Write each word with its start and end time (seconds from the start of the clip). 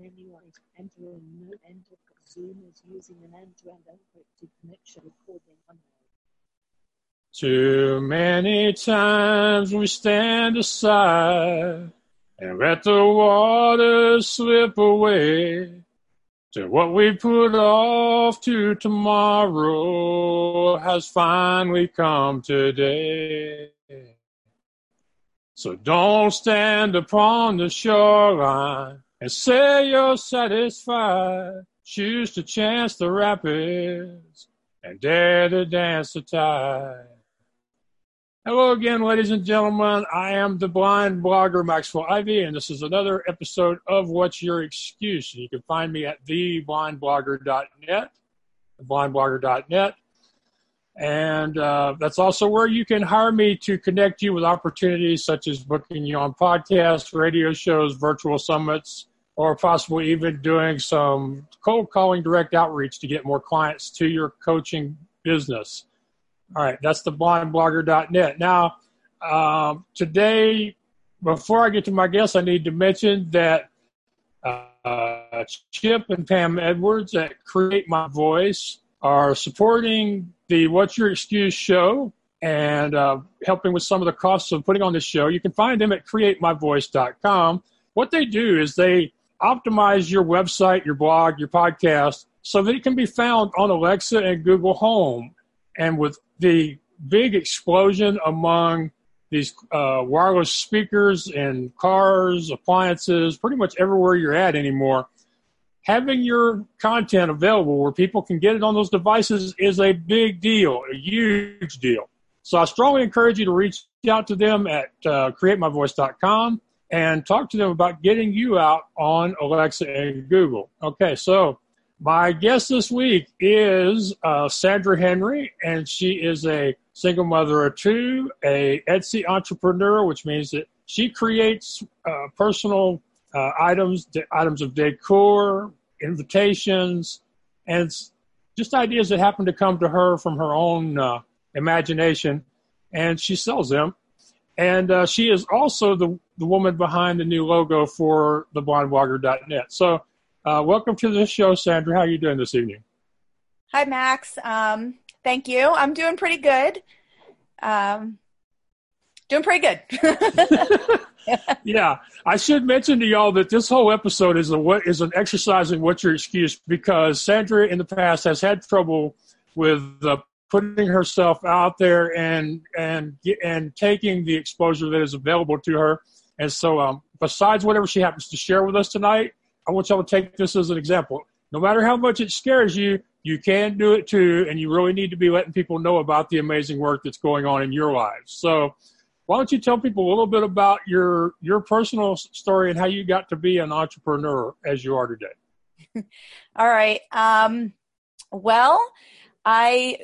when 0.00 0.12
you 0.16 0.34
are 0.34 0.40
entering 0.78 1.20
no 1.38 1.52
enter 1.68 1.96
Zoom 2.26 2.56
is 2.70 2.82
using 2.88 3.16
an 3.22 3.34
end-to-end 3.38 3.84
encrypted 3.92 4.48
connection 4.60 5.02
recording 5.04 5.56
Too 7.34 8.00
many 8.00 8.72
times 8.72 9.74
we 9.74 9.86
stand 9.86 10.56
aside 10.56 11.92
and 12.38 12.58
let 12.58 12.84
the 12.84 13.04
waters 13.04 14.28
slip 14.28 14.78
away. 14.78 15.82
To 16.54 16.66
what 16.66 16.94
we 16.94 17.12
put 17.12 17.54
off 17.54 18.40
to 18.40 18.74
tomorrow 18.76 20.78
has 20.78 21.08
finally 21.08 21.88
come 21.88 22.40
today. 22.42 23.72
So 25.54 25.76
don't 25.76 26.32
stand 26.32 26.96
upon 26.96 27.58
the 27.58 27.68
shoreline 27.68 29.02
and 29.20 29.30
say 29.30 29.88
you're 29.88 30.16
satisfied. 30.16 31.62
Choose 31.84 32.32
to 32.34 32.42
chance 32.42 32.96
the 32.96 33.10
rapids 33.10 34.48
and 34.82 35.00
dare 35.00 35.48
to 35.48 35.66
dance 35.66 36.12
the 36.12 36.22
tide. 36.22 37.06
Hello 38.46 38.72
again, 38.72 39.02
ladies 39.02 39.30
and 39.30 39.44
gentlemen. 39.44 40.04
I 40.12 40.32
am 40.32 40.56
the 40.56 40.68
blind 40.68 41.22
blogger 41.22 41.64
Maxwell 41.64 42.06
Ivy, 42.08 42.44
and 42.44 42.56
this 42.56 42.70
is 42.70 42.82
another 42.82 43.22
episode 43.28 43.78
of 43.86 44.08
What's 44.08 44.42
Your 44.42 44.62
Excuse? 44.62 45.34
You 45.34 45.48
can 45.48 45.62
find 45.68 45.92
me 45.92 46.06
at 46.06 46.24
theblindblogger.net, 46.24 48.10
theblindblogger.net. 48.82 49.94
And 50.96 51.58
uh, 51.58 51.96
that's 52.00 52.18
also 52.18 52.48
where 52.48 52.66
you 52.66 52.84
can 52.84 53.02
hire 53.02 53.32
me 53.32 53.56
to 53.58 53.78
connect 53.78 54.22
you 54.22 54.32
with 54.32 54.44
opportunities 54.44 55.24
such 55.24 55.46
as 55.46 55.62
booking 55.62 56.04
you 56.06 56.18
on 56.18 56.32
podcasts, 56.34 57.12
radio 57.12 57.52
shows, 57.52 57.94
virtual 57.96 58.38
summits, 58.38 59.09
or 59.36 59.56
possibly 59.56 60.10
even 60.10 60.40
doing 60.42 60.78
some 60.78 61.46
cold 61.64 61.90
calling 61.90 62.22
direct 62.22 62.54
outreach 62.54 62.98
to 63.00 63.06
get 63.06 63.24
more 63.24 63.40
clients 63.40 63.90
to 63.90 64.06
your 64.06 64.34
coaching 64.44 64.96
business. 65.22 65.84
All 66.56 66.64
right, 66.64 66.78
that's 66.82 67.02
the 67.02 67.12
blindblogger.net. 67.12 68.38
Now, 68.38 68.76
um, 69.22 69.84
today, 69.94 70.76
before 71.22 71.64
I 71.64 71.70
get 71.70 71.84
to 71.86 71.92
my 71.92 72.08
guest, 72.08 72.36
I 72.36 72.40
need 72.40 72.64
to 72.64 72.70
mention 72.70 73.30
that 73.30 73.70
uh, 74.42 75.44
Chip 75.70 76.06
and 76.08 76.26
Pam 76.26 76.58
Edwards 76.58 77.14
at 77.14 77.44
Create 77.44 77.88
My 77.88 78.08
Voice 78.08 78.78
are 79.02 79.34
supporting 79.34 80.32
the 80.48 80.66
What's 80.66 80.98
Your 80.98 81.10
Excuse 81.10 81.54
show 81.54 82.12
and 82.42 82.94
uh, 82.94 83.18
helping 83.44 83.72
with 83.72 83.82
some 83.82 84.00
of 84.00 84.06
the 84.06 84.12
costs 84.12 84.50
of 84.52 84.64
putting 84.64 84.82
on 84.82 84.92
this 84.92 85.04
show. 85.04 85.28
You 85.28 85.40
can 85.40 85.52
find 85.52 85.80
them 85.80 85.92
at 85.92 86.06
createmyvoice.com. 86.06 87.62
What 87.94 88.10
they 88.10 88.24
do 88.24 88.58
is 88.60 88.74
they 88.74 89.12
optimize 89.42 90.10
your 90.10 90.24
website, 90.24 90.84
your 90.84 90.94
blog, 90.94 91.38
your 91.38 91.48
podcast 91.48 92.26
so 92.42 92.62
that 92.62 92.74
it 92.74 92.82
can 92.82 92.94
be 92.94 93.06
found 93.06 93.50
on 93.56 93.70
Alexa 93.70 94.18
and 94.18 94.44
Google 94.44 94.74
Home. 94.74 95.34
And 95.78 95.98
with 95.98 96.18
the 96.38 96.78
big 97.08 97.34
explosion 97.34 98.18
among 98.26 98.90
these 99.30 99.54
uh, 99.70 100.02
wireless 100.02 100.50
speakers 100.50 101.28
in 101.28 101.72
cars, 101.78 102.50
appliances, 102.50 103.38
pretty 103.38 103.56
much 103.56 103.74
everywhere 103.78 104.16
you're 104.16 104.34
at 104.34 104.56
anymore, 104.56 105.06
having 105.84 106.22
your 106.22 106.64
content 106.80 107.30
available 107.30 107.78
where 107.78 107.92
people 107.92 108.22
can 108.22 108.38
get 108.38 108.56
it 108.56 108.62
on 108.62 108.74
those 108.74 108.90
devices 108.90 109.54
is 109.58 109.80
a 109.80 109.92
big 109.92 110.40
deal, 110.40 110.82
a 110.92 110.96
huge 110.96 111.78
deal. 111.78 112.08
So 112.42 112.58
I 112.58 112.64
strongly 112.64 113.02
encourage 113.02 113.38
you 113.38 113.44
to 113.44 113.52
reach 113.52 113.84
out 114.08 114.26
to 114.28 114.36
them 114.36 114.66
at 114.66 114.90
uh, 115.04 115.30
createmyvoice.com 115.40 116.60
and 116.90 117.24
talk 117.24 117.50
to 117.50 117.56
them 117.56 117.70
about 117.70 118.02
getting 118.02 118.32
you 118.32 118.58
out 118.58 118.82
on 118.96 119.34
Alexa 119.40 119.88
and 119.88 120.28
Google. 120.28 120.70
Okay, 120.82 121.14
so 121.14 121.58
my 122.00 122.32
guest 122.32 122.68
this 122.68 122.90
week 122.90 123.28
is 123.38 124.14
uh, 124.24 124.48
Sandra 124.48 124.98
Henry, 124.98 125.52
and 125.62 125.88
she 125.88 126.12
is 126.12 126.46
a 126.46 126.74
single 126.94 127.24
mother 127.24 127.66
of 127.66 127.76
two, 127.76 128.30
a 128.42 128.82
Etsy 128.88 129.24
entrepreneur, 129.28 130.04
which 130.04 130.24
means 130.24 130.50
that 130.50 130.66
she 130.86 131.08
creates 131.08 131.82
uh, 132.08 132.26
personal 132.36 133.00
uh, 133.34 133.50
items, 133.60 134.08
items 134.32 134.62
of 134.62 134.74
decor, 134.74 135.72
invitations, 136.02 137.20
and 137.66 137.90
just 138.56 138.74
ideas 138.74 139.10
that 139.10 139.18
happen 139.18 139.46
to 139.46 139.52
come 139.52 139.78
to 139.78 139.88
her 139.88 140.16
from 140.18 140.36
her 140.36 140.52
own 140.52 140.98
uh, 140.98 141.20
imagination, 141.54 142.44
and 142.92 143.20
she 143.20 143.36
sells 143.36 143.68
them. 143.68 143.94
And 144.60 144.90
uh, 144.90 145.06
she 145.06 145.30
is 145.30 145.46
also 145.50 145.96
the, 145.96 146.18
the 146.36 146.44
woman 146.44 146.76
behind 146.76 147.18
the 147.18 147.24
new 147.24 147.46
logo 147.46 147.86
for 147.86 148.46
the 148.52 148.60
blindblogger.net. 148.60 149.72
So, 149.72 150.02
uh, 150.44 150.62
welcome 150.62 150.94
to 150.96 151.08
the 151.08 151.24
show, 151.24 151.54
Sandra. 151.54 151.94
How 151.94 152.00
are 152.02 152.06
you 152.06 152.18
doing 152.18 152.36
this 152.36 152.54
evening? 152.54 152.84
Hi, 153.72 153.86
Max. 153.86 154.36
Um, 154.44 154.98
thank 155.24 155.48
you. 155.48 155.70
I'm 155.70 155.94
doing 155.94 156.18
pretty 156.18 156.36
good. 156.36 156.82
Um, 157.62 158.18
doing 159.30 159.42
pretty 159.42 159.66
good. 159.66 159.80
yeah, 161.64 161.96
I 162.26 162.36
should 162.36 162.66
mention 162.66 163.00
to 163.00 163.06
y'all 163.06 163.32
that 163.32 163.48
this 163.48 163.66
whole 163.66 163.90
episode 163.90 164.36
is 164.36 164.50
a 164.50 164.58
what 164.58 164.86
is 164.86 165.00
an 165.00 165.10
exercise 165.14 165.72
in 165.72 165.80
what's 165.80 166.02
your 166.02 166.12
excuse 166.12 166.60
because 166.68 167.22
Sandra 167.22 167.66
in 167.66 167.78
the 167.78 167.84
past 167.86 168.24
has 168.24 168.42
had 168.42 168.60
trouble 168.60 169.16
with 169.54 169.82
uh, 170.04 170.18
putting 170.50 170.86
herself 170.86 171.44
out 171.44 171.78
there 171.78 172.16
and 172.16 172.60
and 172.76 173.16
and 173.42 173.74
taking 173.76 174.24
the 174.24 174.34
exposure 174.34 174.90
that 174.90 175.00
is 175.00 175.14
available 175.14 175.58
to 175.58 175.78
her. 175.78 176.00
And 176.38 176.52
so, 176.52 176.80
um, 176.80 177.02
besides 177.20 177.64
whatever 177.64 177.86
she 177.86 178.00
happens 178.00 178.28
to 178.28 178.36
share 178.36 178.64
with 178.64 178.76
us 178.76 178.88
tonight, 178.88 179.32
I 179.68 179.72
want 179.72 179.88
y'all 179.88 180.02
to 180.02 180.16
take 180.16 180.36
this 180.36 180.56
as 180.56 180.70
an 180.70 180.78
example. 180.78 181.22
No 181.52 181.60
matter 181.60 181.84
how 181.84 181.96
much 181.96 182.20
it 182.20 182.30
scares 182.30 182.76
you, 182.76 183.00
you 183.22 183.38
can 183.38 183.76
do 183.76 183.92
it 183.92 184.06
too, 184.06 184.46
and 184.48 184.58
you 184.58 184.72
really 184.72 184.92
need 184.92 185.10
to 185.10 185.16
be 185.16 185.30
letting 185.30 185.52
people 185.52 185.78
know 185.78 185.98
about 185.98 186.28
the 186.30 186.38
amazing 186.38 186.78
work 186.78 187.02
that's 187.04 187.18
going 187.18 187.44
on 187.44 187.62
in 187.62 187.72
your 187.72 187.92
lives. 187.92 188.32
So 188.32 188.74
why 189.26 189.36
don't 189.36 189.52
you 189.52 189.58
tell 189.58 189.78
people 189.78 190.06
a 190.06 190.08
little 190.08 190.26
bit 190.26 190.42
about 190.42 190.80
your 190.86 191.34
your 191.40 191.60
personal 191.60 192.16
story 192.16 192.70
and 192.70 192.78
how 192.78 192.86
you 192.86 193.04
got 193.04 193.28
to 193.28 193.36
be 193.36 193.58
an 193.58 193.72
entrepreneur 193.72 194.54
as 194.64 194.84
you 194.84 194.96
are 194.96 195.06
today? 195.06 196.04
All 196.56 196.68
right. 196.68 197.00
Um, 197.12 197.72
well, 198.32 198.80
I 199.44 199.98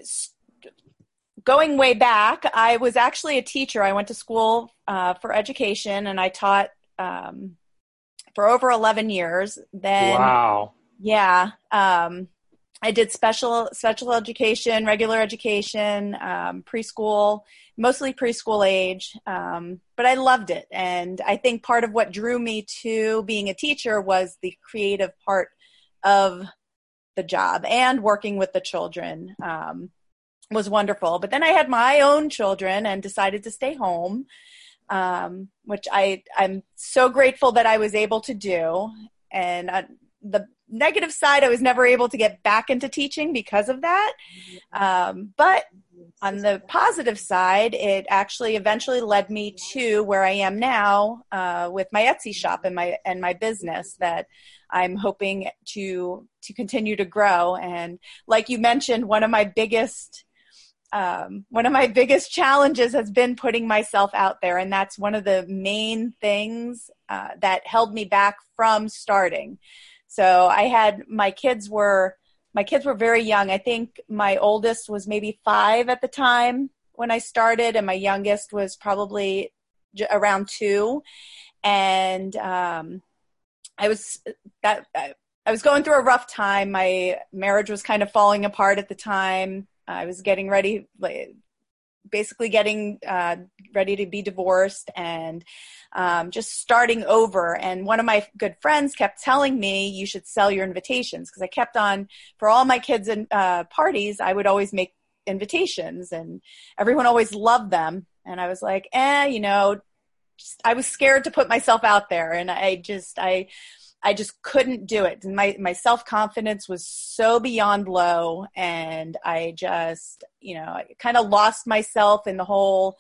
going 1.47 1.79
way 1.79 1.95
back, 1.95 2.45
I 2.53 2.77
was 2.77 2.97
actually 2.97 3.39
a 3.39 3.43
teacher. 3.43 3.83
I 3.83 3.93
went 3.93 4.09
to 4.09 4.15
school 4.15 4.75
uh, 4.87 5.15
for 5.15 5.33
education, 5.33 6.07
and 6.07 6.21
I 6.21 6.29
taught 6.29 6.69
um, 6.99 7.57
for 8.35 8.47
over 8.49 8.71
eleven 8.71 9.09
years. 9.09 9.59
Then, 9.73 10.19
wow. 10.19 10.73
Yeah. 11.01 11.53
Um, 11.73 12.29
I 12.83 12.91
did 12.91 13.11
special 13.11 13.71
special 13.73 14.13
education, 14.13 14.85
regular 14.85 15.19
education, 15.19 16.15
um, 16.21 16.63
preschool, 16.63 17.41
mostly 17.79 18.13
preschool 18.13 18.67
age, 18.67 19.17
um, 19.27 19.81
but 19.97 20.05
I 20.05 20.15
loved 20.15 20.51
it. 20.51 20.67
And 20.71 21.21
I 21.27 21.37
think 21.37 21.63
part 21.63 21.85
of 21.85 21.93
what 21.93 22.13
drew 22.13 22.39
me 22.39 22.67
to 22.83 23.23
being 23.23 23.49
a 23.49 23.55
teacher 23.55 24.01
was 24.01 24.37
the 24.43 24.55
creative 24.63 25.13
part 25.25 25.49
of 26.03 26.45
the 27.17 27.23
job 27.23 27.65
and 27.65 28.03
working 28.03 28.37
with 28.37 28.53
the 28.53 28.61
children 28.61 29.35
um, 29.43 29.91
was 30.51 30.71
wonderful. 30.71 31.19
But 31.19 31.31
then 31.31 31.43
I 31.43 31.49
had 31.49 31.69
my 31.69 32.01
own 32.01 32.31
children 32.31 32.87
and 32.87 33.03
decided 33.03 33.43
to 33.45 33.51
stay 33.51 33.75
home, 33.75 34.27
um, 34.89 35.49
which 35.65 35.87
I 35.91 36.23
I'm 36.37 36.63
so 36.77 37.09
grateful 37.09 37.53
that 37.53 37.67
I 37.67 37.79
was 37.79 37.95
able 37.95 38.21
to 38.23 38.35
do. 38.35 38.91
And 39.33 39.71
I, 39.71 39.87
the 40.23 40.47
negative 40.69 41.13
side, 41.13 41.45
I 41.45 41.49
was 41.49 41.61
never 41.61 41.87
able 41.87 42.09
to 42.09 42.17
get 42.17 42.43
back 42.43 42.71
into 42.71 42.89
teaching 42.89 43.33
because 43.33 43.69
of 43.69 43.83
that. 43.83 44.13
Um, 44.73 45.33
but 45.37 45.65
on 46.23 46.39
the 46.39 46.63
positive 46.69 47.19
side, 47.19 47.75
it 47.75 48.07
actually 48.09 48.57
eventually 48.57 49.01
led 49.01 49.31
me 49.31 49.57
to 49.73 50.03
where 50.03 50.23
I 50.23 50.33
am 50.33 50.59
now 50.59 51.23
uh, 51.33 51.69
with 51.73 51.89
my 51.93 52.03
Etsy 52.03 52.35
shop 52.35 52.65
and 52.65 52.75
my 52.75 52.99
and 53.05 53.21
my 53.21 53.33
business 53.33 53.97
that 54.01 54.27
I'm 54.71 54.97
hoping 54.97 55.49
to 55.73 56.27
to 56.43 56.53
continue 56.53 56.97
to 56.97 57.05
grow. 57.05 57.57
And 57.57 57.99
like 58.27 58.49
you 58.49 58.59
mentioned, 58.59 59.07
one 59.07 59.23
of 59.23 59.31
my 59.31 59.45
biggest 59.45 60.25
um, 60.93 61.45
one 61.51 61.67
of 61.67 61.73
my 61.73 61.87
biggest 61.87 62.31
challenges 62.31 62.93
has 62.93 63.11
been 63.11 63.37
putting 63.37 63.67
myself 63.67 64.11
out 64.15 64.41
there, 64.41 64.59
and 64.59 64.73
that's 64.73 64.99
one 64.99 65.15
of 65.15 65.25
the 65.25 65.45
main 65.49 66.15
things 66.21 66.91
uh, 67.09 67.29
that 67.41 67.67
held 67.67 67.93
me 67.93 68.05
back 68.05 68.37
from 68.55 68.89
starting. 68.89 69.59
So 70.07 70.47
I 70.47 70.63
had 70.63 71.03
my 71.09 71.31
kids 71.31 71.69
were 71.69 72.17
my 72.55 72.65
kids 72.65 72.87
were 72.87 72.95
very 72.95 73.23
young. 73.23 73.51
I 73.51 73.59
think 73.59 74.01
my 74.09 74.39
oldest 74.39 74.89
was 74.89 75.07
maybe 75.07 75.41
five 75.45 75.91
at 75.91 76.01
the 76.01 76.09
time 76.09 76.71
when 76.93 77.11
I 77.11 77.19
started, 77.19 77.77
and 77.77 77.87
my 77.87 77.93
youngest 77.93 78.53
was 78.53 78.77
probably 78.77 79.53
around 80.11 80.49
two. 80.49 81.03
And 81.63 82.35
um, 82.37 83.03
I 83.77 83.89
was 83.89 84.21
that 84.63 84.87
I 84.95 85.51
was 85.51 85.63
going 85.63 85.83
through 85.83 85.99
a 85.99 86.03
rough 86.03 86.33
time. 86.33 86.71
My 86.71 87.19
marriage 87.33 87.71
was 87.71 87.83
kind 87.83 88.03
of 88.03 88.11
falling 88.11 88.45
apart 88.45 88.79
at 88.79 88.89
the 88.89 88.95
time. 88.95 89.69
I 89.87 90.07
was 90.07 90.21
getting 90.23 90.49
ready, 90.49 90.87
basically 92.11 92.49
getting 92.49 92.99
uh, 93.07 93.37
ready 93.75 93.97
to 93.97 94.07
be 94.07 94.23
divorced 94.23 94.91
and 94.97 95.45
um, 95.95 96.31
just 96.31 96.61
starting 96.61 97.05
over. 97.05 97.57
And 97.57 97.87
one 97.87 98.01
of 98.01 98.07
my 98.07 98.27
good 98.37 98.57
friends 98.61 98.95
kept 98.95 99.23
telling 99.23 99.59
me 99.59 99.89
you 99.89 100.07
should 100.07 100.27
sell 100.27 100.51
your 100.51 100.65
invitations 100.65 101.31
because 101.31 101.43
I 101.43 101.49
kept 101.49 101.77
on 101.77 102.09
for 102.39 102.49
all 102.49 102.65
my 102.65 102.79
kids 102.79 103.09
and 103.09 103.27
uh, 103.31 103.65
parties. 103.65 104.21
I 104.21 104.33
would 104.33 104.47
always 104.47 104.73
make 104.73 104.95
invitations, 105.27 106.13
and 106.13 106.41
everyone 106.79 107.07
always 107.07 107.35
loved 107.35 107.71
them. 107.71 108.07
And 108.25 108.41
I 108.41 108.49
was 108.49 108.63
like, 108.63 108.89
eh, 108.93 109.27
you 109.27 109.41
know, 109.41 109.81
just, 110.39 110.61
I 110.65 110.75
was 110.75 110.87
scared 110.87 111.25
to 111.25 111.31
put 111.31 111.49
myself 111.49 111.85
out 111.85 112.09
there, 112.09 112.33
and 112.33 112.51
I 112.51 112.77
just 112.77 113.19
I 113.19 113.49
I 114.03 114.15
just 114.15 114.41
couldn't 114.43 114.87
do 114.87 115.05
it. 115.05 115.25
My 115.25 115.57
my 115.59 115.73
self 115.73 116.05
confidence 116.05 116.69
was 116.69 116.87
so 116.87 117.41
beyond 117.41 117.89
low, 117.89 118.47
and 118.55 119.17
I 119.25 119.55
just 119.57 120.25
you 120.41 120.55
know 120.55 120.81
kind 120.99 121.17
of 121.17 121.29
lost 121.29 121.67
myself 121.67 122.27
in 122.27 122.37
the 122.37 122.45
whole 122.45 122.99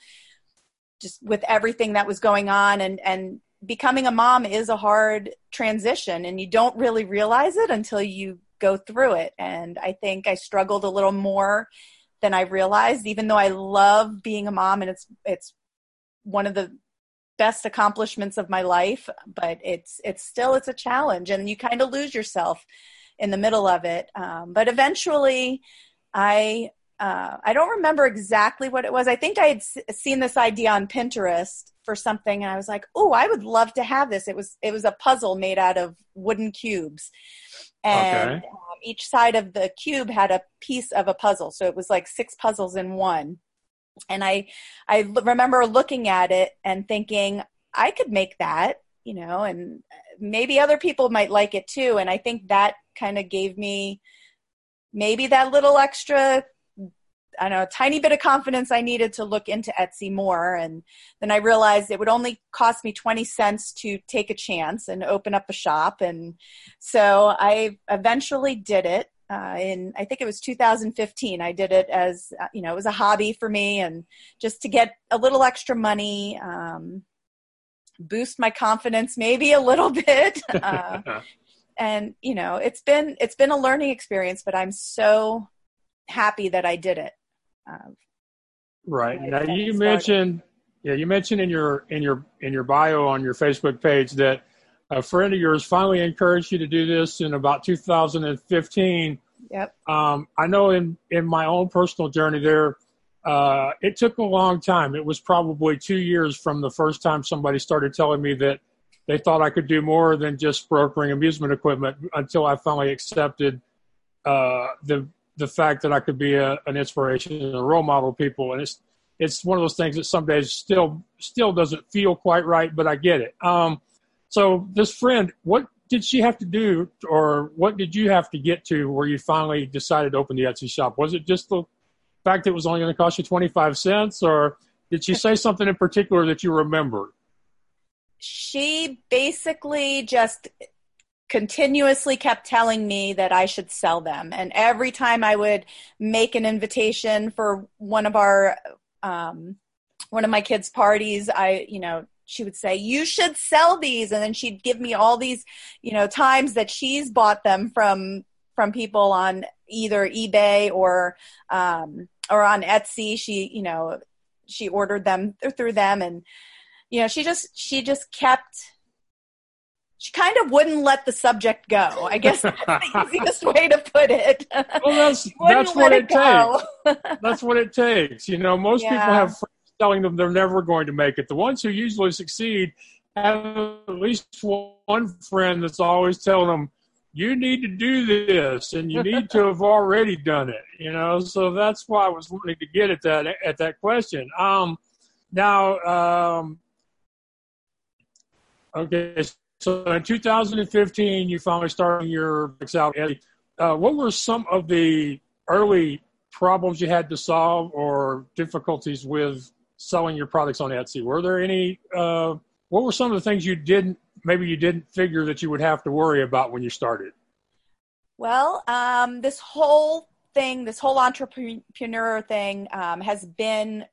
just 1.00 1.22
with 1.22 1.44
everything 1.48 1.94
that 1.94 2.06
was 2.06 2.20
going 2.20 2.48
on 2.48 2.80
and 2.80 3.00
and 3.00 3.40
becoming 3.64 4.06
a 4.06 4.10
mom 4.10 4.44
is 4.44 4.68
a 4.68 4.76
hard 4.76 5.30
transition 5.50 6.24
and 6.24 6.40
you 6.40 6.46
don't 6.46 6.76
really 6.76 7.04
realize 7.04 7.56
it 7.56 7.70
until 7.70 8.02
you 8.02 8.38
go 8.58 8.76
through 8.76 9.14
it 9.14 9.32
and 9.38 9.78
i 9.78 9.92
think 9.92 10.26
i 10.26 10.34
struggled 10.34 10.84
a 10.84 10.90
little 10.90 11.12
more 11.12 11.68
than 12.20 12.34
i 12.34 12.42
realized 12.42 13.06
even 13.06 13.28
though 13.28 13.36
i 13.36 13.48
love 13.48 14.22
being 14.22 14.46
a 14.46 14.50
mom 14.50 14.82
and 14.82 14.90
it's 14.90 15.06
it's 15.24 15.54
one 16.24 16.46
of 16.46 16.54
the 16.54 16.70
best 17.38 17.66
accomplishments 17.66 18.38
of 18.38 18.48
my 18.48 18.62
life 18.62 19.08
but 19.26 19.58
it's 19.64 20.00
it's 20.04 20.22
still 20.24 20.54
it's 20.54 20.68
a 20.68 20.72
challenge 20.72 21.30
and 21.30 21.48
you 21.50 21.56
kind 21.56 21.82
of 21.82 21.90
lose 21.90 22.14
yourself 22.14 22.64
in 23.18 23.30
the 23.30 23.36
middle 23.38 23.66
of 23.66 23.84
it. 23.84 24.10
Um, 24.14 24.52
but 24.52 24.68
eventually 24.68 25.60
i 26.14 26.70
uh, 26.98 27.36
i 27.44 27.52
don't 27.52 27.68
remember 27.76 28.06
exactly 28.06 28.68
what 28.70 28.84
it 28.86 28.92
was. 28.92 29.06
I 29.08 29.16
think 29.16 29.38
i 29.38 29.46
had 29.46 29.58
s- 29.58 29.76
seen 29.90 30.20
this 30.20 30.36
idea 30.36 30.70
on 30.70 30.86
pinterest 30.86 31.72
for 31.84 31.94
something 31.94 32.42
and 32.42 32.50
i 32.50 32.56
was 32.56 32.68
like 32.68 32.86
oh 32.94 33.12
i 33.12 33.26
would 33.26 33.44
love 33.44 33.72
to 33.74 33.82
have 33.84 34.10
this. 34.10 34.28
It 34.28 34.36
was 34.36 34.56
it 34.62 34.72
was 34.72 34.84
a 34.84 34.92
puzzle 34.92 35.36
made 35.36 35.58
out 35.58 35.76
of 35.78 35.96
wooden 36.14 36.52
cubes. 36.52 37.10
And 37.84 38.08
Okay. 38.08 38.46
um, 38.52 38.78
each 38.82 39.06
side 39.08 39.36
of 39.36 39.52
the 39.52 39.70
cube 39.82 40.10
had 40.10 40.30
a 40.30 40.42
piece 40.60 40.90
of 40.92 41.08
a 41.08 41.14
puzzle 41.14 41.50
so 41.50 41.66
it 41.66 41.76
was 41.76 41.88
like 41.90 42.06
six 42.08 42.34
puzzles 42.34 42.76
in 42.76 42.94
one 42.94 43.38
and 44.08 44.22
i 44.24 44.46
i 44.88 45.00
remember 45.22 45.66
looking 45.66 46.08
at 46.08 46.30
it 46.30 46.52
and 46.64 46.86
thinking 46.86 47.42
i 47.74 47.90
could 47.90 48.10
make 48.10 48.36
that 48.38 48.80
you 49.04 49.14
know 49.14 49.42
and 49.42 49.82
uh, 49.92 49.96
maybe 50.18 50.58
other 50.58 50.78
people 50.78 51.10
might 51.10 51.30
like 51.30 51.54
it 51.54 51.66
too 51.66 51.98
and 51.98 52.10
i 52.10 52.16
think 52.16 52.48
that 52.48 52.74
kind 52.98 53.18
of 53.18 53.28
gave 53.28 53.56
me 53.56 54.00
maybe 54.92 55.26
that 55.26 55.52
little 55.52 55.78
extra 55.78 56.44
I 57.38 57.48
don't 57.48 57.58
know, 57.58 57.66
tiny 57.70 58.00
bit 58.00 58.12
of 58.12 58.18
confidence 58.18 58.70
I 58.70 58.80
needed 58.80 59.12
to 59.14 59.24
look 59.24 59.48
into 59.48 59.72
Etsy 59.78 60.12
more. 60.12 60.54
And 60.54 60.82
then 61.20 61.30
I 61.30 61.36
realized 61.36 61.90
it 61.90 61.98
would 61.98 62.08
only 62.08 62.40
cost 62.52 62.84
me 62.84 62.92
20 62.92 63.24
cents 63.24 63.72
to 63.74 63.98
take 64.08 64.30
a 64.30 64.34
chance 64.34 64.88
and 64.88 65.04
open 65.04 65.34
up 65.34 65.46
a 65.48 65.52
shop. 65.52 66.00
And 66.00 66.34
so 66.78 67.34
I 67.38 67.78
eventually 67.90 68.54
did 68.54 68.86
it. 68.86 69.10
Uh, 69.28 69.56
in 69.58 69.92
I 69.96 70.04
think 70.04 70.20
it 70.20 70.24
was 70.26 70.40
2015. 70.40 71.40
I 71.40 71.52
did 71.52 71.72
it 71.72 71.88
as 71.90 72.32
uh, 72.40 72.46
you 72.52 72.62
know 72.62 72.72
it 72.72 72.76
was 72.76 72.86
a 72.86 72.92
hobby 72.92 73.32
for 73.32 73.48
me 73.48 73.80
and 73.80 74.04
just 74.40 74.62
to 74.62 74.68
get 74.68 74.94
a 75.10 75.18
little 75.18 75.42
extra 75.42 75.74
money, 75.74 76.40
um, 76.42 77.02
boost 77.98 78.38
my 78.38 78.50
confidence 78.50 79.16
maybe 79.16 79.52
a 79.52 79.60
little 79.60 79.90
bit. 80.06 80.40
Uh, 80.48 81.20
and 81.78 82.14
you 82.22 82.34
know 82.34 82.56
it's 82.56 82.82
been 82.82 83.16
it's 83.20 83.34
been 83.34 83.50
a 83.50 83.56
learning 83.56 83.90
experience 83.90 84.42
but 84.42 84.54
i'm 84.54 84.72
so 84.72 85.46
happy 86.08 86.48
that 86.48 86.64
i 86.64 86.74
did 86.74 86.96
it 86.96 87.12
um, 87.70 87.94
Right. 88.86 89.18
Right, 89.20 89.30
Now 89.30 89.40
you 89.54 89.72
started. 89.72 89.78
mentioned 89.78 90.42
yeah, 90.86 90.94
you 90.94 91.06
mentioned 91.08 91.40
in 91.40 91.50
your 91.50 91.84
in 91.88 92.00
your 92.00 92.24
in 92.40 92.52
your 92.52 92.62
bio 92.62 93.08
on 93.08 93.20
your 93.20 93.34
Facebook 93.34 93.82
page 93.82 94.12
that 94.12 94.44
a 94.90 95.02
friend 95.02 95.34
of 95.34 95.40
yours 95.40 95.64
finally 95.64 96.00
encouraged 96.00 96.52
you 96.52 96.58
to 96.58 96.66
do 96.66 96.86
this 96.86 97.20
in 97.20 97.34
about 97.34 97.64
2015. 97.64 99.18
yep 99.50 99.74
Um, 99.88 100.28
I 100.38 100.46
know 100.46 100.70
in 100.70 100.96
in 101.10 101.26
my 101.26 101.46
own 101.46 101.68
personal 101.68 102.08
journey 102.08 102.38
there, 102.38 102.76
uh, 103.24 103.70
it 103.82 103.96
took 103.96 104.18
a 104.18 104.22
long 104.22 104.60
time. 104.60 104.94
It 104.94 105.04
was 105.04 105.18
probably 105.18 105.76
two 105.76 105.98
years 105.98 106.36
from 106.36 106.60
the 106.60 106.70
first 106.70 107.02
time 107.02 107.24
somebody 107.24 107.58
started 107.58 107.94
telling 107.94 108.22
me 108.22 108.34
that 108.34 108.60
they 109.08 109.18
thought 109.18 109.42
I 109.42 109.50
could 109.50 109.66
do 109.66 109.82
more 109.82 110.16
than 110.16 110.38
just 110.38 110.68
brokering 110.68 111.12
amusement 111.12 111.52
equipment 111.52 111.96
until 112.14 112.46
I 112.46 112.56
finally 112.56 112.90
accepted 112.90 113.60
uh, 114.24 114.68
the 114.84 115.08
the 115.36 115.46
fact 115.46 115.82
that 115.82 115.92
I 115.92 116.00
could 116.00 116.16
be 116.18 116.34
a, 116.34 116.58
an 116.66 116.76
inspiration 116.76 117.42
and 117.42 117.54
a 117.54 117.62
role 117.62 117.82
model 117.82 118.12
to 118.12 118.16
people. 118.16 118.52
And 118.52 118.62
it's 118.62 118.80
it's 119.18 119.44
one 119.44 119.58
of 119.58 119.62
those 119.62 119.76
things 119.76 119.96
that 119.96 120.04
some 120.04 120.26
days 120.26 120.52
still 120.52 121.02
still 121.18 121.52
doesn't 121.52 121.90
feel 121.90 122.14
quite 122.14 122.44
right, 122.44 122.74
but 122.74 122.86
I 122.86 122.96
get 122.96 123.20
it. 123.20 123.34
Um, 123.42 123.80
so 124.28 124.68
this 124.72 124.92
friend, 124.92 125.32
what 125.42 125.66
did 125.88 126.04
she 126.04 126.20
have 126.20 126.36
to 126.38 126.44
do, 126.44 126.90
or 127.08 127.52
what 127.56 127.76
did 127.76 127.94
you 127.94 128.10
have 128.10 128.28
to 128.30 128.38
get 128.38 128.64
to 128.66 128.90
where 128.90 129.06
you 129.06 129.18
finally 129.18 129.66
decided 129.66 130.12
to 130.12 130.18
open 130.18 130.36
the 130.36 130.44
Etsy 130.44 130.70
shop? 130.70 130.98
Was 130.98 131.14
it 131.14 131.26
just 131.26 131.48
the 131.48 131.62
fact 132.24 132.44
that 132.44 132.50
it 132.50 132.54
was 132.54 132.66
only 132.66 132.80
going 132.80 132.92
to 132.92 132.96
cost 132.96 133.18
you 133.18 133.24
twenty 133.24 133.48
five 133.48 133.78
cents, 133.78 134.22
or 134.22 134.56
did 134.90 135.04
she 135.04 135.14
say 135.14 135.34
something 135.34 135.68
in 135.68 135.74
particular 135.76 136.26
that 136.26 136.42
you 136.42 136.52
remember? 136.52 137.12
she 138.18 139.00
basically 139.10 140.02
just 140.02 140.48
continuously 141.28 142.16
kept 142.16 142.46
telling 142.46 142.86
me 142.86 143.12
that 143.12 143.32
I 143.32 143.46
should 143.46 143.70
sell 143.70 144.00
them. 144.00 144.32
And 144.32 144.52
every 144.54 144.92
time 144.92 145.24
I 145.24 145.36
would 145.36 145.66
make 145.98 146.34
an 146.34 146.46
invitation 146.46 147.30
for 147.30 147.66
one 147.78 148.06
of 148.06 148.14
our, 148.14 148.56
um, 149.02 149.56
one 150.10 150.24
of 150.24 150.30
my 150.30 150.40
kids' 150.40 150.68
parties, 150.68 151.28
I, 151.28 151.66
you 151.68 151.80
know, 151.80 152.06
she 152.26 152.44
would 152.44 152.56
say, 152.56 152.74
you 152.74 153.06
should 153.06 153.36
sell 153.36 153.78
these. 153.78 154.12
And 154.12 154.22
then 154.22 154.34
she'd 154.34 154.62
give 154.62 154.80
me 154.80 154.92
all 154.92 155.16
these, 155.16 155.44
you 155.80 155.92
know, 155.92 156.06
times 156.06 156.54
that 156.54 156.70
she's 156.70 157.10
bought 157.10 157.44
them 157.44 157.70
from, 157.70 158.24
from 158.54 158.72
people 158.72 159.12
on 159.12 159.44
either 159.68 160.06
eBay 160.08 160.70
or, 160.70 161.16
um, 161.50 162.08
or 162.28 162.42
on 162.42 162.62
Etsy. 162.62 163.18
She, 163.18 163.48
you 163.52 163.62
know, 163.62 164.00
she 164.46 164.68
ordered 164.68 165.04
them 165.04 165.34
through 165.56 165.72
them 165.72 166.02
and, 166.02 166.24
you 166.90 167.00
know, 167.00 167.08
she 167.08 167.22
just, 167.22 167.56
she 167.56 167.82
just 167.82 168.10
kept, 168.12 168.72
she 169.98 170.12
kind 170.12 170.36
of 170.44 170.50
wouldn't 170.50 170.82
let 170.82 171.06
the 171.06 171.12
subject 171.12 171.68
go. 171.68 172.08
I 172.10 172.18
guess 172.18 172.42
that's 172.42 172.56
the 172.66 173.08
easiest 173.14 173.44
way 173.44 173.68
to 173.68 173.78
put 173.78 174.10
it. 174.10 174.46
Well, 174.84 174.94
that's 174.94 175.24
that's 175.48 175.74
what 175.74 175.90
let 175.90 176.02
it 176.02 176.08
takes. 176.08 177.20
That's 177.22 177.42
what 177.42 177.56
it 177.56 177.72
takes. 177.72 178.28
You 178.28 178.38
know, 178.38 178.56
most 178.56 178.82
people 178.82 178.98
have 178.98 179.36
friends 179.38 179.55
telling 179.78 180.02
them 180.02 180.16
they're 180.16 180.30
never 180.30 180.62
going 180.62 180.86
to 180.86 180.92
make 180.92 181.18
it. 181.18 181.28
The 181.28 181.34
ones 181.34 181.62
who 181.62 181.68
usually 181.68 182.10
succeed 182.12 182.72
have 183.14 183.44
at 183.88 183.94
least 183.94 184.26
one 184.42 185.08
friend 185.20 185.62
that's 185.62 185.80
always 185.80 186.22
telling 186.22 186.48
them, 186.48 186.70
"You 187.12 187.36
need 187.36 187.62
to 187.62 187.68
do 187.68 188.06
this, 188.06 188.72
and 188.72 188.90
you 188.90 189.02
need 189.02 189.30
to 189.30 189.46
have 189.46 189.62
already 189.62 190.16
done 190.16 190.48
it." 190.48 190.64
You 190.78 190.92
know, 190.92 191.20
so 191.20 191.52
that's 191.52 191.88
why 191.88 192.06
I 192.06 192.08
was 192.08 192.30
wanting 192.30 192.56
to 192.56 192.66
get 192.66 192.90
at 192.90 193.02
that 193.02 193.26
at 193.44 193.56
that 193.58 193.80
question. 193.80 194.28
Um, 194.38 194.78
now, 195.32 195.78
um, 195.80 196.58
okay, 198.74 199.22
so 199.60 199.84
in 199.84 200.02
2015, 200.02 201.28
you 201.28 201.38
finally 201.38 201.68
started 201.68 202.08
your 202.08 202.54
out. 202.74 202.96
Uh, 203.58 203.74
what 203.74 203.96
were 203.96 204.10
some 204.10 204.46
of 204.50 204.68
the 204.68 205.18
early 205.48 206.02
problems 206.30 206.80
you 206.80 206.88
had 206.88 207.08
to 207.08 207.16
solve 207.16 207.70
or 207.72 208.26
difficulties 208.36 209.06
with 209.06 209.50
selling 209.76 210.16
your 210.16 210.26
products 210.26 210.60
on 210.60 210.70
Etsy? 210.70 211.02
Were 211.02 211.22
there 211.22 211.40
any? 211.40 211.78
Uh, 211.94 212.36
what 212.68 212.82
were 212.84 212.92
some 212.92 213.12
of 213.12 213.16
the 213.16 213.20
things 213.20 213.44
you 213.46 213.56
didn't 213.56 213.98
maybe 214.24 214.46
you 214.46 214.56
didn't 214.56 214.90
figure 214.92 215.24
that 215.24 215.40
you 215.40 215.48
would 215.50 215.60
have 215.60 215.82
to 215.84 215.90
worry 215.90 216.22
about 216.22 216.52
when 216.52 216.62
you 216.62 216.68
started? 216.68 217.12
Well, 218.18 218.62
um, 218.66 219.20
this 219.20 219.38
whole 219.38 220.08
thing, 220.34 220.64
this 220.64 220.78
whole 220.78 220.98
entrepreneur 220.98 222.22
thing, 222.22 222.66
um, 222.72 223.00
has 223.00 223.24
been 223.24 223.84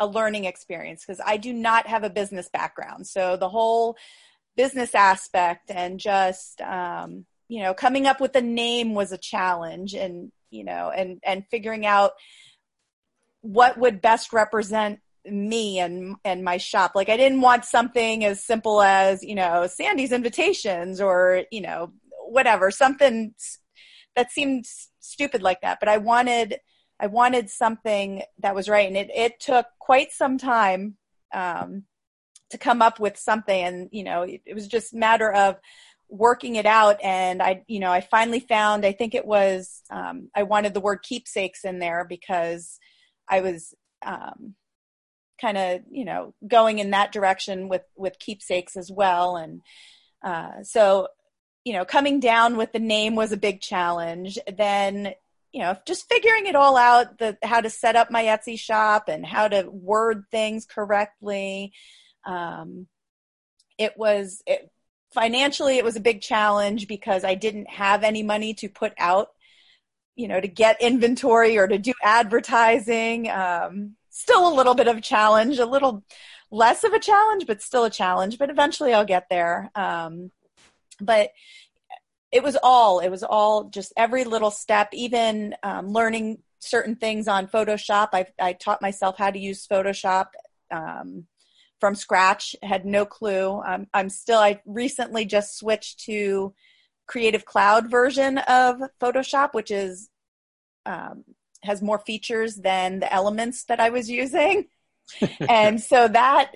a 0.00 0.06
learning 0.06 0.44
experience 0.44 1.04
because 1.04 1.20
I 1.24 1.36
do 1.36 1.52
not 1.52 1.86
have 1.86 2.02
a 2.02 2.10
business 2.10 2.48
background. 2.48 3.06
So 3.06 3.36
the 3.36 3.48
whole 3.48 3.96
business 4.56 4.94
aspect 4.94 5.70
and 5.70 6.00
just 6.00 6.60
um, 6.60 7.26
you 7.48 7.62
know 7.62 7.74
coming 7.74 8.06
up 8.06 8.20
with 8.20 8.34
a 8.36 8.40
name 8.40 8.94
was 8.94 9.12
a 9.12 9.18
challenge, 9.18 9.94
and 9.94 10.32
you 10.50 10.64
know, 10.64 10.90
and 10.90 11.20
and 11.24 11.44
figuring 11.50 11.84
out 11.84 12.12
what 13.42 13.76
would 13.76 14.00
best 14.00 14.32
represent 14.32 15.00
me 15.26 15.78
and 15.78 16.16
and 16.24 16.44
my 16.44 16.56
shop. 16.56 16.92
Like 16.94 17.08
i 17.08 17.16
didn't 17.16 17.40
want 17.40 17.64
something 17.64 18.24
as 18.24 18.44
simple 18.44 18.82
as 18.82 19.22
you 19.22 19.34
know 19.34 19.66
sandy's 19.66 20.12
invitations 20.12 21.00
or 21.00 21.44
you 21.50 21.60
know 21.60 21.92
whatever 22.26 22.70
something 22.70 23.34
that 24.16 24.30
seemed 24.30 24.66
stupid 25.00 25.42
like 25.42 25.60
that. 25.62 25.78
But 25.80 25.88
i 25.88 25.98
wanted 25.98 26.58
i 27.00 27.06
wanted 27.06 27.50
something 27.50 28.22
that 28.40 28.54
was 28.54 28.68
right. 28.68 28.88
And 28.88 28.96
it, 28.96 29.10
it 29.14 29.40
took 29.40 29.66
quite 29.78 30.12
some 30.12 30.38
time 30.38 30.96
um, 31.32 31.84
to 32.50 32.58
come 32.58 32.82
up 32.82 33.00
with 33.00 33.16
something. 33.16 33.64
And 33.64 33.88
you 33.92 34.04
know 34.04 34.22
it, 34.22 34.42
it 34.46 34.54
was 34.54 34.68
just 34.68 34.94
a 34.94 34.98
matter 34.98 35.32
of 35.32 35.56
working 36.08 36.56
it 36.56 36.66
out. 36.66 37.02
And 37.02 37.42
i 37.42 37.64
you 37.66 37.80
know 37.80 37.90
i 37.90 38.00
finally 38.00 38.40
found 38.40 38.84
i 38.84 38.92
think 38.92 39.14
it 39.14 39.26
was 39.26 39.82
um, 39.90 40.30
i 40.34 40.42
wanted 40.42 40.74
the 40.74 40.80
word 40.80 41.02
keepsakes 41.02 41.64
in 41.64 41.78
there 41.78 42.04
because 42.08 42.78
i 43.28 43.40
was 43.40 43.74
um, 44.04 44.54
kind 45.44 45.58
of 45.58 45.80
you 45.90 46.04
know 46.04 46.34
going 46.46 46.78
in 46.78 46.90
that 46.90 47.12
direction 47.12 47.68
with 47.68 47.82
with 47.96 48.18
keepsakes 48.18 48.76
as 48.76 48.90
well. 48.90 49.36
And 49.36 49.62
uh, 50.22 50.62
so 50.62 51.08
you 51.64 51.72
know 51.72 51.84
coming 51.84 52.20
down 52.20 52.56
with 52.56 52.72
the 52.72 52.78
name 52.78 53.14
was 53.14 53.32
a 53.32 53.36
big 53.36 53.60
challenge. 53.60 54.38
Then 54.56 55.14
you 55.52 55.60
know 55.60 55.76
just 55.86 56.08
figuring 56.08 56.46
it 56.46 56.56
all 56.56 56.76
out 56.76 57.18
the 57.18 57.36
how 57.42 57.60
to 57.60 57.70
set 57.70 57.96
up 57.96 58.10
my 58.10 58.24
etsy 58.24 58.58
shop 58.58 59.08
and 59.08 59.24
how 59.24 59.48
to 59.48 59.68
word 59.70 60.24
things 60.30 60.66
correctly 60.66 61.72
um, 62.24 62.86
it 63.78 63.96
was 63.96 64.42
it, 64.46 64.70
financially 65.12 65.78
it 65.78 65.84
was 65.84 65.94
a 65.94 66.00
big 66.00 66.20
challenge 66.20 66.88
because 66.88 67.22
i 67.22 67.36
didn't 67.36 67.70
have 67.70 68.02
any 68.02 68.24
money 68.24 68.52
to 68.52 68.68
put 68.68 68.92
out 68.98 69.28
you 70.16 70.28
know 70.28 70.40
to 70.40 70.48
get 70.48 70.80
inventory 70.80 71.58
or 71.58 71.66
to 71.66 71.78
do 71.78 71.92
advertising. 72.02 73.30
Um, 73.30 73.96
still 74.14 74.48
a 74.48 74.54
little 74.54 74.74
bit 74.74 74.86
of 74.86 75.02
challenge, 75.02 75.58
a 75.58 75.66
little 75.66 76.04
less 76.50 76.84
of 76.84 76.92
a 76.92 77.00
challenge, 77.00 77.46
but 77.46 77.60
still 77.60 77.84
a 77.84 77.90
challenge. 77.90 78.38
But 78.38 78.48
eventually 78.48 78.94
I'll 78.94 79.04
get 79.04 79.26
there. 79.28 79.72
Um, 79.74 80.30
but 81.00 81.30
it 82.30 82.42
was 82.42 82.56
all, 82.62 83.00
it 83.00 83.10
was 83.10 83.24
all 83.24 83.64
just 83.64 83.92
every 83.96 84.22
little 84.22 84.52
step, 84.52 84.88
even 84.92 85.56
um, 85.64 85.88
learning 85.88 86.38
certain 86.60 86.94
things 86.94 87.26
on 87.26 87.48
Photoshop. 87.48 88.10
I, 88.12 88.26
I 88.40 88.52
taught 88.52 88.80
myself 88.80 89.18
how 89.18 89.30
to 89.30 89.38
use 89.38 89.66
Photoshop 89.66 90.26
um, 90.70 91.26
from 91.80 91.96
scratch, 91.96 92.54
had 92.62 92.86
no 92.86 93.04
clue. 93.04 93.60
Um, 93.66 93.88
I'm 93.92 94.08
still, 94.08 94.38
I 94.38 94.60
recently 94.64 95.24
just 95.24 95.58
switched 95.58 96.04
to 96.04 96.54
Creative 97.06 97.44
Cloud 97.44 97.90
version 97.90 98.38
of 98.38 98.80
Photoshop, 99.00 99.54
which 99.54 99.72
is 99.72 100.08
um, 100.86 101.24
has 101.64 101.82
more 101.82 101.98
features 101.98 102.56
than 102.56 103.00
the 103.00 103.12
elements 103.12 103.64
that 103.64 103.80
I 103.80 103.90
was 103.90 104.10
using. 104.10 104.66
and 105.48 105.82
so 105.82 106.08
that 106.08 106.52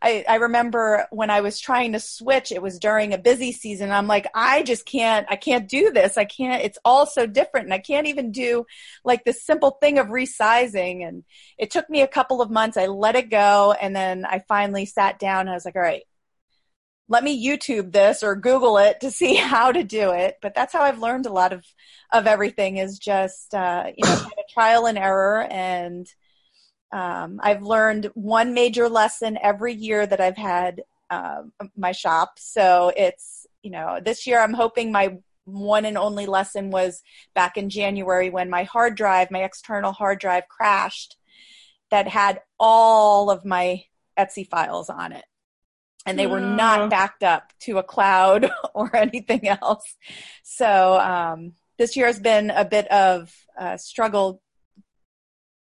I, 0.00 0.24
I 0.28 0.36
remember 0.36 1.06
when 1.10 1.30
I 1.30 1.40
was 1.40 1.60
trying 1.60 1.92
to 1.92 2.00
switch, 2.00 2.50
it 2.50 2.60
was 2.60 2.78
during 2.78 3.14
a 3.14 3.18
busy 3.18 3.52
season. 3.52 3.92
I'm 3.92 4.08
like, 4.08 4.26
I 4.34 4.62
just 4.64 4.84
can't, 4.84 5.26
I 5.30 5.36
can't 5.36 5.68
do 5.68 5.92
this. 5.92 6.18
I 6.18 6.24
can't, 6.24 6.64
it's 6.64 6.78
all 6.84 7.06
so 7.06 7.26
different. 7.26 7.66
And 7.66 7.74
I 7.74 7.78
can't 7.78 8.08
even 8.08 8.32
do 8.32 8.66
like 9.04 9.24
the 9.24 9.32
simple 9.32 9.78
thing 9.80 9.98
of 9.98 10.08
resizing. 10.08 11.06
And 11.06 11.24
it 11.58 11.70
took 11.70 11.88
me 11.88 12.02
a 12.02 12.08
couple 12.08 12.42
of 12.42 12.50
months. 12.50 12.76
I 12.76 12.86
let 12.86 13.14
it 13.14 13.30
go. 13.30 13.74
And 13.80 13.94
then 13.94 14.24
I 14.24 14.40
finally 14.48 14.86
sat 14.86 15.18
down 15.18 15.42
and 15.42 15.50
I 15.50 15.54
was 15.54 15.64
like, 15.64 15.76
all 15.76 15.82
right, 15.82 16.02
let 17.08 17.24
me 17.24 17.44
YouTube 17.44 17.92
this 17.92 18.22
or 18.22 18.36
Google 18.36 18.78
it 18.78 19.00
to 19.00 19.10
see 19.10 19.34
how 19.52 19.72
to 19.72 19.82
do 19.82 20.10
it. 20.10 20.38
But 20.40 20.54
that's 20.54 20.72
how 20.72 20.82
I've 20.82 21.00
learned 21.00 21.26
a 21.26 21.32
lot 21.32 21.52
of 21.52 21.64
of 22.12 22.26
everything 22.26 22.76
is 22.76 22.98
just 22.98 23.54
uh, 23.54 23.84
you 23.96 24.04
know 24.04 24.16
kind 24.16 24.32
of 24.38 24.48
trial 24.52 24.86
and 24.86 24.98
error. 24.98 25.46
And 25.50 26.06
um, 26.92 27.40
I've 27.42 27.62
learned 27.62 28.10
one 28.14 28.54
major 28.54 28.88
lesson 28.88 29.38
every 29.42 29.74
year 29.74 30.06
that 30.06 30.20
I've 30.20 30.36
had 30.36 30.82
uh, 31.10 31.42
my 31.76 31.92
shop. 31.92 32.38
So 32.38 32.92
it's 32.96 33.46
you 33.62 33.70
know 33.70 34.00
this 34.02 34.26
year 34.26 34.40
I'm 34.40 34.54
hoping 34.54 34.92
my 34.92 35.18
one 35.44 35.84
and 35.84 35.98
only 35.98 36.26
lesson 36.26 36.70
was 36.70 37.02
back 37.34 37.56
in 37.56 37.68
January 37.68 38.30
when 38.30 38.48
my 38.48 38.62
hard 38.62 38.96
drive, 38.96 39.30
my 39.30 39.42
external 39.42 39.92
hard 39.92 40.20
drive 40.20 40.46
crashed 40.48 41.16
that 41.90 42.06
had 42.06 42.40
all 42.60 43.28
of 43.28 43.44
my 43.44 43.82
Etsy 44.16 44.48
files 44.48 44.88
on 44.88 45.12
it 45.12 45.24
and 46.06 46.18
they 46.18 46.26
were 46.26 46.40
not 46.40 46.90
backed 46.90 47.22
up 47.22 47.52
to 47.60 47.78
a 47.78 47.82
cloud 47.82 48.50
or 48.74 48.94
anything 48.94 49.48
else. 49.48 49.96
So 50.42 50.98
um, 50.98 51.52
this 51.78 51.96
year 51.96 52.06
has 52.06 52.20
been 52.20 52.50
a 52.50 52.64
bit 52.64 52.88
of 52.88 53.34
a 53.56 53.78
struggle, 53.78 54.42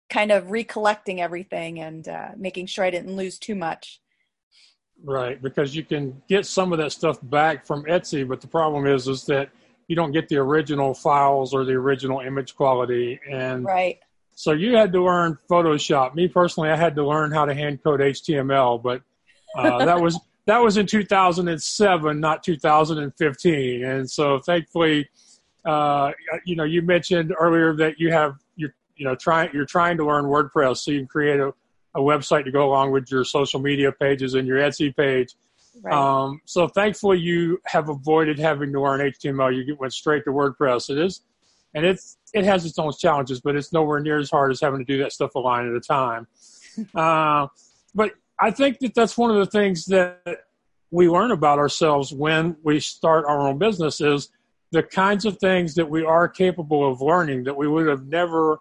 kind 0.09 0.31
of 0.31 0.51
recollecting 0.51 1.21
everything 1.21 1.79
and 1.79 2.07
uh, 2.07 2.29
making 2.37 2.65
sure 2.67 2.83
I 2.83 2.89
didn't 2.89 3.15
lose 3.15 3.37
too 3.37 3.55
much. 3.55 3.99
Right, 5.03 5.41
because 5.41 5.75
you 5.75 5.83
can 5.83 6.21
get 6.29 6.45
some 6.45 6.71
of 6.73 6.77
that 6.77 6.91
stuff 6.91 7.17
back 7.23 7.65
from 7.65 7.85
Etsy, 7.85 8.27
but 8.27 8.39
the 8.39 8.47
problem 8.47 8.85
is 8.85 9.07
is 9.07 9.25
that 9.25 9.49
you 9.87 9.95
don't 9.95 10.11
get 10.11 10.29
the 10.29 10.37
original 10.37 10.93
files 10.93 11.55
or 11.55 11.65
the 11.65 11.73
original 11.73 12.19
image 12.19 12.55
quality, 12.55 13.19
and 13.29 13.65
right. 13.65 13.97
So 14.35 14.51
you 14.51 14.75
had 14.75 14.93
to 14.93 15.03
learn 15.03 15.37
Photoshop. 15.49 16.15
Me 16.15 16.27
personally, 16.27 16.69
I 16.69 16.75
had 16.75 16.95
to 16.95 17.05
learn 17.05 17.31
how 17.31 17.45
to 17.45 17.53
hand 17.53 17.83
code 17.83 17.99
HTML, 17.99 18.81
but 18.81 19.01
uh, 19.55 19.85
that 19.85 19.99
was 20.01 20.19
that 20.51 20.61
was 20.61 20.75
in 20.75 20.85
2007, 20.85 22.19
not 22.19 22.43
2015. 22.43 23.85
And 23.85 24.11
so 24.11 24.39
thankfully, 24.39 25.09
uh, 25.63 26.11
you 26.45 26.57
know, 26.57 26.65
you 26.65 26.81
mentioned 26.81 27.33
earlier 27.39 27.73
that 27.77 28.01
you 28.01 28.11
have 28.11 28.35
you're 28.57 28.73
you 28.97 29.05
know 29.05 29.15
trying 29.15 29.49
you're 29.53 29.65
trying 29.65 29.95
to 29.95 30.05
learn 30.05 30.25
WordPress 30.25 30.79
so 30.79 30.91
you 30.91 30.99
can 30.99 31.07
create 31.07 31.39
a, 31.39 31.53
a 31.95 32.01
website 32.01 32.43
to 32.43 32.51
go 32.51 32.67
along 32.67 32.91
with 32.91 33.09
your 33.09 33.23
social 33.23 33.61
media 33.61 33.93
pages 33.93 34.33
and 34.33 34.45
your 34.45 34.57
Etsy 34.57 34.93
page. 34.93 35.35
Right. 35.83 35.93
Um, 35.93 36.41
so 36.43 36.67
thankfully, 36.67 37.19
you 37.19 37.61
have 37.65 37.87
avoided 37.87 38.37
having 38.37 38.73
to 38.73 38.81
learn 38.81 38.99
HTML. 38.99 39.55
You 39.55 39.77
went 39.79 39.93
straight 39.93 40.25
to 40.25 40.31
WordPress. 40.31 40.89
It 40.89 40.97
is, 40.97 41.21
and 41.73 41.85
it's 41.85 42.17
it 42.33 42.43
has 42.43 42.65
its 42.65 42.77
own 42.77 42.91
challenges, 42.99 43.39
but 43.39 43.55
it's 43.55 43.71
nowhere 43.71 44.01
near 44.01 44.17
as 44.17 44.29
hard 44.29 44.51
as 44.51 44.59
having 44.59 44.79
to 44.79 44.85
do 44.85 44.97
that 44.97 45.13
stuff 45.13 45.33
a 45.35 45.39
line 45.39 45.69
at 45.69 45.73
a 45.73 45.79
time. 45.79 46.27
uh, 46.93 47.47
but 47.95 48.11
I 48.41 48.51
think 48.51 48.79
that 48.79 48.95
that's 48.95 49.17
one 49.17 49.29
of 49.29 49.37
the 49.37 49.45
things 49.45 49.85
that 49.85 50.45
we 50.89 51.07
learn 51.07 51.31
about 51.31 51.59
ourselves 51.59 52.11
when 52.11 52.57
we 52.63 52.79
start 52.79 53.25
our 53.27 53.47
own 53.47 53.59
business 53.59 54.01
is 54.01 54.29
the 54.71 54.81
kinds 54.83 55.25
of 55.25 55.37
things 55.37 55.75
that 55.75 55.89
we 55.89 56.03
are 56.03 56.27
capable 56.27 56.89
of 56.89 57.01
learning 57.01 57.43
that 57.43 57.55
we 57.55 57.67
would 57.67 57.87
have 57.87 58.05
never 58.07 58.59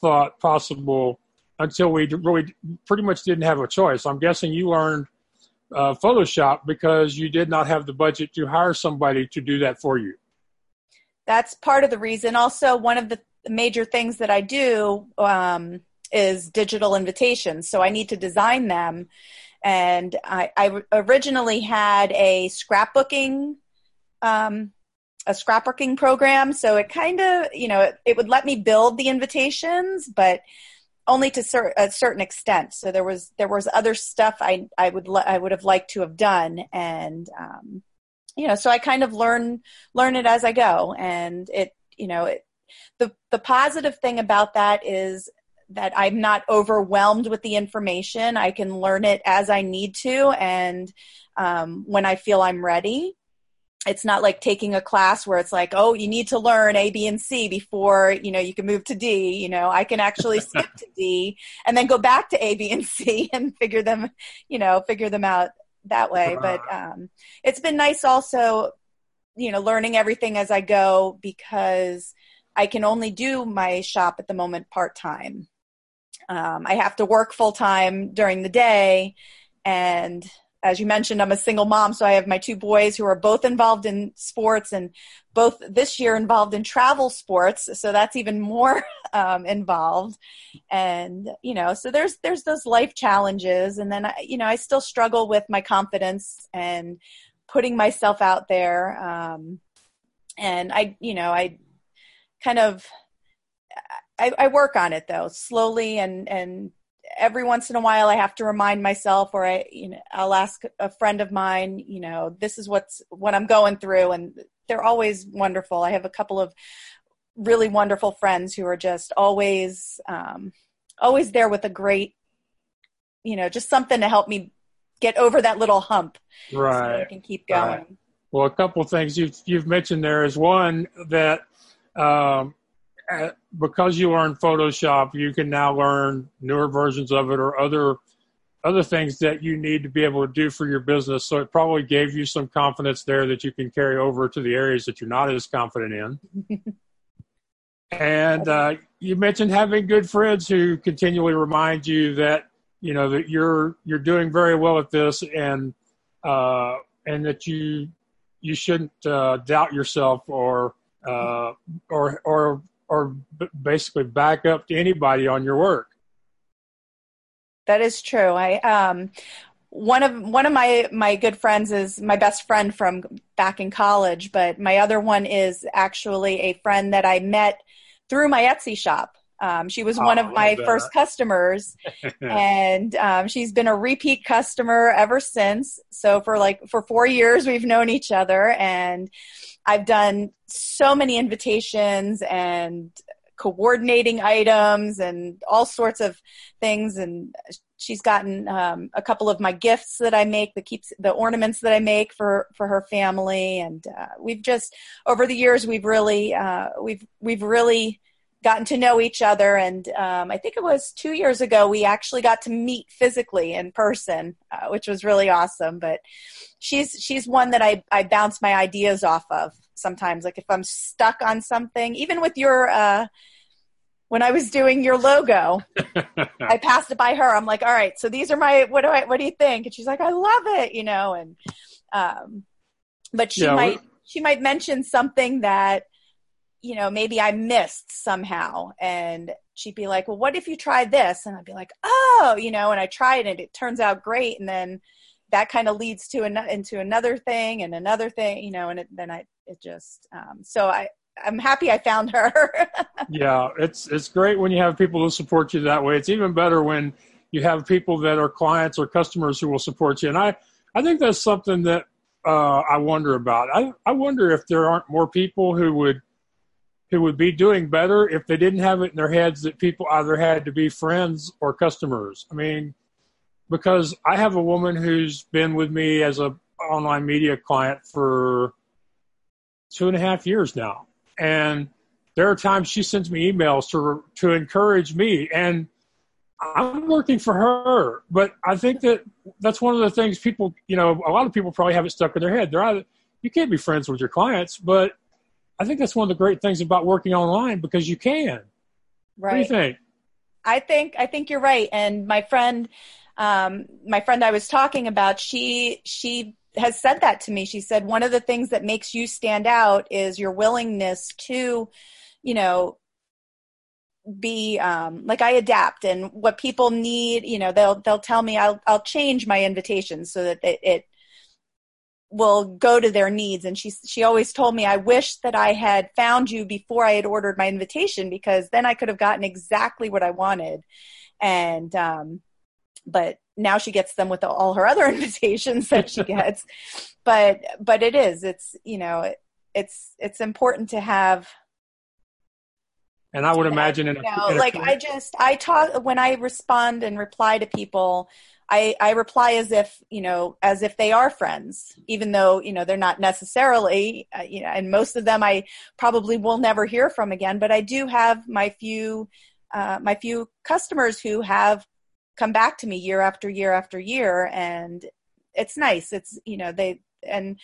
thought 0.00 0.38
possible 0.38 1.18
until 1.58 1.90
we 1.90 2.06
really 2.06 2.54
pretty 2.86 3.02
much 3.02 3.22
didn't 3.22 3.44
have 3.44 3.60
a 3.60 3.66
choice. 3.66 4.04
I'm 4.04 4.18
guessing 4.18 4.52
you 4.52 4.68
learned 4.68 5.06
uh, 5.74 5.94
Photoshop 5.94 6.60
because 6.66 7.16
you 7.16 7.28
did 7.28 7.48
not 7.48 7.66
have 7.66 7.86
the 7.86 7.92
budget 7.92 8.34
to 8.34 8.46
hire 8.46 8.74
somebody 8.74 9.26
to 9.28 9.40
do 9.40 9.60
that 9.60 9.80
for 9.80 9.96
you. 9.96 10.14
That's 11.26 11.54
part 11.54 11.84
of 11.84 11.90
the 11.90 11.98
reason. 11.98 12.36
Also, 12.36 12.76
one 12.76 12.98
of 12.98 13.08
the 13.08 13.20
major 13.48 13.84
things 13.84 14.18
that 14.18 14.30
I 14.30 14.40
do 14.40 15.06
um, 15.16 15.80
is 16.12 16.50
digital 16.50 16.94
invitations. 16.94 17.68
So 17.68 17.82
I 17.82 17.90
need 17.90 18.10
to 18.10 18.16
design 18.16 18.68
them. 18.68 19.08
And 19.64 20.16
I, 20.24 20.50
I 20.56 20.82
originally 20.92 21.60
had 21.60 22.12
a 22.12 22.48
scrapbooking, 22.48 23.56
um, 24.20 24.72
a 25.26 25.32
scrapbooking 25.32 25.96
program. 25.96 26.52
So 26.52 26.76
it 26.76 26.88
kind 26.88 27.20
of, 27.20 27.46
you 27.52 27.68
know, 27.68 27.80
it, 27.80 27.98
it, 28.04 28.16
would 28.16 28.28
let 28.28 28.44
me 28.44 28.56
build 28.56 28.98
the 28.98 29.08
invitations, 29.08 30.08
but 30.08 30.40
only 31.06 31.30
to 31.30 31.42
cer- 31.42 31.74
a 31.76 31.90
certain 31.90 32.20
extent. 32.20 32.74
So 32.74 32.92
there 32.92 33.04
was 33.04 33.32
there 33.38 33.48
was 33.48 33.68
other 33.72 33.94
stuff 33.94 34.36
I 34.40 34.68
I 34.78 34.90
would 34.90 35.08
I 35.08 35.38
would 35.38 35.52
have 35.52 35.64
liked 35.64 35.90
to 35.90 36.00
have 36.00 36.16
done, 36.16 36.64
and 36.72 37.28
um, 37.38 37.82
you 38.36 38.46
know, 38.46 38.54
so 38.54 38.70
I 38.70 38.78
kind 38.78 39.02
of 39.02 39.12
learn 39.12 39.60
learn 39.94 40.16
it 40.16 40.26
as 40.26 40.44
I 40.44 40.52
go, 40.52 40.94
and 40.96 41.48
it 41.52 41.74
you 41.96 42.06
know 42.06 42.26
it, 42.26 42.44
the 42.98 43.12
the 43.30 43.38
positive 43.38 43.98
thing 43.98 44.18
about 44.18 44.54
that 44.54 44.86
is 44.86 45.28
that 45.74 45.92
I'm 45.96 46.20
not 46.20 46.42
overwhelmed 46.48 47.26
with 47.26 47.42
the 47.42 47.56
information. 47.56 48.36
I 48.36 48.50
can 48.50 48.76
learn 48.76 49.04
it 49.04 49.22
as 49.24 49.50
I 49.50 49.62
need 49.62 49.94
to, 49.96 50.30
and 50.30 50.92
um, 51.36 51.84
when 51.86 52.04
I 52.04 52.16
feel 52.16 52.42
I'm 52.42 52.64
ready. 52.64 53.16
It's 53.84 54.04
not 54.04 54.22
like 54.22 54.40
taking 54.40 54.76
a 54.76 54.80
class 54.80 55.26
where 55.26 55.40
it's 55.40 55.50
like, 55.50 55.72
oh, 55.74 55.94
you 55.94 56.06
need 56.06 56.28
to 56.28 56.38
learn 56.38 56.76
A, 56.76 56.92
B, 56.92 57.08
and 57.08 57.20
C 57.20 57.48
before 57.48 58.12
you 58.12 58.30
know 58.30 58.38
you 58.38 58.54
can 58.54 58.64
move 58.64 58.84
to 58.84 58.94
D. 58.94 59.34
You 59.34 59.48
know, 59.48 59.68
I 59.70 59.82
can 59.82 59.98
actually 59.98 60.38
skip 60.48 60.72
to 60.76 60.86
D 60.96 61.36
and 61.66 61.76
then 61.76 61.88
go 61.88 61.98
back 61.98 62.30
to 62.30 62.44
A, 62.44 62.54
B, 62.54 62.70
and 62.70 62.84
C 62.84 63.28
and 63.32 63.56
figure 63.58 63.82
them, 63.82 64.10
you 64.48 64.60
know, 64.60 64.84
figure 64.86 65.10
them 65.10 65.24
out 65.24 65.50
that 65.86 66.12
way. 66.12 66.36
But 66.40 66.60
um, 66.72 67.10
it's 67.42 67.60
been 67.60 67.76
nice 67.76 68.04
also, 68.04 68.70
you 69.34 69.50
know, 69.50 69.60
learning 69.60 69.96
everything 69.96 70.38
as 70.38 70.50
I 70.52 70.60
go 70.60 71.18
because 71.20 72.14
I 72.54 72.66
can 72.66 72.84
only 72.84 73.10
do 73.10 73.44
my 73.44 73.80
shop 73.80 74.16
at 74.18 74.28
the 74.28 74.34
moment 74.34 74.70
part 74.70 74.94
time. 74.94 75.48
Um, 76.32 76.66
I 76.66 76.76
have 76.76 76.96
to 76.96 77.04
work 77.04 77.34
full 77.34 77.52
time 77.52 78.14
during 78.14 78.42
the 78.42 78.48
day. 78.48 79.14
And 79.66 80.24
as 80.62 80.80
you 80.80 80.86
mentioned, 80.86 81.20
I'm 81.20 81.32
a 81.32 81.36
single 81.36 81.66
mom, 81.66 81.92
so 81.92 82.06
I 82.06 82.12
have 82.12 82.26
my 82.26 82.38
two 82.38 82.56
boys 82.56 82.96
who 82.96 83.04
are 83.04 83.18
both 83.18 83.44
involved 83.44 83.84
in 83.84 84.12
sports 84.14 84.72
and 84.72 84.90
both 85.34 85.58
this 85.68 86.00
year 86.00 86.16
involved 86.16 86.54
in 86.54 86.62
travel 86.64 87.10
sports. 87.10 87.68
So 87.78 87.92
that's 87.92 88.16
even 88.16 88.40
more 88.40 88.82
um, 89.12 89.44
involved. 89.44 90.16
And, 90.70 91.28
you 91.42 91.52
know, 91.52 91.74
so 91.74 91.90
there's, 91.90 92.16
there's 92.22 92.44
those 92.44 92.64
life 92.64 92.94
challenges. 92.94 93.76
And 93.76 93.92
then, 93.92 94.06
I, 94.06 94.14
you 94.26 94.38
know, 94.38 94.46
I 94.46 94.56
still 94.56 94.80
struggle 94.80 95.28
with 95.28 95.44
my 95.50 95.60
confidence 95.60 96.48
and 96.54 96.98
putting 97.46 97.76
myself 97.76 98.22
out 98.22 98.48
there. 98.48 98.98
Um, 98.98 99.60
and 100.38 100.72
I, 100.72 100.96
you 100.98 101.12
know, 101.12 101.30
I 101.30 101.58
kind 102.42 102.58
of, 102.58 102.86
I, 104.22 104.32
I 104.38 104.48
work 104.48 104.76
on 104.76 104.92
it 104.92 105.06
though, 105.08 105.28
slowly 105.28 105.98
and 105.98 106.28
and 106.28 106.70
every 107.18 107.42
once 107.42 107.68
in 107.70 107.76
a 107.76 107.80
while 107.80 108.08
I 108.08 108.14
have 108.14 108.34
to 108.36 108.44
remind 108.44 108.82
myself 108.82 109.30
or 109.34 109.44
I 109.44 109.64
you 109.72 109.88
know 109.90 110.00
I'll 110.12 110.34
ask 110.34 110.62
a 110.78 110.88
friend 110.88 111.20
of 111.20 111.32
mine, 111.32 111.80
you 111.80 112.00
know, 112.00 112.36
this 112.38 112.56
is 112.56 112.68
what's 112.68 113.02
what 113.10 113.34
I'm 113.34 113.46
going 113.46 113.78
through 113.78 114.12
and 114.12 114.34
they're 114.68 114.82
always 114.82 115.26
wonderful. 115.26 115.82
I 115.82 115.90
have 115.90 116.04
a 116.04 116.10
couple 116.10 116.40
of 116.40 116.54
really 117.36 117.68
wonderful 117.68 118.12
friends 118.12 118.54
who 118.54 118.64
are 118.66 118.76
just 118.76 119.12
always 119.16 120.00
um, 120.08 120.52
always 121.00 121.32
there 121.32 121.48
with 121.48 121.64
a 121.64 121.68
great 121.68 122.14
you 123.24 123.36
know, 123.36 123.48
just 123.48 123.68
something 123.68 124.00
to 124.00 124.08
help 124.08 124.28
me 124.28 124.52
get 125.00 125.16
over 125.16 125.42
that 125.42 125.58
little 125.58 125.80
hump. 125.80 126.18
Right. 126.52 126.96
So 126.96 127.02
I 127.02 127.04
can 127.08 127.20
keep 127.20 127.46
going. 127.46 127.68
Right. 127.68 127.86
Well, 128.30 128.46
a 128.46 128.50
couple 128.50 128.82
of 128.82 128.88
things 128.88 129.18
you've 129.18 129.36
you've 129.46 129.66
mentioned 129.66 130.02
there 130.02 130.24
is 130.24 130.38
one 130.38 130.88
that 131.08 131.42
um, 131.96 132.54
because 133.58 133.98
you 133.98 134.10
learn 134.10 134.34
Photoshop, 134.36 135.14
you 135.14 135.32
can 135.32 135.50
now 135.50 135.76
learn 135.76 136.28
newer 136.40 136.68
versions 136.68 137.12
of 137.12 137.30
it 137.30 137.38
or 137.38 137.58
other 137.58 137.96
other 138.64 138.82
things 138.82 139.18
that 139.18 139.42
you 139.42 139.56
need 139.56 139.82
to 139.82 139.88
be 139.88 140.04
able 140.04 140.24
to 140.24 140.32
do 140.32 140.48
for 140.48 140.68
your 140.68 140.78
business. 140.78 141.24
So 141.24 141.38
it 141.38 141.50
probably 141.50 141.82
gave 141.82 142.14
you 142.14 142.24
some 142.24 142.46
confidence 142.46 143.02
there 143.02 143.26
that 143.26 143.42
you 143.42 143.50
can 143.50 143.70
carry 143.70 143.96
over 143.96 144.28
to 144.28 144.40
the 144.40 144.54
areas 144.54 144.84
that 144.84 145.00
you're 145.00 145.10
not 145.10 145.30
as 145.30 145.48
confident 145.48 146.20
in. 146.48 146.74
and 147.90 148.46
uh, 148.46 148.74
you 149.00 149.16
mentioned 149.16 149.50
having 149.50 149.86
good 149.86 150.08
friends 150.08 150.46
who 150.46 150.76
continually 150.76 151.34
remind 151.34 151.86
you 151.86 152.14
that 152.14 152.44
you 152.80 152.94
know 152.94 153.08
that 153.08 153.28
you're 153.28 153.76
you're 153.84 153.98
doing 153.98 154.30
very 154.30 154.54
well 154.54 154.78
at 154.78 154.90
this 154.90 155.22
and 155.22 155.74
uh, 156.24 156.76
and 157.06 157.24
that 157.24 157.46
you 157.46 157.88
you 158.40 158.54
shouldn't 158.54 158.92
uh, 159.06 159.38
doubt 159.38 159.72
yourself 159.72 160.22
or 160.26 160.74
uh, 161.06 161.52
or 161.90 162.20
or 162.24 162.62
or 162.92 163.16
basically 163.62 164.04
back 164.04 164.44
up 164.44 164.66
to 164.66 164.74
anybody 164.74 165.26
on 165.26 165.42
your 165.42 165.56
work. 165.56 165.86
That 167.66 167.80
is 167.80 168.02
true. 168.02 168.34
I 168.34 168.56
um 168.58 169.10
one 169.70 170.02
of 170.02 170.20
one 170.20 170.44
of 170.44 170.52
my 170.52 170.90
my 170.92 171.16
good 171.16 171.38
friends 171.38 171.72
is 171.72 172.02
my 172.02 172.16
best 172.16 172.46
friend 172.46 172.74
from 172.74 173.02
back 173.34 173.60
in 173.60 173.70
college, 173.70 174.30
but 174.30 174.60
my 174.60 174.76
other 174.76 175.00
one 175.00 175.24
is 175.24 175.66
actually 175.72 176.42
a 176.42 176.60
friend 176.62 176.92
that 176.92 177.06
I 177.06 177.20
met 177.20 177.62
through 178.10 178.28
my 178.28 178.42
Etsy 178.42 178.76
shop. 178.76 179.16
Um, 179.42 179.68
she 179.68 179.82
was 179.82 179.98
oh, 179.98 180.04
one 180.04 180.18
of 180.18 180.32
my 180.32 180.54
first 180.64 180.92
customers, 180.92 181.76
and 182.20 182.94
um, 182.94 183.26
she's 183.26 183.52
been 183.52 183.66
a 183.66 183.76
repeat 183.76 184.24
customer 184.24 184.94
ever 184.96 185.18
since. 185.18 185.80
So 185.90 186.20
for 186.20 186.38
like 186.38 186.68
for 186.68 186.82
four 186.82 187.06
years, 187.06 187.44
we've 187.44 187.64
known 187.64 187.90
each 187.90 188.12
other, 188.12 188.50
and 188.50 189.10
I've 189.66 189.84
done 189.84 190.30
so 190.46 190.94
many 190.94 191.18
invitations 191.18 192.22
and 192.22 192.92
coordinating 193.36 194.20
items 194.20 195.00
and 195.00 195.42
all 195.50 195.66
sorts 195.66 196.00
of 196.00 196.20
things. 196.60 196.96
And 196.96 197.34
she's 197.78 198.00
gotten 198.00 198.46
um, 198.46 198.90
a 198.94 199.02
couple 199.02 199.28
of 199.28 199.40
my 199.40 199.50
gifts 199.50 199.98
that 199.98 200.14
I 200.14 200.24
make 200.24 200.54
the 200.54 200.62
keeps 200.62 200.92
the 201.00 201.10
ornaments 201.10 201.60
that 201.62 201.72
I 201.72 201.80
make 201.80 202.12
for 202.14 202.46
for 202.54 202.68
her 202.68 202.86
family. 202.88 203.58
And 203.58 203.84
uh, 203.98 204.06
we've 204.20 204.42
just 204.42 204.72
over 205.04 205.26
the 205.26 205.34
years 205.34 205.66
we've 205.66 205.84
really 205.84 206.32
uh, 206.32 206.68
we've 206.80 207.04
we've 207.20 207.42
really 207.42 208.00
gotten 208.42 208.64
to 208.66 208.76
know 208.76 209.00
each 209.00 209.22
other 209.22 209.56
and 209.56 209.88
um, 209.90 210.30
I 210.30 210.38
think 210.38 210.56
it 210.56 210.62
was 210.62 210.92
two 210.92 211.12
years 211.12 211.40
ago 211.40 211.68
we 211.68 211.84
actually 211.84 212.22
got 212.22 212.42
to 212.42 212.50
meet 212.50 212.86
physically 212.90 213.54
in 213.54 213.72
person 213.72 214.36
uh, 214.50 214.68
which 214.68 214.88
was 214.88 215.04
really 215.04 215.30
awesome 215.30 215.78
but 215.78 216.00
she's 216.58 216.92
she's 217.00 217.26
one 217.26 217.50
that 217.50 217.62
I, 217.62 217.82
I 217.90 218.02
bounce 218.02 218.42
my 218.42 218.54
ideas 218.54 219.04
off 219.04 219.24
of 219.30 219.52
sometimes 219.74 220.24
like 220.24 220.38
if 220.38 220.44
I'm 220.48 220.64
stuck 220.64 221.16
on 221.22 221.40
something 221.40 221.94
even 221.94 222.20
with 222.20 222.36
your 222.36 222.68
uh, 222.68 223.06
when 224.12 224.20
I 224.20 224.30
was 224.30 224.50
doing 224.50 224.84
your 224.84 224.98
logo, 224.98 225.60
I 226.38 226.58
passed 226.58 226.90
it 226.90 226.98
by 226.98 227.14
her. 227.14 227.34
I'm 227.34 227.46
like, 227.46 227.62
all 227.62 227.72
right, 227.72 227.98
so 227.98 228.10
these 228.10 228.30
are 228.30 228.36
my, 228.36 228.66
what 228.68 228.82
do 228.82 228.88
I, 228.88 229.06
what 229.06 229.16
do 229.18 229.24
you 229.24 229.30
think? 229.30 229.64
And 229.64 229.74
she's 229.74 229.86
like, 229.86 230.02
I 230.02 230.10
love 230.10 230.42
it, 230.60 230.74
you 230.74 230.84
know, 230.84 231.14
and, 231.14 231.34
um, 231.94 232.42
but 233.14 233.32
she 233.32 233.44
yeah, 233.44 233.54
might, 233.54 233.80
she 234.04 234.20
might 234.20 234.42
mention 234.42 234.84
something 234.84 235.40
that, 235.40 235.84
you 236.62 236.76
know, 236.76 236.90
maybe 236.90 237.20
I 237.20 237.32
missed 237.32 237.90
somehow. 237.90 238.70
And 238.80 239.32
she'd 239.54 239.74
be 239.74 239.88
like, 239.88 240.08
well, 240.08 240.16
what 240.16 240.36
if 240.36 240.46
you 240.46 240.56
try 240.56 240.84
this? 240.84 241.26
And 241.26 241.36
I'd 241.36 241.44
be 241.44 241.52
like, 241.52 241.72
oh, 241.84 242.36
you 242.38 242.50
know, 242.50 242.70
and 242.70 242.80
I 242.80 242.86
tried 242.86 243.26
and 243.26 243.40
it 243.40 243.52
turns 243.52 243.80
out 243.80 244.02
great. 244.02 244.38
And 244.38 244.48
then 244.48 244.80
that 245.30 245.48
kind 245.48 245.68
of 245.68 245.76
leads 245.76 246.08
to 246.08 246.22
an, 246.22 246.36
into 246.36 246.78
another 246.78 247.18
thing 247.18 247.62
and 247.62 247.74
another 247.74 248.08
thing, 248.08 248.44
you 248.44 248.52
know, 248.52 248.68
and 248.68 248.80
it, 248.80 248.88
then 248.92 249.10
I, 249.10 249.24
it 249.46 249.60
just, 249.60 250.06
um, 250.12 250.40
so 250.42 250.68
I, 250.68 250.88
I'm 251.24 251.38
happy 251.38 251.70
I 251.70 251.78
found 251.78 252.10
her. 252.12 252.32
yeah, 253.10 253.50
it's 253.58 253.86
it's 253.88 254.08
great 254.08 254.38
when 254.38 254.50
you 254.50 254.62
have 254.62 254.78
people 254.78 255.02
who 255.02 255.10
support 255.10 255.52
you 255.52 255.60
that 255.60 255.84
way. 255.84 255.96
It's 255.96 256.08
even 256.08 256.32
better 256.32 256.62
when 256.62 256.94
you 257.32 257.42
have 257.42 257.66
people 257.66 257.98
that 257.98 258.18
are 258.18 258.30
clients 258.30 258.78
or 258.78 258.86
customers 258.86 259.38
who 259.38 259.48
will 259.48 259.58
support 259.58 260.02
you. 260.02 260.08
And 260.08 260.16
I 260.16 260.34
I 260.74 260.82
think 260.82 261.00
that's 261.00 261.22
something 261.22 261.62
that 261.64 261.84
uh, 262.26 262.60
I 262.60 262.78
wonder 262.78 263.14
about. 263.14 263.48
I 263.52 263.72
I 263.84 263.92
wonder 263.92 264.30
if 264.30 264.46
there 264.46 264.70
aren't 264.70 264.88
more 264.88 265.06
people 265.06 265.54
who 265.54 265.74
would 265.74 266.00
who 266.92 267.00
would 267.00 267.16
be 267.16 267.32
doing 267.32 267.68
better 267.68 268.08
if 268.08 268.26
they 268.26 268.36
didn't 268.36 268.60
have 268.60 268.82
it 268.82 268.90
in 268.90 268.96
their 268.96 269.10
heads 269.10 269.42
that 269.42 269.58
people 269.58 269.86
either 269.90 270.14
had 270.14 270.44
to 270.44 270.52
be 270.52 270.68
friends 270.68 271.32
or 271.40 271.52
customers. 271.52 272.26
I 272.30 272.34
mean, 272.34 272.74
because 273.50 273.96
I 274.06 274.16
have 274.16 274.36
a 274.36 274.42
woman 274.42 274.76
who's 274.76 275.24
been 275.24 275.54
with 275.54 275.72
me 275.72 276.02
as 276.02 276.20
a 276.20 276.36
online 276.70 277.06
media 277.06 277.36
client 277.36 277.80
for 277.90 278.52
two 279.70 279.88
and 279.88 279.96
a 279.96 280.00
half 280.00 280.26
years 280.26 280.54
now 280.54 280.86
and 281.18 281.68
there 282.14 282.30
are 282.30 282.36
times 282.36 282.68
she 282.68 282.82
sends 282.82 283.10
me 283.10 283.32
emails 283.32 283.68
to 283.70 284.04
to 284.14 284.32
encourage 284.32 284.94
me 284.94 285.28
and 285.34 285.66
I'm 286.56 286.88
working 286.88 287.20
for 287.20 287.34
her, 287.34 288.02
but 288.10 288.32
I 288.44 288.56
think 288.56 288.80
that 288.80 289.04
that's 289.40 289.62
one 289.62 289.74
of 289.74 289.80
the 289.80 289.90
things 289.90 290.18
people, 290.18 290.52
you 290.66 290.76
know, 290.76 291.00
a 291.06 291.10
lot 291.10 291.24
of 291.24 291.32
people 291.32 291.52
probably 291.52 291.74
have 291.74 291.86
it 291.86 291.90
stuck 291.90 292.16
in 292.16 292.20
their 292.20 292.36
head. 292.36 292.50
They're 292.50 292.64
either, 292.64 292.84
you 293.22 293.30
can't 293.30 293.48
be 293.48 293.56
friends 293.56 293.88
with 293.88 294.00
your 294.00 294.08
clients, 294.08 294.58
but 294.58 294.94
I 295.62 295.64
think 295.64 295.78
that's 295.78 295.94
one 295.94 296.04
of 296.04 296.08
the 296.08 296.18
great 296.18 296.42
things 296.42 296.60
about 296.60 296.84
working 296.84 297.14
online 297.14 297.60
because 297.60 297.88
you 297.88 297.96
can. 297.96 298.40
Right. 299.16 299.30
What 299.30 299.32
do 299.32 299.38
you 299.38 299.44
think? 299.44 299.76
I 300.44 300.58
think 300.58 300.94
I 300.98 301.06
think 301.06 301.30
you're 301.30 301.40
right. 301.40 301.68
And 301.72 302.06
my 302.06 302.22
friend, 302.22 302.68
um, 303.16 303.66
my 303.86 304.00
friend 304.00 304.24
I 304.24 304.32
was 304.32 304.48
talking 304.48 304.88
about, 304.88 305.20
she 305.20 305.80
she 305.84 306.36
has 306.56 306.80
said 306.80 307.00
that 307.00 307.22
to 307.22 307.30
me. 307.32 307.44
She 307.44 307.60
said 307.60 307.86
one 307.86 308.02
of 308.02 308.10
the 308.10 308.20
things 308.20 308.50
that 308.50 308.64
makes 308.64 308.94
you 308.94 309.06
stand 309.06 309.46
out 309.46 309.86
is 309.90 310.18
your 310.18 310.32
willingness 310.32 311.08
to, 311.28 311.68
you 312.22 312.34
know, 312.34 312.78
be 314.18 314.58
um, 314.58 315.06
like 315.06 315.22
I 315.22 315.30
adapt 315.30 315.84
and 315.84 316.10
what 316.12 316.38
people 316.38 316.70
need. 316.70 317.24
You 317.24 317.38
know, 317.38 317.52
they'll 317.52 317.76
they'll 317.76 318.00
tell 318.00 318.22
me 318.22 318.36
I'll 318.36 318.60
I'll 318.66 318.82
change 318.82 319.26
my 319.26 319.44
invitations 319.44 320.12
so 320.12 320.24
that 320.24 320.40
it, 320.42 320.58
it 320.62 320.86
will 322.12 322.44
go 322.44 322.78
to 322.78 322.90
their 322.90 323.10
needs. 323.10 323.44
And 323.44 323.56
she 323.56 323.72
she 323.84 324.02
always 324.02 324.32
told 324.32 324.54
me 324.54 324.66
I 324.66 324.76
wish 324.76 325.16
that 325.16 325.34
I 325.34 325.52
had 325.52 325.90
found 325.96 326.30
you 326.30 326.44
before 326.44 326.84
I 326.84 326.92
had 326.92 327.06
ordered 327.06 327.38
my 327.38 327.48
invitation 327.48 328.10
because 328.10 328.48
then 328.50 328.66
I 328.66 328.74
could 328.74 328.88
have 328.88 328.98
gotten 328.98 329.24
exactly 329.24 329.90
what 329.90 330.02
I 330.02 330.10
wanted. 330.10 330.62
And 331.20 331.74
um, 331.74 332.20
but 332.86 333.18
now 333.36 333.58
she 333.58 333.72
gets 333.72 333.94
them 333.94 334.08
with 334.08 334.24
all 334.24 334.54
her 334.54 334.66
other 334.66 334.86
invitations 334.88 335.68
that 335.68 335.90
she 335.90 336.04
gets 336.04 336.44
but 337.04 337.40
but 337.60 337.82
it 337.82 337.94
is 337.94 338.24
it's 338.24 338.56
you 338.64 338.78
know 338.78 339.12
it's 339.54 339.94
it's 339.98 340.20
important 340.20 340.70
to 340.70 340.80
have 340.80 341.28
and 343.12 343.26
i 343.26 343.34
would 343.34 343.46
imagine 343.46 343.88
in 343.88 343.96
a, 343.96 344.00
you 344.00 344.16
know, 344.16 344.28
in 344.28 344.36
a 344.36 344.38
like 344.38 344.56
i 344.56 344.76
just 344.76 345.14
i 345.18 345.34
talk 345.34 345.84
when 345.84 345.98
i 345.98 346.14
respond 346.14 346.82
and 346.82 346.98
reply 346.98 347.38
to 347.38 347.46
people 347.46 348.08
I, 348.54 348.74
I 348.80 348.90
reply 348.90 349.32
as 349.32 349.50
if 349.50 349.82
you 349.88 350.02
know 350.02 350.36
as 350.42 350.62
if 350.62 350.76
they 350.76 350.92
are 350.92 351.08
friends 351.08 351.72
even 351.86 352.12
though 352.12 352.40
you 352.40 352.52
know 352.52 352.66
they're 352.66 352.76
not 352.76 353.00
necessarily 353.00 354.08
uh, 354.16 354.22
you 354.22 354.42
know 354.42 354.48
and 354.48 354.70
most 354.70 354.94
of 354.94 355.06
them 355.06 355.22
i 355.22 355.44
probably 355.78 356.18
will 356.18 356.38
never 356.38 356.66
hear 356.66 356.90
from 356.90 357.12
again 357.12 357.38
but 357.38 357.50
i 357.50 357.62
do 357.62 357.86
have 357.86 358.28
my 358.28 358.50
few 358.50 359.08
uh, 359.54 359.78
my 359.82 359.94
few 359.94 360.28
customers 360.44 361.00
who 361.00 361.22
have 361.22 361.66
come 362.16 362.32
back 362.32 362.58
to 362.58 362.66
me 362.66 362.76
year 362.76 363.00
after 363.00 363.28
year 363.28 363.52
after 363.52 363.80
year 363.80 364.28
and 364.32 364.84
it's 365.34 365.56
nice. 365.56 365.92
It's 365.92 366.18
you 366.24 366.36
know 366.36 366.52
they 366.52 366.80
and 367.02 367.38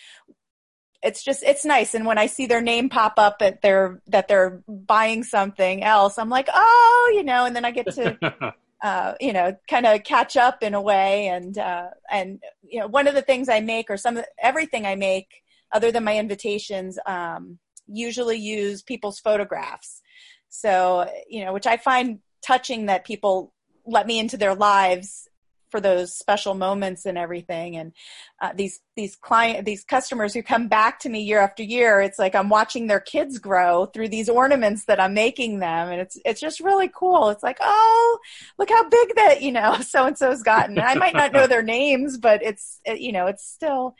it's 1.02 1.24
just 1.24 1.42
it's 1.42 1.64
nice. 1.64 1.94
And 1.94 2.06
when 2.06 2.18
i 2.18 2.26
see 2.26 2.46
their 2.46 2.60
name 2.60 2.88
pop 2.88 3.14
up 3.18 3.38
that 3.38 3.62
they're 3.62 4.00
that 4.08 4.28
they're 4.28 4.62
buying 4.68 5.22
something 5.22 5.82
else 5.82 6.18
i'm 6.18 6.28
like 6.28 6.48
oh 6.52 7.12
you 7.14 7.22
know 7.22 7.44
and 7.44 7.54
then 7.54 7.64
i 7.64 7.70
get 7.70 7.86
to 7.94 8.18
uh, 8.82 9.14
you 9.20 9.32
know 9.32 9.56
kind 9.68 9.86
of 9.86 10.02
catch 10.04 10.36
up 10.36 10.62
in 10.62 10.74
a 10.74 10.80
way. 10.80 11.28
And 11.28 11.56
uh, 11.58 11.88
and 12.10 12.42
you 12.62 12.80
know 12.80 12.86
one 12.86 13.06
of 13.06 13.14
the 13.14 13.22
things 13.22 13.48
i 13.48 13.60
make 13.60 13.90
or 13.90 13.96
some 13.96 14.20
everything 14.42 14.86
i 14.86 14.94
make 14.94 15.28
other 15.72 15.92
than 15.92 16.04
my 16.04 16.16
invitations 16.16 16.98
um, 17.06 17.58
usually 17.86 18.38
use 18.38 18.82
people's 18.82 19.18
photographs. 19.18 20.00
So 20.48 21.10
you 21.28 21.44
know 21.44 21.52
which 21.52 21.66
i 21.66 21.76
find 21.76 22.20
touching 22.42 22.86
that 22.86 23.04
people 23.04 23.52
let 23.86 24.06
me 24.06 24.18
into 24.18 24.36
their 24.36 24.54
lives 24.54 25.27
for 25.70 25.80
those 25.80 26.16
special 26.16 26.54
moments 26.54 27.06
and 27.06 27.16
everything. 27.16 27.76
And 27.76 27.92
uh, 28.40 28.52
these 28.54 28.80
these 28.96 29.16
client 29.16 29.64
these 29.64 29.84
customers 29.84 30.34
who 30.34 30.42
come 30.42 30.68
back 30.68 30.98
to 31.00 31.08
me 31.08 31.22
year 31.22 31.38
after 31.40 31.62
year 31.62 32.00
it's 32.00 32.18
like 32.18 32.34
i'm 32.34 32.48
watching 32.48 32.88
their 32.88 32.98
kids 32.98 33.38
grow 33.38 33.86
through 33.86 34.08
these 34.08 34.28
ornaments 34.28 34.84
that 34.86 35.00
i'm 35.00 35.14
making 35.14 35.60
them. 35.60 35.88
And 35.88 36.00
it's 36.00 36.18
it's 36.24 36.40
just 36.40 36.60
really 36.60 36.90
cool. 36.94 37.30
It's 37.30 37.42
like 37.42 37.58
oh 37.60 38.18
look 38.58 38.70
how 38.70 38.88
big 38.88 39.14
that 39.16 39.42
you 39.42 39.52
know 39.52 39.80
so 39.80 40.06
and 40.06 40.18
so's 40.18 40.42
gotten 40.42 40.78
i 40.78 40.94
might 40.94 41.14
not 41.14 41.32
know 41.32 41.46
their 41.48 41.62
names 41.62 42.18
but 42.18 42.42
it's 42.42 42.80
it, 42.84 43.00
you 43.00 43.12
know 43.12 43.26
it's 43.26 43.46
still 43.46 43.94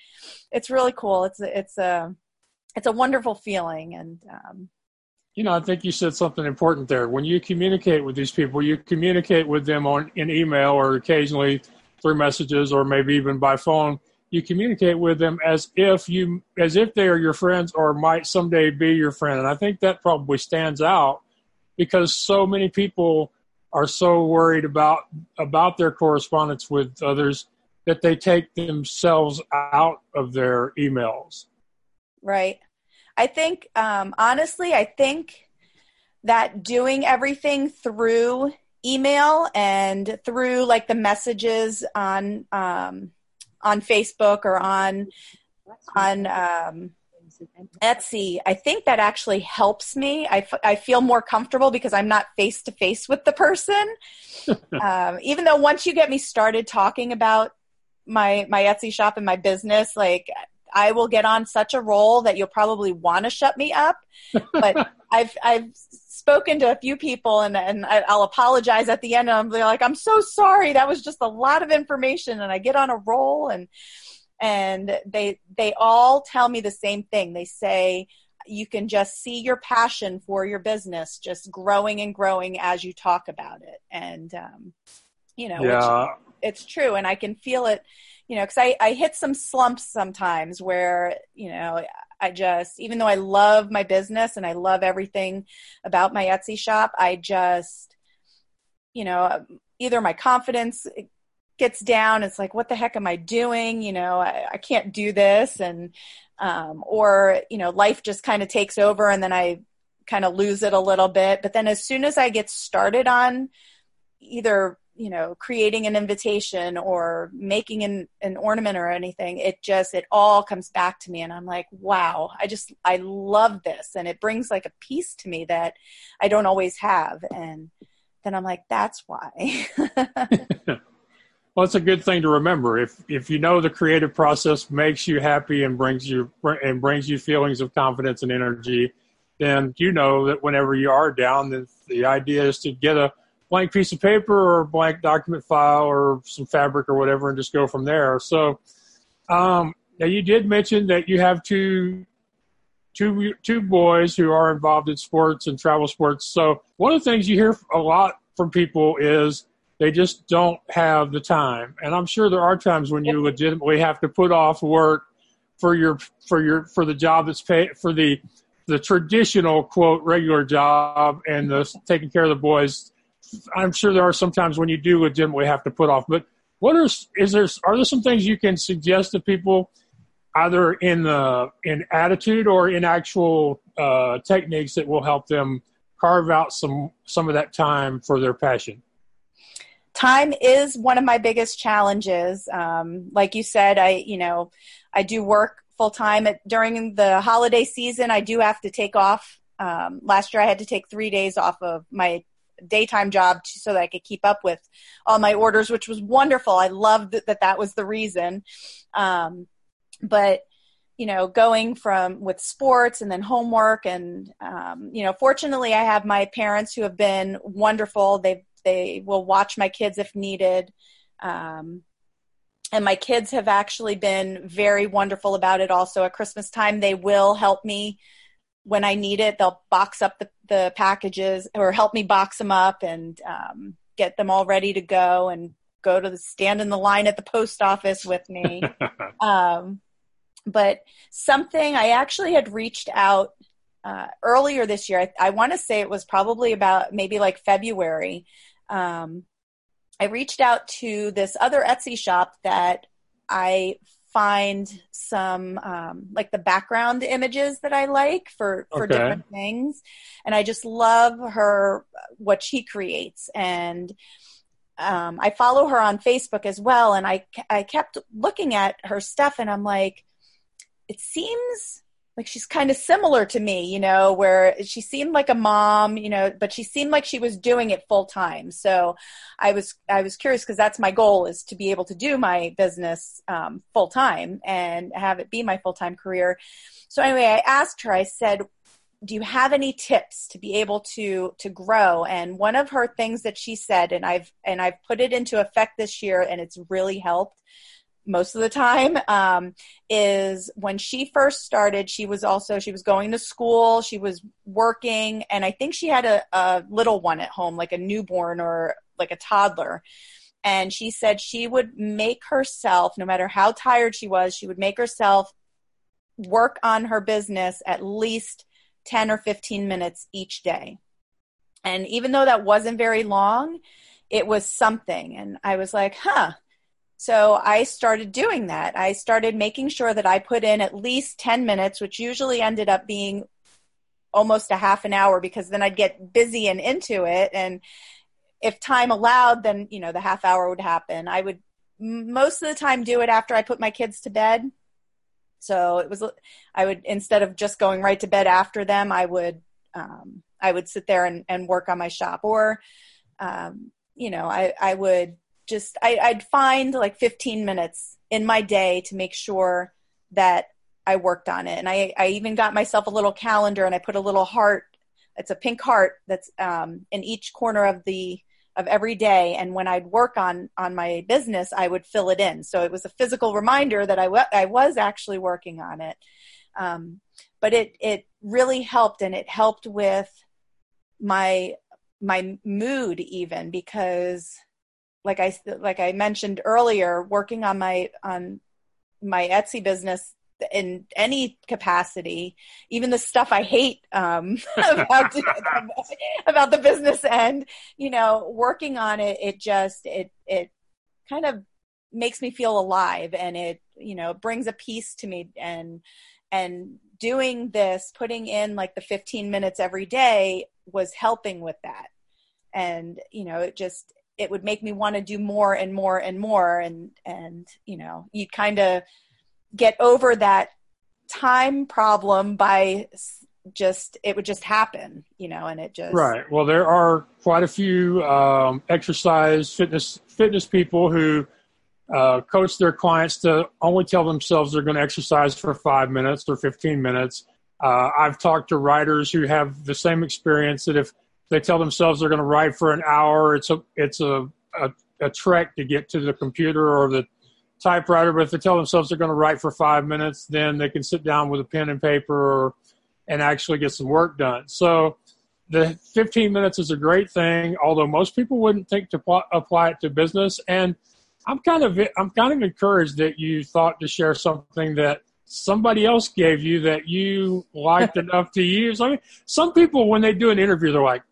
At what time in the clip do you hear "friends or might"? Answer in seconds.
17.34-18.26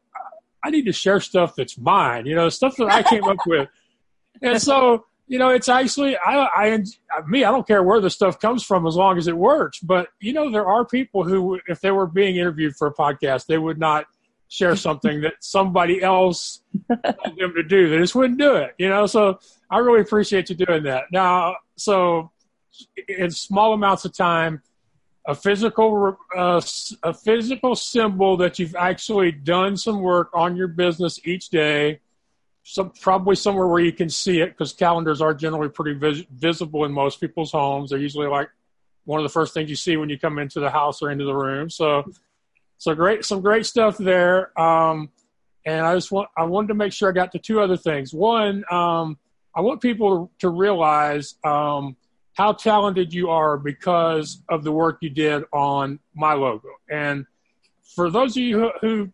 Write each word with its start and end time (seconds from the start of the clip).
I 0.66 0.70
need 0.70 0.86
to 0.86 0.92
share 0.92 1.20
stuff 1.20 1.54
that's 1.54 1.78
mine, 1.78 2.26
you 2.26 2.34
know, 2.34 2.48
stuff 2.48 2.74
that 2.78 2.88
I 2.88 3.04
came 3.04 3.22
up 3.22 3.36
with. 3.46 3.68
And 4.42 4.60
so, 4.60 5.06
you 5.28 5.38
know, 5.38 5.50
it's 5.50 5.68
actually, 5.68 6.16
I, 6.16 6.48
I, 6.56 6.84
me, 7.28 7.44
I 7.44 7.52
don't 7.52 7.64
care 7.66 7.84
where 7.84 8.00
the 8.00 8.10
stuff 8.10 8.40
comes 8.40 8.64
from 8.64 8.84
as 8.84 8.96
long 8.96 9.16
as 9.16 9.28
it 9.28 9.36
works. 9.36 9.78
But, 9.78 10.08
you 10.20 10.32
know, 10.32 10.50
there 10.50 10.66
are 10.66 10.84
people 10.84 11.22
who, 11.22 11.60
if 11.68 11.80
they 11.80 11.92
were 11.92 12.08
being 12.08 12.34
interviewed 12.34 12.74
for 12.74 12.88
a 12.88 12.92
podcast, 12.92 13.46
they 13.46 13.58
would 13.58 13.78
not 13.78 14.06
share 14.48 14.74
something 14.74 15.20
that 15.20 15.34
somebody 15.38 16.02
else 16.02 16.62
told 16.88 17.38
them 17.38 17.54
to 17.54 17.62
do. 17.62 17.88
They 17.88 17.98
just 17.98 18.16
wouldn't 18.16 18.40
do 18.40 18.56
it, 18.56 18.74
you 18.76 18.88
know. 18.88 19.06
So 19.06 19.38
I 19.70 19.78
really 19.78 20.00
appreciate 20.00 20.50
you 20.50 20.56
doing 20.56 20.82
that. 20.82 21.04
Now, 21.12 21.56
so 21.76 22.32
in 23.06 23.30
small 23.30 23.72
amounts 23.72 24.04
of 24.04 24.16
time, 24.16 24.62
a 25.26 25.34
physical 25.34 26.16
uh, 26.34 26.60
a 27.02 27.12
physical 27.12 27.74
symbol 27.74 28.36
that 28.36 28.58
you've 28.58 28.76
actually 28.76 29.32
done 29.32 29.76
some 29.76 30.00
work 30.00 30.30
on 30.32 30.56
your 30.56 30.68
business 30.68 31.20
each 31.24 31.50
day. 31.50 32.00
Some 32.62 32.90
probably 33.00 33.36
somewhere 33.36 33.66
where 33.66 33.82
you 33.82 33.92
can 33.92 34.08
see 34.08 34.40
it 34.40 34.50
because 34.50 34.72
calendars 34.72 35.20
are 35.20 35.34
generally 35.34 35.68
pretty 35.68 35.98
vis- 35.98 36.24
visible 36.30 36.84
in 36.84 36.92
most 36.92 37.20
people's 37.20 37.52
homes. 37.52 37.90
They're 37.90 37.98
usually 37.98 38.26
like 38.28 38.48
one 39.04 39.20
of 39.20 39.24
the 39.24 39.32
first 39.32 39.54
things 39.54 39.70
you 39.70 39.76
see 39.76 39.96
when 39.96 40.08
you 40.08 40.18
come 40.18 40.38
into 40.38 40.58
the 40.60 40.70
house 40.70 41.02
or 41.02 41.10
into 41.10 41.24
the 41.24 41.34
room. 41.34 41.70
So 41.70 42.04
so 42.78 42.94
great 42.94 43.24
some 43.24 43.40
great 43.40 43.66
stuff 43.66 43.98
there. 43.98 44.58
Um, 44.60 45.10
and 45.64 45.84
i 45.84 45.94
just 45.96 46.12
want 46.12 46.28
i 46.36 46.44
wanted 46.44 46.68
to 46.68 46.74
make 46.74 46.92
sure 46.92 47.08
i 47.08 47.12
got 47.12 47.32
to 47.32 47.38
two 47.38 47.60
other 47.60 47.76
things. 47.76 48.14
One 48.14 48.64
um, 48.70 49.18
i 49.54 49.60
want 49.60 49.80
people 49.80 50.30
to 50.38 50.48
realize 50.48 51.34
um, 51.44 51.96
how 52.36 52.52
talented 52.52 53.14
you 53.14 53.30
are 53.30 53.56
because 53.56 54.42
of 54.50 54.62
the 54.62 54.70
work 54.70 54.98
you 55.00 55.08
did 55.08 55.44
on 55.52 55.98
my 56.14 56.34
logo. 56.34 56.68
And 56.90 57.24
for 57.94 58.10
those 58.10 58.36
of 58.36 58.42
you 58.42 58.60
who, 58.60 58.70
who 58.82 59.12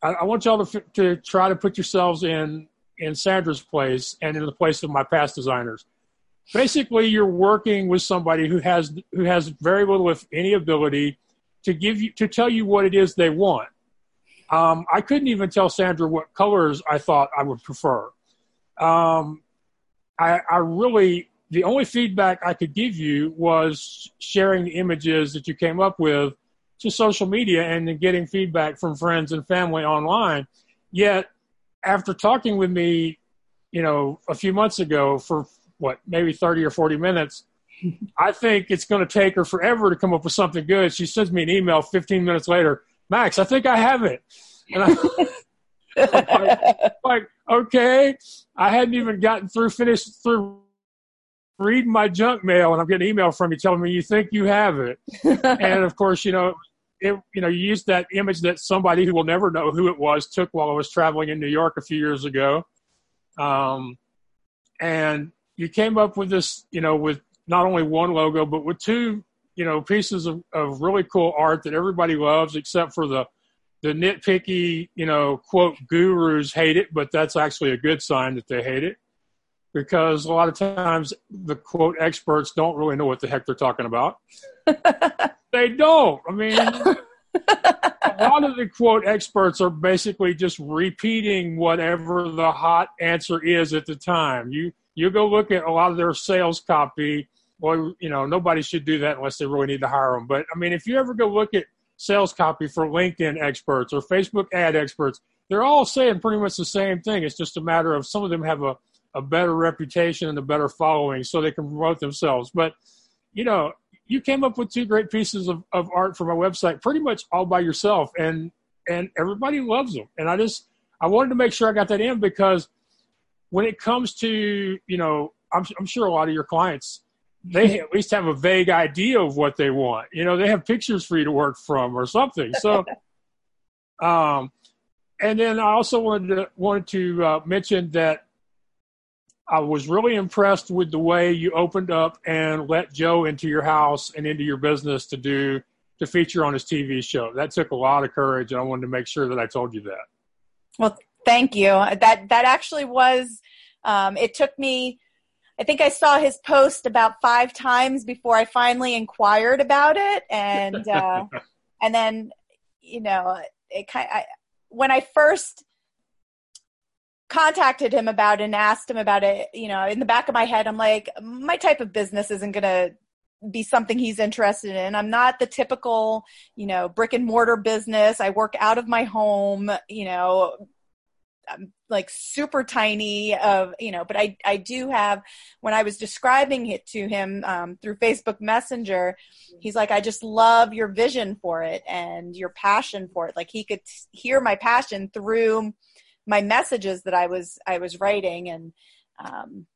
I, 0.00 0.12
I, 0.12 0.24
want 0.24 0.44
y'all 0.44 0.64
to, 0.64 0.80
to 0.94 1.16
try 1.16 1.48
to 1.48 1.56
put 1.56 1.76
yourselves 1.76 2.22
in 2.22 2.68
in 2.98 3.16
Sandra's 3.16 3.60
place 3.60 4.16
and 4.22 4.36
in 4.36 4.46
the 4.46 4.52
place 4.52 4.84
of 4.84 4.90
my 4.90 5.02
past 5.02 5.34
designers. 5.34 5.84
Basically, 6.52 7.06
you're 7.06 7.26
working 7.26 7.88
with 7.88 8.02
somebody 8.02 8.48
who 8.48 8.58
has 8.58 8.94
who 9.12 9.24
has 9.24 9.48
very 9.48 9.84
little, 9.84 10.08
if 10.10 10.24
any, 10.32 10.52
ability 10.52 11.18
to 11.64 11.74
give 11.74 12.00
you 12.00 12.12
to 12.12 12.28
tell 12.28 12.48
you 12.48 12.64
what 12.64 12.84
it 12.84 12.94
is 12.94 13.16
they 13.16 13.30
want. 13.30 13.68
Um, 14.50 14.84
I 14.92 15.00
couldn't 15.00 15.26
even 15.26 15.50
tell 15.50 15.68
Sandra 15.68 16.06
what 16.06 16.32
colors 16.34 16.82
I 16.88 16.98
thought 16.98 17.30
I 17.36 17.42
would 17.42 17.62
prefer. 17.64 18.10
Um, 18.78 19.42
I, 20.20 20.40
I 20.48 20.58
really 20.58 21.30
the 21.50 21.64
only 21.64 21.84
feedback 21.84 22.40
I 22.44 22.54
could 22.54 22.74
give 22.74 22.96
you 22.96 23.32
was 23.36 24.10
sharing 24.18 24.64
the 24.64 24.72
images 24.72 25.32
that 25.34 25.46
you 25.46 25.54
came 25.54 25.80
up 25.80 25.98
with 25.98 26.34
to 26.80 26.90
social 26.90 27.26
media 27.26 27.62
and 27.62 27.86
then 27.86 27.98
getting 27.98 28.26
feedback 28.26 28.78
from 28.78 28.96
friends 28.96 29.32
and 29.32 29.46
family 29.46 29.84
online. 29.84 30.46
Yet, 30.90 31.26
after 31.84 32.14
talking 32.14 32.56
with 32.56 32.70
me, 32.70 33.18
you 33.72 33.82
know, 33.82 34.20
a 34.28 34.34
few 34.34 34.52
months 34.52 34.78
ago 34.78 35.18
for 35.18 35.46
what, 35.78 35.98
maybe 36.06 36.32
30 36.32 36.64
or 36.64 36.70
40 36.70 36.96
minutes, 36.96 37.44
I 38.18 38.32
think 38.32 38.66
it's 38.70 38.84
going 38.84 39.06
to 39.06 39.12
take 39.12 39.34
her 39.34 39.44
forever 39.44 39.90
to 39.90 39.96
come 39.96 40.14
up 40.14 40.24
with 40.24 40.32
something 40.32 40.66
good. 40.66 40.92
She 40.92 41.06
sends 41.06 41.32
me 41.32 41.42
an 41.42 41.50
email 41.50 41.82
15 41.82 42.24
minutes 42.24 42.48
later, 42.48 42.84
Max, 43.10 43.38
I 43.38 43.44
think 43.44 43.66
I 43.66 43.76
have 43.76 44.02
it. 44.04 44.22
And 44.72 44.82
I, 44.82 44.96
like, 45.96 46.94
like, 47.04 47.28
okay, 47.48 48.16
I 48.56 48.70
hadn't 48.70 48.94
even 48.94 49.20
gotten 49.20 49.48
through, 49.48 49.70
finished 49.70 50.22
through 50.22 50.63
reading 51.58 51.90
my 51.90 52.08
junk 52.08 52.44
mail 52.44 52.72
and 52.72 52.80
I'm 52.80 52.88
getting 52.88 53.08
email 53.08 53.30
from 53.30 53.52
you 53.52 53.58
telling 53.58 53.80
me 53.80 53.90
you 53.90 54.02
think 54.02 54.28
you 54.32 54.44
have 54.44 54.78
it. 54.78 54.98
and 55.24 55.84
of 55.84 55.96
course, 55.96 56.24
you 56.24 56.32
know, 56.32 56.54
it, 57.00 57.18
you 57.34 57.40
know, 57.40 57.48
you 57.48 57.58
used 57.58 57.86
that 57.86 58.06
image 58.12 58.40
that 58.42 58.58
somebody 58.58 59.04
who 59.04 59.14
will 59.14 59.24
never 59.24 59.50
know 59.50 59.70
who 59.70 59.88
it 59.88 59.98
was 59.98 60.28
took 60.28 60.48
while 60.52 60.70
I 60.70 60.72
was 60.72 60.90
traveling 60.90 61.28
in 61.28 61.38
New 61.38 61.48
York 61.48 61.74
a 61.76 61.82
few 61.82 61.98
years 61.98 62.24
ago. 62.24 62.64
Um, 63.38 63.98
and 64.80 65.32
you 65.56 65.68
came 65.68 65.98
up 65.98 66.16
with 66.16 66.30
this, 66.30 66.66
you 66.70 66.80
know, 66.80 66.96
with 66.96 67.20
not 67.46 67.66
only 67.66 67.82
one 67.82 68.12
logo 68.12 68.46
but 68.46 68.64
with 68.64 68.78
two, 68.78 69.24
you 69.54 69.64
know, 69.64 69.80
pieces 69.80 70.26
of, 70.26 70.42
of 70.52 70.80
really 70.80 71.04
cool 71.04 71.32
art 71.36 71.62
that 71.64 71.74
everybody 71.74 72.16
loves, 72.16 72.56
except 72.56 72.94
for 72.94 73.06
the 73.06 73.26
the 73.82 73.92
nitpicky, 73.92 74.88
you 74.94 75.04
know, 75.04 75.36
quote 75.36 75.76
gurus 75.86 76.54
hate 76.54 76.78
it, 76.78 76.88
but 76.90 77.10
that's 77.12 77.36
actually 77.36 77.70
a 77.70 77.76
good 77.76 78.00
sign 78.00 78.34
that 78.34 78.48
they 78.48 78.62
hate 78.62 78.82
it 78.82 78.96
because 79.74 80.24
a 80.24 80.32
lot 80.32 80.48
of 80.48 80.54
times 80.54 81.12
the 81.28 81.56
quote 81.56 81.96
experts 82.00 82.52
don't 82.52 82.76
really 82.76 82.96
know 82.96 83.06
what 83.06 83.20
the 83.20 83.26
heck 83.26 83.44
they're 83.44 83.54
talking 83.56 83.84
about. 83.84 84.18
they 85.52 85.68
don't. 85.68 86.22
I 86.28 86.32
mean, 86.32 86.56
a 86.56 88.16
lot 88.20 88.44
of 88.44 88.56
the 88.56 88.70
quote 88.74 89.04
experts 89.04 89.60
are 89.60 89.70
basically 89.70 90.34
just 90.34 90.58
repeating 90.60 91.56
whatever 91.56 92.30
the 92.30 92.52
hot 92.52 92.88
answer 93.00 93.44
is 93.44 93.74
at 93.74 93.84
the 93.84 93.96
time. 93.96 94.52
You 94.52 94.72
you 94.94 95.10
go 95.10 95.26
look 95.26 95.50
at 95.50 95.64
a 95.64 95.72
lot 95.72 95.90
of 95.90 95.96
their 95.96 96.14
sales 96.14 96.60
copy. 96.60 97.28
Well, 97.58 97.94
you 97.98 98.08
know, 98.08 98.26
nobody 98.26 98.62
should 98.62 98.84
do 98.84 98.98
that 99.00 99.16
unless 99.16 99.38
they 99.38 99.46
really 99.46 99.66
need 99.66 99.80
to 99.80 99.88
hire 99.88 100.12
them. 100.12 100.28
But 100.28 100.46
I 100.54 100.58
mean, 100.58 100.72
if 100.72 100.86
you 100.86 100.98
ever 100.98 101.14
go 101.14 101.28
look 101.28 101.52
at 101.52 101.64
sales 101.96 102.32
copy 102.32 102.68
for 102.68 102.86
LinkedIn 102.86 103.42
experts 103.42 103.92
or 103.92 104.00
Facebook 104.00 104.46
ad 104.52 104.76
experts, 104.76 105.20
they're 105.48 105.64
all 105.64 105.84
saying 105.84 106.20
pretty 106.20 106.40
much 106.40 106.56
the 106.56 106.64
same 106.64 107.00
thing. 107.00 107.24
It's 107.24 107.36
just 107.36 107.56
a 107.56 107.60
matter 107.60 107.94
of 107.94 108.06
some 108.06 108.22
of 108.22 108.30
them 108.30 108.42
have 108.44 108.62
a 108.62 108.76
a 109.14 109.22
better 109.22 109.54
reputation 109.54 110.28
and 110.28 110.38
a 110.38 110.42
better 110.42 110.68
following 110.68 111.22
so 111.22 111.40
they 111.40 111.52
can 111.52 111.68
promote 111.68 112.00
themselves. 112.00 112.50
But, 112.52 112.74
you 113.32 113.44
know, 113.44 113.72
you 114.06 114.20
came 114.20 114.44
up 114.44 114.58
with 114.58 114.72
two 114.72 114.84
great 114.84 115.10
pieces 115.10 115.48
of, 115.48 115.62
of 115.72 115.88
art 115.94 116.16
for 116.16 116.24
my 116.24 116.34
website 116.34 116.82
pretty 116.82 117.00
much 117.00 117.24
all 117.32 117.46
by 117.46 117.60
yourself 117.60 118.10
and 118.18 118.50
and 118.86 119.08
everybody 119.16 119.60
loves 119.60 119.94
them. 119.94 120.08
And 120.18 120.28
I 120.28 120.36
just 120.36 120.66
I 121.00 121.06
wanted 121.06 121.30
to 121.30 121.34
make 121.34 121.52
sure 121.52 121.68
I 121.68 121.72
got 121.72 121.88
that 121.88 122.00
in 122.00 122.20
because 122.20 122.68
when 123.50 123.64
it 123.64 123.78
comes 123.78 124.14
to, 124.16 124.78
you 124.86 124.96
know, 124.96 125.32
I'm 125.52 125.64
I'm 125.78 125.86
sure 125.86 126.06
a 126.06 126.12
lot 126.12 126.28
of 126.28 126.34
your 126.34 126.44
clients 126.44 127.00
they 127.46 127.78
at 127.78 127.92
least 127.92 128.10
have 128.10 128.24
a 128.24 128.32
vague 128.32 128.70
idea 128.70 129.20
of 129.20 129.36
what 129.36 129.56
they 129.56 129.68
want. 129.68 130.08
You 130.12 130.24
know, 130.24 130.38
they 130.38 130.48
have 130.48 130.64
pictures 130.64 131.04
for 131.04 131.18
you 131.18 131.24
to 131.24 131.30
work 131.30 131.58
from 131.58 131.94
or 131.96 132.06
something. 132.06 132.52
So 132.54 132.84
um 134.02 134.50
and 135.20 135.38
then 135.38 135.58
I 135.58 135.72
also 135.72 136.00
wanted 136.00 136.34
to 136.34 136.50
wanted 136.56 136.86
to 136.88 137.24
uh, 137.24 137.40
mention 137.46 137.90
that 137.92 138.23
I 139.48 139.60
was 139.60 139.88
really 139.88 140.14
impressed 140.14 140.70
with 140.70 140.90
the 140.90 140.98
way 140.98 141.32
you 141.32 141.50
opened 141.52 141.90
up 141.90 142.18
and 142.26 142.68
let 142.68 142.92
Joe 142.92 143.26
into 143.26 143.48
your 143.48 143.62
house 143.62 144.12
and 144.16 144.26
into 144.26 144.42
your 144.42 144.56
business 144.56 145.06
to 145.06 145.16
do 145.16 145.60
to 145.98 146.06
feature 146.06 146.44
on 146.44 146.54
his 146.54 146.64
TV 146.64 147.04
show. 147.04 147.32
That 147.34 147.50
took 147.50 147.70
a 147.70 147.76
lot 147.76 148.04
of 148.04 148.12
courage, 148.12 148.52
and 148.52 148.60
I 148.60 148.64
wanted 148.64 148.82
to 148.82 148.88
make 148.88 149.06
sure 149.06 149.28
that 149.28 149.38
I 149.38 149.46
told 149.46 149.74
you 149.74 149.82
that. 149.82 150.06
Well, 150.78 150.96
thank 151.24 151.54
you. 151.54 151.66
That 151.66 152.26
that 152.28 152.44
actually 152.44 152.84
was. 152.84 153.40
Um, 153.84 154.16
it 154.16 154.34
took 154.34 154.58
me. 154.58 154.98
I 155.58 155.64
think 155.64 155.80
I 155.80 155.88
saw 155.88 156.18
his 156.18 156.38
post 156.44 156.84
about 156.86 157.20
five 157.22 157.52
times 157.52 158.04
before 158.04 158.36
I 158.36 158.44
finally 158.44 158.94
inquired 158.94 159.60
about 159.60 159.96
it, 159.96 160.24
and 160.30 160.88
uh, 160.88 161.26
and 161.82 161.94
then 161.94 162.30
you 162.80 163.00
know 163.00 163.38
it 163.70 163.88
kind. 163.88 164.08
I, 164.10 164.24
when 164.70 164.90
I 164.90 165.00
first 165.00 165.64
contacted 167.28 167.92
him 167.92 168.08
about 168.08 168.40
and 168.40 168.54
asked 168.54 168.90
him 168.90 168.96
about 168.96 169.24
it, 169.24 169.48
you 169.54 169.68
know, 169.68 169.86
in 169.86 169.98
the 169.98 170.04
back 170.04 170.28
of 170.28 170.34
my 170.34 170.44
head, 170.44 170.66
I'm 170.66 170.76
like, 170.76 171.08
my 171.22 171.56
type 171.56 171.80
of 171.80 171.92
business 171.92 172.30
isn't 172.30 172.52
going 172.52 172.62
to 172.62 172.94
be 173.50 173.62
something 173.62 173.98
he's 173.98 174.18
interested 174.18 174.76
in. 174.76 174.94
I'm 174.94 175.10
not 175.10 175.38
the 175.38 175.46
typical, 175.46 176.24
you 176.56 176.66
know, 176.66 176.88
brick 176.88 177.12
and 177.12 177.24
mortar 177.24 177.56
business. 177.56 178.20
I 178.20 178.30
work 178.30 178.54
out 178.58 178.78
of 178.78 178.88
my 178.88 179.04
home, 179.04 179.70
you 179.88 180.04
know, 180.04 180.56
I'm 181.46 181.72
like 181.90 182.08
super 182.10 182.64
tiny 182.64 183.36
of, 183.36 183.74
you 183.78 183.92
know, 183.92 184.04
but 184.04 184.16
I, 184.16 184.38
I 184.44 184.56
do 184.56 184.88
have, 184.88 185.20
when 185.60 185.74
I 185.74 185.82
was 185.82 185.98
describing 185.98 186.68
it 186.68 186.86
to 186.86 187.06
him 187.06 187.44
um, 187.46 187.78
through 187.82 187.96
Facebook 187.96 188.40
Messenger, 188.40 189.16
he's 189.60 189.74
like, 189.74 189.90
I 189.90 190.00
just 190.00 190.22
love 190.22 190.72
your 190.72 190.88
vision 190.88 191.36
for 191.42 191.62
it 191.62 191.82
and 191.86 192.34
your 192.34 192.48
passion 192.48 193.10
for 193.12 193.28
it. 193.28 193.36
Like 193.36 193.50
he 193.50 193.64
could 193.64 193.80
hear 194.10 194.40
my 194.40 194.56
passion 194.56 195.10
through 195.12 195.74
my 196.26 196.42
messages 196.42 197.02
that 197.02 197.14
I 197.14 197.26
was 197.26 197.58
I 197.66 197.78
was 197.78 198.00
writing 198.00 198.48
and 198.48 198.72
um, 199.24 199.66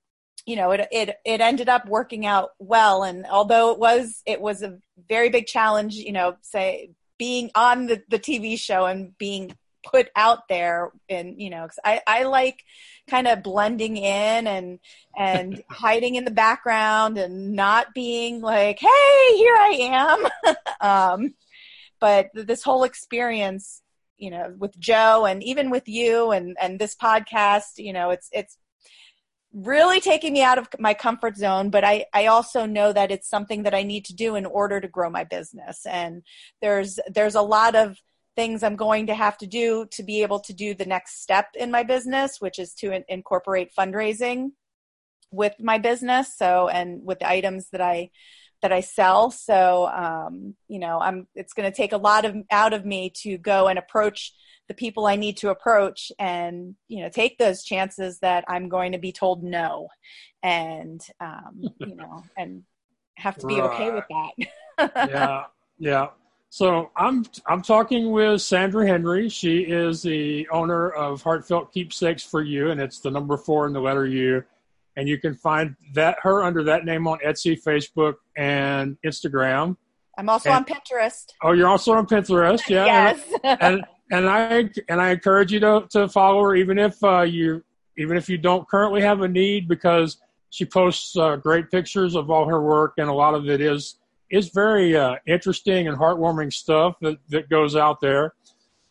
you 0.47 0.57
know 0.57 0.71
it 0.71 0.89
it 0.91 1.17
it 1.25 1.41
ended 1.41 1.69
up 1.69 1.87
working 1.87 2.27
out 2.27 2.51
well. 2.59 3.03
And 3.03 3.27
although 3.27 3.73
it 3.73 3.79
was 3.79 4.23
it 4.27 4.41
was 4.41 4.63
a 4.63 4.79
very 5.09 5.29
big 5.29 5.47
challenge 5.47 5.95
you 5.95 6.13
know 6.13 6.37
say 6.43 6.91
being 7.19 7.51
on 7.55 7.87
the, 7.87 8.03
the 8.09 8.19
TV 8.19 8.59
show 8.59 8.87
and 8.87 9.17
being 9.19 9.57
put 9.85 10.09
out 10.17 10.49
there 10.49 10.91
and 11.09 11.41
you 11.41 11.51
know 11.51 11.63
cause 11.63 11.79
I, 11.85 12.01
I 12.07 12.25
like 12.25 12.63
kind 13.09 13.27
of 13.27 13.43
blending 13.43 13.97
in 13.97 14.47
and 14.47 14.79
and 15.17 15.63
hiding 15.71 16.17
in 16.17 16.25
the 16.25 16.31
background 16.31 17.17
and 17.19 17.53
not 17.53 17.95
being 17.95 18.41
like 18.41 18.79
hey 18.81 19.37
here 19.37 19.57
i 19.57 19.79
am. 19.81 20.55
Um, 20.81 21.35
but 22.01 22.31
this 22.35 22.63
whole 22.63 22.85
experience 22.85 23.83
you 24.19 24.31
know 24.31 24.55
with 24.59 24.79
joe 24.79 25.25
and 25.27 25.43
even 25.43 25.71
with 25.71 25.89
you 25.89 26.31
and 26.31 26.57
and 26.61 26.79
this 26.79 26.95
podcast 26.95 27.79
you 27.79 27.93
know 27.93 28.11
it's 28.11 28.29
it's 28.33 28.59
really 29.53 30.01
taking 30.01 30.35
me 30.35 30.43
out 30.43 30.59
of 30.59 30.69
my 30.79 30.93
comfort 30.93 31.37
zone 31.37 31.71
but 31.71 31.83
i 31.83 32.05
i 32.13 32.27
also 32.27 32.67
know 32.67 32.93
that 32.93 33.11
it's 33.11 33.29
something 33.29 33.63
that 33.63 33.75
i 33.75 33.83
need 33.83 34.05
to 34.05 34.15
do 34.15 34.37
in 34.37 34.45
order 34.45 34.81
to 34.81 34.89
grow 34.89 35.09
my 35.09 35.25
business. 35.25 35.87
And 35.87 36.23
there's 36.61 36.99
there's 37.09 37.35
a 37.35 37.43
lot 37.43 37.75
of 37.75 37.97
things 38.37 38.63
i'm 38.63 38.77
going 38.77 39.07
to 39.07 39.15
have 39.15 39.39
to 39.39 39.47
do 39.47 39.87
to 39.91 40.03
be 40.03 40.23
able 40.23 40.39
to 40.39 40.53
do 40.53 40.75
the 40.75 40.85
next 40.85 41.23
step 41.23 41.47
in 41.55 41.71
my 41.71 41.83
business 41.83 42.41
which 42.41 42.59
is 42.59 42.75
to 42.75 42.93
in- 42.93 43.05
incorporate 43.09 43.71
fundraising 43.77 44.51
with 45.31 45.55
my 45.61 45.79
business. 45.79 46.37
So 46.37 46.69
and 46.69 47.05
with 47.05 47.19
the 47.21 47.29
items 47.29 47.69
that 47.71 47.81
i 47.81 48.11
that 48.63 48.73
I 48.73 48.81
sell. 48.81 49.31
So, 49.31 49.87
um, 49.87 50.55
you 50.69 50.79
know, 50.79 50.99
I'm, 50.99 51.27
it's 51.35 51.53
going 51.53 51.71
to 51.71 51.77
take 51.77 51.93
a 51.93 51.99
lot 51.99 52.25
of 52.25 52.37
out 52.51 52.73
of 52.73 52.85
me 52.85 53.13
to 53.23 53.39
go 53.39 53.69
and 53.69 53.79
approach 53.79 54.33
the 54.69 54.75
people 54.75 55.07
I 55.07 55.17
need 55.17 55.39
to 55.39 55.51
approach 55.51 56.13
and, 56.19 56.75
you 56.89 57.03
know, 57.03 57.09
take 57.09 57.39
those 57.39 57.63
chances 57.65 58.19
that 58.21 58.45
I'm 58.49 58.69
going 58.69 58.93
to 58.93 58.99
be 58.99 59.13
told 59.13 59.43
no 59.43 59.89
and, 60.43 61.01
um, 61.21 61.63
you 61.79 61.95
know, 61.95 62.25
and 62.37 62.65
have 63.17 63.39
to 63.39 63.47
be 63.47 63.61
right. 63.61 63.71
okay 63.71 63.91
with 63.91 64.05
that. 64.09 65.09
yeah. 65.11 65.45
Yeah. 65.79 66.09
So 66.51 66.91
I'm 66.97 67.27
I'm 67.47 67.63
talking 67.63 68.11
with 68.11 68.41
Sandra 68.41 68.87
Henry. 68.87 69.29
She 69.29 69.59
is 69.59 70.03
the 70.03 70.49
owner 70.49 70.89
of 70.89 71.23
Heartfelt 71.23 71.73
Keepsakes 71.73 72.23
for 72.23 72.41
You, 72.41 72.71
and 72.71 72.81
it's 72.81 73.01
the 73.01 73.11
number 73.11 73.37
four 73.37 73.67
in 73.67 73.75
the 73.75 73.81
letter 73.81 74.07
U 74.07 74.43
and 74.99 75.09
you 75.09 75.17
can 75.17 75.33
find 75.33 75.77
that 75.95 76.17
her 76.23 76.43
under 76.43 76.65
that 76.65 76.85
name 76.85 77.07
on 77.07 77.21
Etsy, 77.25 77.57
Facebook, 77.57 78.15
and 78.37 78.99
Instagram. 79.07 79.77
I'm 80.19 80.29
also 80.29 80.51
and, 80.51 80.57
on 80.57 80.65
Pinterest. 80.65 81.27
Oh, 81.41 81.53
you're 81.53 81.69
also 81.69 81.93
on 81.93 82.05
Pinterest, 82.05 82.69
yeah. 82.69 82.85
yes. 82.85 83.33
and, 83.45 83.61
and, 83.63 83.85
and 84.11 84.29
I 84.29 84.69
and 84.89 85.01
I 85.01 85.11
encourage 85.11 85.53
you 85.53 85.61
to 85.61 85.87
to 85.91 86.09
follow 86.09 86.43
her, 86.43 86.57
even 86.57 86.81
if 86.81 87.03
uh, 87.05 87.21
you 87.21 87.63
even 87.97 88.17
if 88.17 88.29
you 88.29 88.39
don't 88.39 88.69
currently 88.69 89.01
have 89.03 89.21
a 89.21 89.29
need, 89.29 89.69
because 89.69 90.17
she 90.51 90.65
posts 90.65 91.17
uh, 91.17 91.37
great 91.37 91.71
pictures 91.71 92.17
of 92.17 92.29
all 92.29 92.49
her 92.49 92.61
work, 92.61 92.95
and 92.99 93.09
a 93.09 93.13
lot 93.13 93.35
of 93.35 93.49
it 93.49 93.61
is 93.61 93.99
is 94.31 94.49
very 94.49 94.97
uh, 94.97 95.15
interesting 95.29 95.87
and 95.87 95.97
heartwarming 95.97 96.53
stuff 96.53 96.97
that 97.03 97.19
that 97.29 97.49
goes 97.49 97.77
out 97.77 98.01
there. 98.01 98.35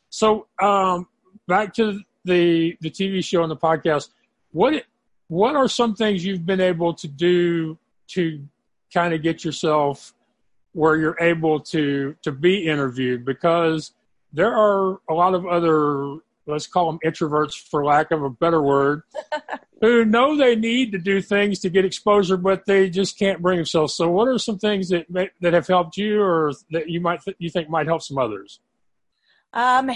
So 0.09 0.47
um, 0.61 1.07
back 1.49 1.73
to 1.73 1.99
the 2.23 2.77
the 2.79 2.89
TV 2.89 3.21
show 3.21 3.41
and 3.41 3.51
the 3.51 3.57
podcast. 3.57 4.09
What 4.51 4.85
what 5.27 5.55
are 5.55 5.67
some 5.67 5.95
things 5.95 6.23
you've 6.23 6.45
been 6.45 6.61
able 6.61 6.93
to 6.95 7.07
do 7.07 7.77
to 8.09 8.45
kind 8.93 9.13
of 9.13 9.21
get 9.21 9.43
yourself 9.43 10.13
where 10.73 10.95
you're 10.95 11.17
able 11.19 11.59
to 11.59 12.15
to 12.23 12.31
be 12.31 12.67
interviewed? 12.67 13.25
Because 13.25 13.93
there 14.31 14.53
are 14.53 14.99
a 15.09 15.13
lot 15.13 15.33
of 15.33 15.45
other 15.45 16.17
let's 16.45 16.67
call 16.67 16.89
them 16.89 16.99
introverts 17.05 17.55
for 17.55 17.83
lack 17.83 18.11
of 18.11 18.23
a 18.23 18.29
better 18.29 18.61
word 18.61 19.03
who 19.81 20.05
know 20.05 20.37
they 20.37 20.55
need 20.55 20.93
to 20.93 20.97
do 20.97 21.21
things 21.21 21.59
to 21.59 21.69
get 21.69 21.83
exposure 21.83 22.37
but 22.37 22.65
they 22.65 22.89
just 22.89 23.19
can't 23.19 23.41
bring 23.41 23.57
themselves. 23.57 23.93
So 23.93 24.09
what 24.09 24.27
are 24.27 24.37
some 24.37 24.57
things 24.57 24.89
that 24.89 25.07
that 25.41 25.53
have 25.53 25.67
helped 25.67 25.97
you 25.97 26.21
or 26.21 26.53
that 26.71 26.89
you 26.89 27.01
might 27.01 27.21
you 27.37 27.49
think 27.49 27.69
might 27.69 27.87
help 27.87 28.01
some 28.01 28.17
others? 28.17 28.59
Um 29.53 29.91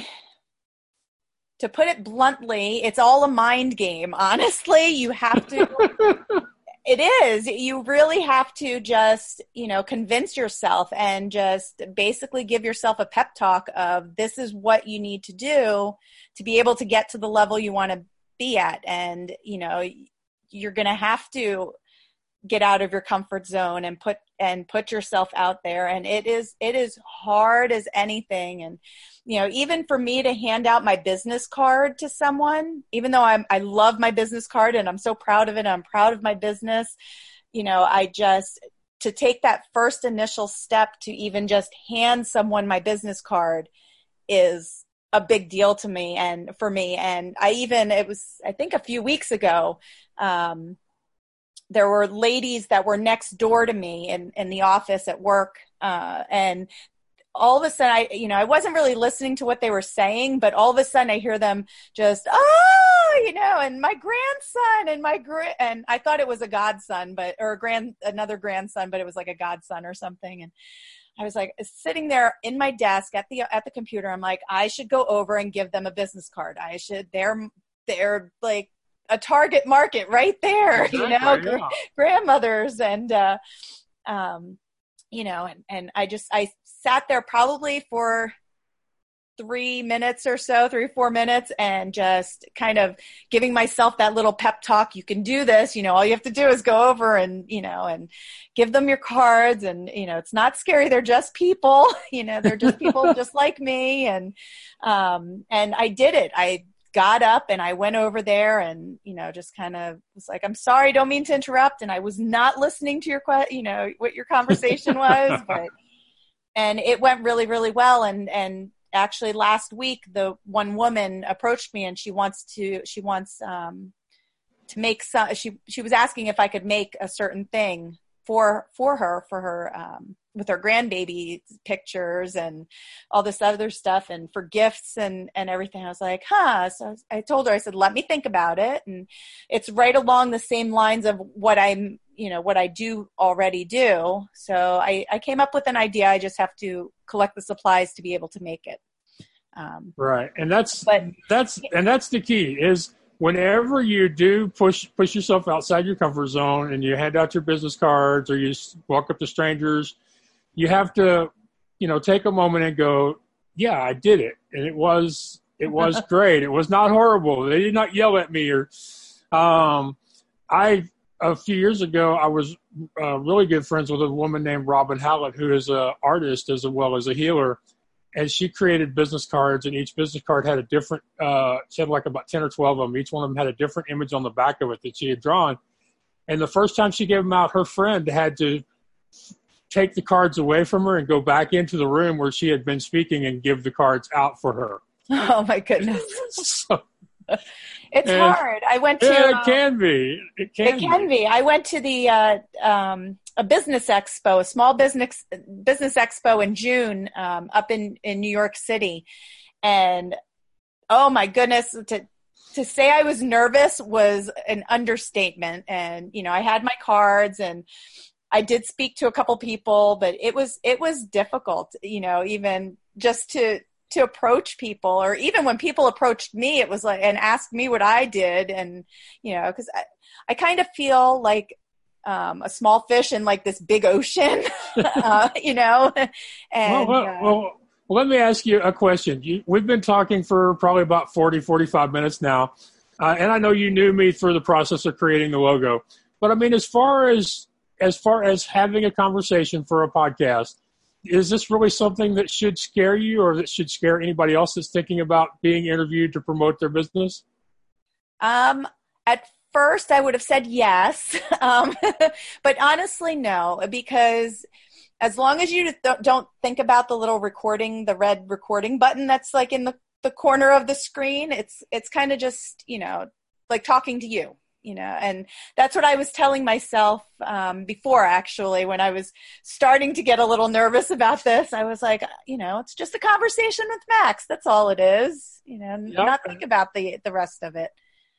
to 1.62 1.70
put 1.70 1.88
it 1.88 2.04
bluntly, 2.04 2.84
it's 2.84 3.00
all 3.00 3.24
a 3.24 3.28
mind 3.28 3.78
game. 3.78 4.14
Honestly, 4.14 4.90
you 4.90 5.12
have 5.12 5.48
to. 5.48 5.68
it 6.86 7.00
is. 7.24 7.46
You 7.46 7.84
really 7.84 8.22
have 8.22 8.54
to 8.56 8.80
just, 8.80 9.42
you 9.54 9.68
know, 9.68 9.84
convince 9.84 10.36
yourself 10.36 10.90
and 10.92 11.32
just 11.32 11.82
basically 11.94 12.44
give 12.44 12.66
yourself 12.66 13.00
a 13.00 13.06
pep 13.06 13.36
talk 13.36 13.70
of 13.76 14.16
this 14.16 14.38
is 14.38 14.54
what 14.54 14.88
you 14.88 15.00
need 15.00 15.24
to 15.26 15.34
do 15.34 15.96
to 16.36 16.44
be 16.44 16.58
able 16.58 16.76
to 16.76 16.86
get 16.86 17.10
to 17.10 17.20
the 17.20 17.30
level 17.30 17.60
you 17.60 17.72
want 17.72 17.92
to 17.92 18.04
be 18.40 18.58
at. 18.58 18.84
And, 18.88 19.32
you 19.44 19.60
know, 19.60 19.88
you're 20.50 20.72
going 20.72 20.88
to 20.88 20.96
have 20.96 21.30
to 21.32 21.74
get 22.48 22.62
out 22.62 22.82
of 22.82 22.92
your 22.92 23.02
comfort 23.02 23.46
zone 23.46 23.86
and 23.86 24.00
put 24.00 24.18
and 24.40 24.68
put 24.68 24.92
yourself 24.92 25.30
out 25.36 25.64
there. 25.64 25.88
And 25.88 26.06
it 26.06 26.26
is 26.26 26.56
it 26.60 26.76
is 26.76 26.98
hard 27.06 27.72
as 27.72 27.88
anything. 27.94 28.64
And 28.64 28.80
you 29.26 29.40
know 29.40 29.48
even 29.52 29.86
for 29.88 29.98
me 29.98 30.24
to 30.24 30.34
hand 30.34 30.66
out 30.66 30.84
my 30.84 30.96
business 30.96 31.48
card 31.48 31.98
to 32.00 32.10
someone 32.10 32.84
even 32.92 33.12
though 33.12 33.24
I'm, 33.24 33.46
i 33.52 33.60
love 33.60 34.00
my 34.00 34.10
business 34.10 34.48
card 34.48 34.76
and 34.76 34.90
i'm 34.90 34.98
so 34.98 35.14
proud 35.14 35.48
of 35.48 35.58
it 35.58 35.68
i'm 35.68 35.84
proud 35.84 36.14
of 36.14 36.24
my 36.24 36.34
business 36.34 36.96
you 37.54 37.64
know 37.64 37.84
i 37.84 38.08
just 38.08 38.60
to 39.02 39.12
take 39.12 39.42
that 39.42 39.66
first 39.74 40.06
initial 40.06 40.48
step 40.48 41.00
to 41.02 41.12
even 41.12 41.48
just 41.48 41.76
hand 41.90 42.26
someone 42.26 42.68
my 42.68 42.80
business 42.80 43.22
card 43.22 43.70
is 44.28 44.86
a 45.14 45.20
big 45.20 45.50
deal 45.50 45.76
to 45.76 45.90
me 45.90 46.16
and 46.16 46.52
for 46.58 46.70
me. 46.70 46.96
And 46.96 47.36
i 47.40 47.52
even 47.52 47.92
it 47.92 48.08
was 48.08 48.40
i 48.46 48.52
think 48.52 48.74
a 48.74 48.80
few 48.80 49.02
weeks 49.02 49.32
ago 49.32 49.80
um, 50.18 50.78
there 51.72 51.90
were 51.90 52.08
ladies 52.08 52.68
that 52.68 52.86
were 52.86 52.98
next 52.98 53.32
door 53.32 53.66
to 53.66 53.74
me 53.74 54.10
in, 54.10 54.32
in 54.36 54.50
the 54.50 54.62
office 54.62 55.08
at 55.08 55.22
work 55.22 55.60
uh, 55.82 56.24
and 56.30 56.68
all 57.34 57.58
of 57.58 57.64
a 57.66 57.74
sudden 57.74 57.96
i 57.96 58.08
you 58.12 58.28
know 58.28 58.36
i 58.36 58.44
wasn't 58.44 58.74
really 58.74 58.94
listening 58.94 59.38
to 59.38 59.46
what 59.46 59.62
they 59.62 59.72
were 59.72 59.82
saying 59.82 60.38
but 60.38 60.54
all 60.54 60.70
of 60.70 60.78
a 60.78 60.84
sudden 60.84 61.10
i 61.10 61.18
hear 61.18 61.40
them 61.40 61.66
just 61.96 62.28
oh 62.30 63.22
you 63.26 63.34
know 63.34 63.60
and 63.62 63.80
my 63.80 63.94
grandson 63.94 64.90
and 64.90 65.02
my 65.02 65.18
gra- 65.18 65.56
and 65.60 65.86
i 65.88 65.98
thought 65.98 66.20
it 66.20 66.28
was 66.28 66.42
a 66.42 66.48
godson 66.48 67.16
but 67.16 67.36
or 67.40 67.54
a 67.54 67.60
grand 67.60 67.96
another 68.04 68.38
grandson 68.38 68.90
but 68.90 69.00
it 69.00 69.06
was 69.06 69.16
like 69.16 69.30
a 69.30 69.36
godson 69.36 69.86
or 69.86 69.94
something. 69.94 70.44
And 70.44 70.52
i 71.20 71.24
was 71.24 71.36
like 71.36 71.54
sitting 71.62 72.08
there 72.08 72.36
in 72.44 72.58
my 72.58 72.72
desk 72.72 73.16
at 73.16 73.26
the 73.30 73.42
at 73.42 73.64
the 73.64 73.72
computer. 73.72 74.10
I'm 74.10 74.22
like 74.22 74.42
i 74.50 74.68
should 74.68 74.90
go 74.90 75.06
over 75.06 75.38
and 75.38 75.54
give 75.54 75.72
them 75.72 75.86
a 75.86 75.92
business 75.92 76.30
card. 76.30 76.58
I 76.58 76.78
should 76.78 77.08
they're 77.14 77.50
they're 77.88 78.32
like 78.42 78.70
a 79.12 79.18
target 79.18 79.68
market 79.68 80.10
right 80.10 80.36
there 80.42 80.86
exactly, 80.86 81.00
you 81.00 81.10
know 81.10 81.58
yeah. 81.60 81.70
grandmothers 81.96 82.80
and 82.80 83.12
uh 83.12 83.38
um 84.08 84.58
you 85.12 85.24
know 85.24 85.46
and 85.46 85.64
and 85.70 85.92
i 85.94 86.06
just 86.08 86.28
i 86.34 86.50
sat 86.64 87.04
there 87.08 87.22
probably 87.22 87.86
for 87.90 88.34
three 89.42 89.82
minutes 89.82 90.26
or 90.26 90.38
so, 90.38 90.68
three 90.68 90.88
four 90.88 91.10
minutes, 91.10 91.52
and 91.58 91.94
just 91.94 92.46
kind 92.56 92.78
of 92.78 92.96
giving 93.30 93.54
myself 93.54 93.98
that 93.98 94.14
little 94.14 94.34
pep 94.34 94.62
talk. 94.62 94.96
You 94.96 95.04
can 95.04 95.24
do 95.24 95.46
this. 95.46 95.76
You 95.76 95.84
know, 95.84 95.96
all 95.96 96.06
you 96.06 96.12
have 96.12 96.22
to 96.24 96.32
do 96.32 96.48
is 96.48 96.62
go 96.62 96.90
over 96.90 97.16
and, 97.18 97.46
you 97.48 97.62
know, 97.62 97.86
and 97.86 98.10
give 98.56 98.72
them 98.72 98.88
your 98.88 98.98
cards. 98.98 99.64
And, 99.64 99.90
you 99.94 100.06
know, 100.06 100.18
it's 100.18 100.34
not 100.34 100.58
scary. 100.58 100.90
They're 100.90 101.02
just 101.02 101.34
people. 101.34 101.88
You 102.12 102.26
know, 102.26 102.42
they're 102.42 102.58
just 102.58 102.78
people 102.78 103.14
just 103.16 103.34
like 103.34 103.60
me. 103.60 104.06
And, 104.06 104.34
um, 104.84 105.46
and 105.50 105.74
I 105.74 105.88
did 105.88 106.14
it. 106.14 106.32
I 106.36 106.66
got 106.94 107.24
up 107.24 107.46
and 107.50 107.62
I 107.62 107.74
went 107.74 107.96
over 107.96 108.22
there 108.22 108.60
and, 108.60 109.00
you 109.04 109.14
know, 109.14 109.32
just 109.32 109.56
kind 109.56 109.76
of 109.76 110.00
was 110.16 110.28
like, 110.28 110.42
I'm 110.44 110.56
sorry, 110.56 110.92
don't 110.92 111.10
mean 111.10 111.26
to 111.26 111.36
interrupt. 111.36 111.82
And 111.82 111.92
I 111.92 112.00
was 112.00 112.20
not 112.20 112.58
listening 112.58 113.02
to 113.02 113.10
your, 113.10 113.22
que- 113.22 113.56
you 113.56 113.64
know, 113.64 113.92
what 113.98 114.14
your 114.14 114.26
conversation 114.26 114.98
was, 114.98 115.42
but 115.48 115.70
and 116.56 116.80
it 116.80 117.00
went 117.00 117.24
really 117.24 117.46
really 117.46 117.72
well 117.72 118.04
and 118.04 118.30
and 118.30 118.72
actually 118.94 119.34
last 119.34 119.72
week 119.72 120.04
the 120.12 120.34
one 120.46 120.76
woman 120.76 121.24
approached 121.28 121.74
me 121.74 121.86
and 121.86 121.98
she 121.98 122.12
wants 122.12 122.44
to 122.44 122.82
she 122.86 123.02
wants 123.02 123.42
um 123.42 123.94
to 124.68 124.80
make 124.80 125.04
some 125.04 125.34
she 125.34 125.60
she 125.68 125.82
was 125.82 125.92
asking 125.92 126.28
if 126.28 126.40
i 126.40 126.48
could 126.48 126.66
make 126.66 126.96
a 127.00 127.08
certain 127.08 127.46
thing 127.46 127.98
for 128.26 128.68
for 128.76 128.98
her 128.98 129.26
for 129.30 129.42
her 129.42 129.72
um 129.76 130.16
with 130.34 130.48
her 130.48 130.60
grandbaby 130.60 131.42
pictures 131.66 132.36
and 132.36 132.66
all 133.10 133.22
this 133.22 133.42
other 133.42 133.70
stuff 133.70 134.10
and 134.10 134.30
for 134.32 134.42
gifts 134.42 134.98
and 134.98 135.30
and 135.36 135.50
everything 135.50 135.84
i 135.84 135.90
was 135.90 136.02
like 136.02 136.24
huh 136.28 136.70
so 136.70 136.96
i 137.12 137.22
told 137.22 137.48
her 137.48 137.54
i 137.54 137.58
said 137.58 137.76
let 137.76 137.94
me 137.94 138.02
think 138.02 138.26
about 138.26 138.58
it 138.58 138.82
and 138.88 139.08
it's 139.50 139.70
right 139.70 139.96
along 139.96 140.32
the 140.32 140.40
same 140.40 140.72
lines 140.72 141.06
of 141.06 141.18
what 141.34 141.60
i'm 141.60 142.00
you 142.22 142.30
know 142.30 142.40
what 142.40 142.56
I 142.56 142.68
do 142.68 143.10
already 143.18 143.66
do. 143.66 144.24
So 144.36 144.80
I, 144.82 145.06
I 145.12 145.18
came 145.18 145.40
up 145.40 145.56
with 145.56 145.66
an 145.66 145.76
idea. 145.76 146.08
I 146.08 146.20
just 146.20 146.38
have 146.38 146.56
to 146.58 146.92
collect 147.08 147.34
the 147.34 147.42
supplies 147.42 147.94
to 147.94 148.04
be 148.04 148.14
able 148.14 148.28
to 148.30 148.44
make 148.44 148.62
it. 148.66 148.80
Um, 149.58 149.94
right, 149.98 150.32
and 150.38 150.50
that's 150.50 150.84
but, 150.84 151.06
that's 151.30 151.60
and 151.74 151.86
that's 151.86 152.10
the 152.10 152.22
key 152.22 152.58
is 152.62 152.94
whenever 153.22 153.84
you 153.84 154.10
do 154.10 154.48
push 154.48 154.88
push 154.98 155.14
yourself 155.14 155.48
outside 155.48 155.86
your 155.86 155.96
comfort 155.96 156.26
zone 156.26 156.74
and 156.74 156.84
you 156.84 156.96
hand 156.96 157.16
out 157.16 157.36
your 157.36 157.44
business 157.44 157.76
cards 157.76 158.32
or 158.32 158.36
you 158.36 158.52
walk 158.88 159.12
up 159.12 159.20
to 159.20 159.28
strangers, 159.28 159.94
you 160.56 160.68
have 160.68 160.92
to 160.92 161.32
you 161.78 161.88
know 161.88 162.00
take 162.00 162.26
a 162.26 162.32
moment 162.32 162.66
and 162.66 162.76
go, 162.76 163.20
yeah, 163.56 163.80
I 163.80 163.94
did 163.94 164.22
it, 164.22 164.34
and 164.54 164.66
it 164.66 164.74
was 164.74 165.40
it 165.60 165.68
was 165.82 166.02
great. 166.10 166.42
It 166.42 166.48
was 166.48 166.68
not 166.68 166.90
horrible. 166.90 167.44
They 167.44 167.60
did 167.60 167.76
not 167.76 167.94
yell 167.94 168.18
at 168.18 168.32
me 168.32 168.50
or. 168.50 168.70
Um, 169.32 169.96
I 170.50 170.90
a 171.22 171.36
few 171.36 171.56
years 171.56 171.82
ago, 171.82 172.16
I 172.16 172.26
was 172.26 172.58
uh, 173.00 173.20
really 173.20 173.46
good 173.46 173.66
friends 173.68 173.92
with 173.92 174.02
a 174.02 174.10
woman 174.10 174.44
named 174.44 174.68
Robin 174.68 174.98
Hallett, 174.98 175.36
who 175.36 175.54
is 175.54 175.70
an 175.70 175.94
artist 176.02 176.50
as 176.50 176.66
well 176.66 176.96
as 176.96 177.08
a 177.08 177.14
healer. 177.14 177.60
And 178.16 178.30
she 178.30 178.50
created 178.50 178.94
business 178.94 179.26
cards, 179.26 179.66
and 179.66 179.74
each 179.74 179.96
business 179.96 180.22
card 180.24 180.46
had 180.46 180.60
a 180.60 180.64
different, 180.64 181.04
uh, 181.20 181.60
she 181.70 181.82
had 181.82 181.88
like 181.88 182.06
about 182.06 182.28
10 182.28 182.44
or 182.44 182.50
12 182.50 182.80
of 182.80 182.90
them. 182.90 182.98
Each 182.98 183.12
one 183.12 183.24
of 183.24 183.30
them 183.30 183.38
had 183.38 183.48
a 183.48 183.54
different 183.54 183.90
image 183.90 184.12
on 184.12 184.24
the 184.24 184.30
back 184.30 184.60
of 184.62 184.70
it 184.72 184.82
that 184.84 184.98
she 184.98 185.10
had 185.10 185.22
drawn. 185.22 185.58
And 186.28 186.42
the 186.42 186.48
first 186.48 186.76
time 186.76 186.92
she 186.92 187.06
gave 187.06 187.24
them 187.24 187.34
out, 187.34 187.52
her 187.52 187.66
friend 187.66 188.08
had 188.08 188.38
to 188.38 188.64
take 189.70 189.94
the 189.96 190.02
cards 190.02 190.38
away 190.38 190.66
from 190.66 190.84
her 190.84 190.98
and 190.98 191.08
go 191.08 191.22
back 191.22 191.54
into 191.54 191.78
the 191.78 191.88
room 191.88 192.18
where 192.18 192.32
she 192.32 192.50
had 192.50 192.66
been 192.66 192.80
speaking 192.80 193.26
and 193.26 193.42
give 193.42 193.64
the 193.64 193.72
cards 193.72 194.10
out 194.14 194.40
for 194.40 194.54
her. 194.54 194.82
Oh 195.14 195.44
my 195.46 195.60
goodness. 195.60 196.02
so, 196.30 196.84
it's 197.92 198.10
and, 198.10 198.22
hard. 198.22 198.64
I 198.70 198.78
went 198.78 199.02
to. 199.02 199.08
Yeah, 199.08 199.40
it 199.40 199.46
can 199.46 199.78
be. 199.78 200.22
It 200.38 200.56
can. 200.56 200.68
It 200.68 200.80
can 200.80 201.10
be. 201.10 201.18
be. 201.18 201.26
I 201.26 201.42
went 201.42 201.66
to 201.66 201.82
the 201.82 202.08
uh, 202.08 202.38
um, 202.62 203.18
a 203.38 203.44
business 203.44 203.88
expo, 203.88 204.42
a 204.42 204.46
small 204.46 204.74
business 204.74 205.26
business 205.64 205.96
expo 205.96 206.44
in 206.44 206.56
June 206.56 207.10
um, 207.16 207.50
up 207.54 207.72
in 207.72 207.98
in 208.04 208.20
New 208.20 208.30
York 208.30 208.56
City, 208.56 209.06
and 209.64 210.16
oh 210.90 211.10
my 211.10 211.28
goodness, 211.28 211.76
to 211.88 212.08
to 212.54 212.66
say 212.66 212.92
I 212.92 213.04
was 213.04 213.22
nervous 213.22 213.80
was 213.80 214.30
an 214.48 214.64
understatement. 214.70 215.66
And 215.68 216.12
you 216.14 216.24
know, 216.24 216.32
I 216.32 216.42
had 216.42 216.64
my 216.64 216.76
cards 216.84 217.40
and. 217.40 217.64
I 218.34 218.42
did 218.42 218.66
speak 218.66 218.96
to 218.96 219.08
a 219.08 219.12
couple 219.12 219.36
people, 219.36 219.98
but 219.98 220.16
it 220.22 220.34
was 220.34 220.58
it 220.64 220.80
was 220.80 221.04
difficult, 221.04 221.76
you 221.84 222.00
know, 222.00 222.24
even 222.24 222.78
just 222.98 223.32
to 223.32 223.60
to 223.92 224.04
approach 224.04 224.58
people 224.58 225.04
or 225.04 225.16
even 225.16 225.46
when 225.46 225.58
people 225.58 225.88
approached 225.88 226.34
me 226.34 226.60
it 226.60 226.70
was 226.70 226.84
like 226.84 227.02
and 227.02 227.18
asked 227.18 227.54
me 227.54 227.70
what 227.70 227.82
i 227.82 228.06
did 228.06 228.50
and 228.50 228.86
you 229.22 229.36
know 229.36 229.48
because 229.48 229.70
I, 229.76 229.84
I 230.30 230.34
kind 230.34 230.60
of 230.60 230.68
feel 230.76 231.22
like 231.22 231.58
um, 232.06 232.42
a 232.42 232.50
small 232.50 232.82
fish 232.82 233.12
in 233.12 233.24
like 233.24 233.44
this 233.44 233.60
big 233.60 233.86
ocean 233.86 234.44
uh, 234.78 235.30
you 235.44 235.54
know? 235.54 235.92
And 236.52 236.74
well, 236.74 236.88
well, 236.88 237.02
uh, 237.02 237.22
well, 237.22 237.62
well, 237.88 238.00
let 238.00 238.08
me 238.08 238.18
ask 238.18 238.46
you 238.46 238.62
a 238.62 238.72
question. 238.72 239.22
You, 239.24 239.44
we've 239.46 239.68
been 239.68 239.82
talking 239.82 240.24
for 240.24 240.56
probably 240.56 240.84
about 240.84 241.14
40 241.14 241.42
45 241.42 241.92
minutes 241.92 242.22
now 242.22 242.54
uh, 243.00 243.16
and 243.18 243.32
i 243.32 243.38
know 243.38 243.52
you 243.52 243.72
knew 243.72 243.94
me 243.94 244.12
through 244.12 244.34
the 244.34 244.42
process 244.42 244.86
of 244.86 244.98
creating 244.98 245.32
the 245.32 245.40
logo. 245.40 245.84
But 246.20 246.32
i 246.32 246.36
mean 246.36 246.54
as 246.54 246.66
far 246.66 247.10
as 247.10 247.48
as 247.80 247.98
far 247.98 248.24
as 248.24 248.46
having 248.46 248.86
a 248.86 248.92
conversation 248.92 249.66
for 249.66 249.84
a 249.84 249.90
podcast 249.92 250.56
is 251.04 251.30
this 251.30 251.50
really 251.50 251.70
something 251.70 252.16
that 252.16 252.30
should 252.30 252.58
scare 252.58 252.96
you 252.96 253.22
or 253.22 253.36
that 253.36 253.50
should 253.50 253.70
scare 253.70 254.00
anybody 254.00 254.34
else 254.34 254.54
that's 254.54 254.70
thinking 254.70 255.00
about 255.00 255.42
being 255.42 255.66
interviewed 255.66 256.14
to 256.14 256.22
promote 256.22 256.60
their 256.60 256.70
business? 256.70 257.24
Um, 258.20 258.68
at 259.08 259.26
first, 259.54 259.92
I 259.92 260.02
would 260.02 260.14
have 260.14 260.24
said 260.24 260.48
yes, 260.48 261.16
um, 261.42 261.76
but 262.44 262.60
honestly, 262.62 263.16
no, 263.16 263.62
because 263.70 264.46
as 265.00 265.18
long 265.18 265.42
as 265.42 265.52
you 265.52 265.74
don't 266.02 266.28
think 266.42 266.60
about 266.60 266.88
the 266.88 266.98
little 266.98 267.20
recording, 267.20 267.86
the 267.86 267.96
red 267.96 268.26
recording 268.28 268.78
button 268.78 269.08
that's 269.08 269.34
like 269.34 269.52
in 269.52 269.64
the, 269.64 269.76
the 270.04 270.12
corner 270.12 270.52
of 270.52 270.68
the 270.68 270.76
screen, 270.76 271.32
it's 271.32 271.64
it's 271.72 271.90
kind 271.90 272.12
of 272.12 272.20
just 272.20 272.64
you 272.68 272.80
know 272.80 273.08
like 273.50 273.64
talking 273.64 274.00
to 274.00 274.08
you 274.08 274.36
you 274.64 274.76
know 274.76 274.82
and 275.02 275.26
that's 275.58 275.76
what 275.76 275.86
i 275.86 275.96
was 275.96 276.12
telling 276.12 276.46
myself 276.46 277.04
um, 277.26 277.66
before 277.66 278.06
actually 278.06 278.66
when 278.66 278.80
i 278.80 278.92
was 278.92 279.12
starting 279.44 279.94
to 279.94 280.04
get 280.04 280.20
a 280.20 280.26
little 280.26 280.50
nervous 280.50 280.92
about 280.92 281.24
this. 281.24 281.54
I 281.54 281.64
was 281.64 281.82
like 281.82 282.04
you 282.28 282.38
know 282.38 282.60
it's 282.60 282.76
just 282.76 282.96
a 282.96 283.00
conversation 283.00 283.66
with 283.70 283.82
max 283.90 284.26
that's 284.28 284.48
all 284.48 284.70
it 284.70 284.80
is 284.80 285.42
you 285.46 285.60
know 285.60 285.78
yep. 285.86 286.06
not 286.06 286.24
think 286.26 286.44
about 286.44 286.74
the 286.74 286.98
the 287.04 287.12
rest 287.12 287.44
of 287.44 287.56
it 287.56 287.72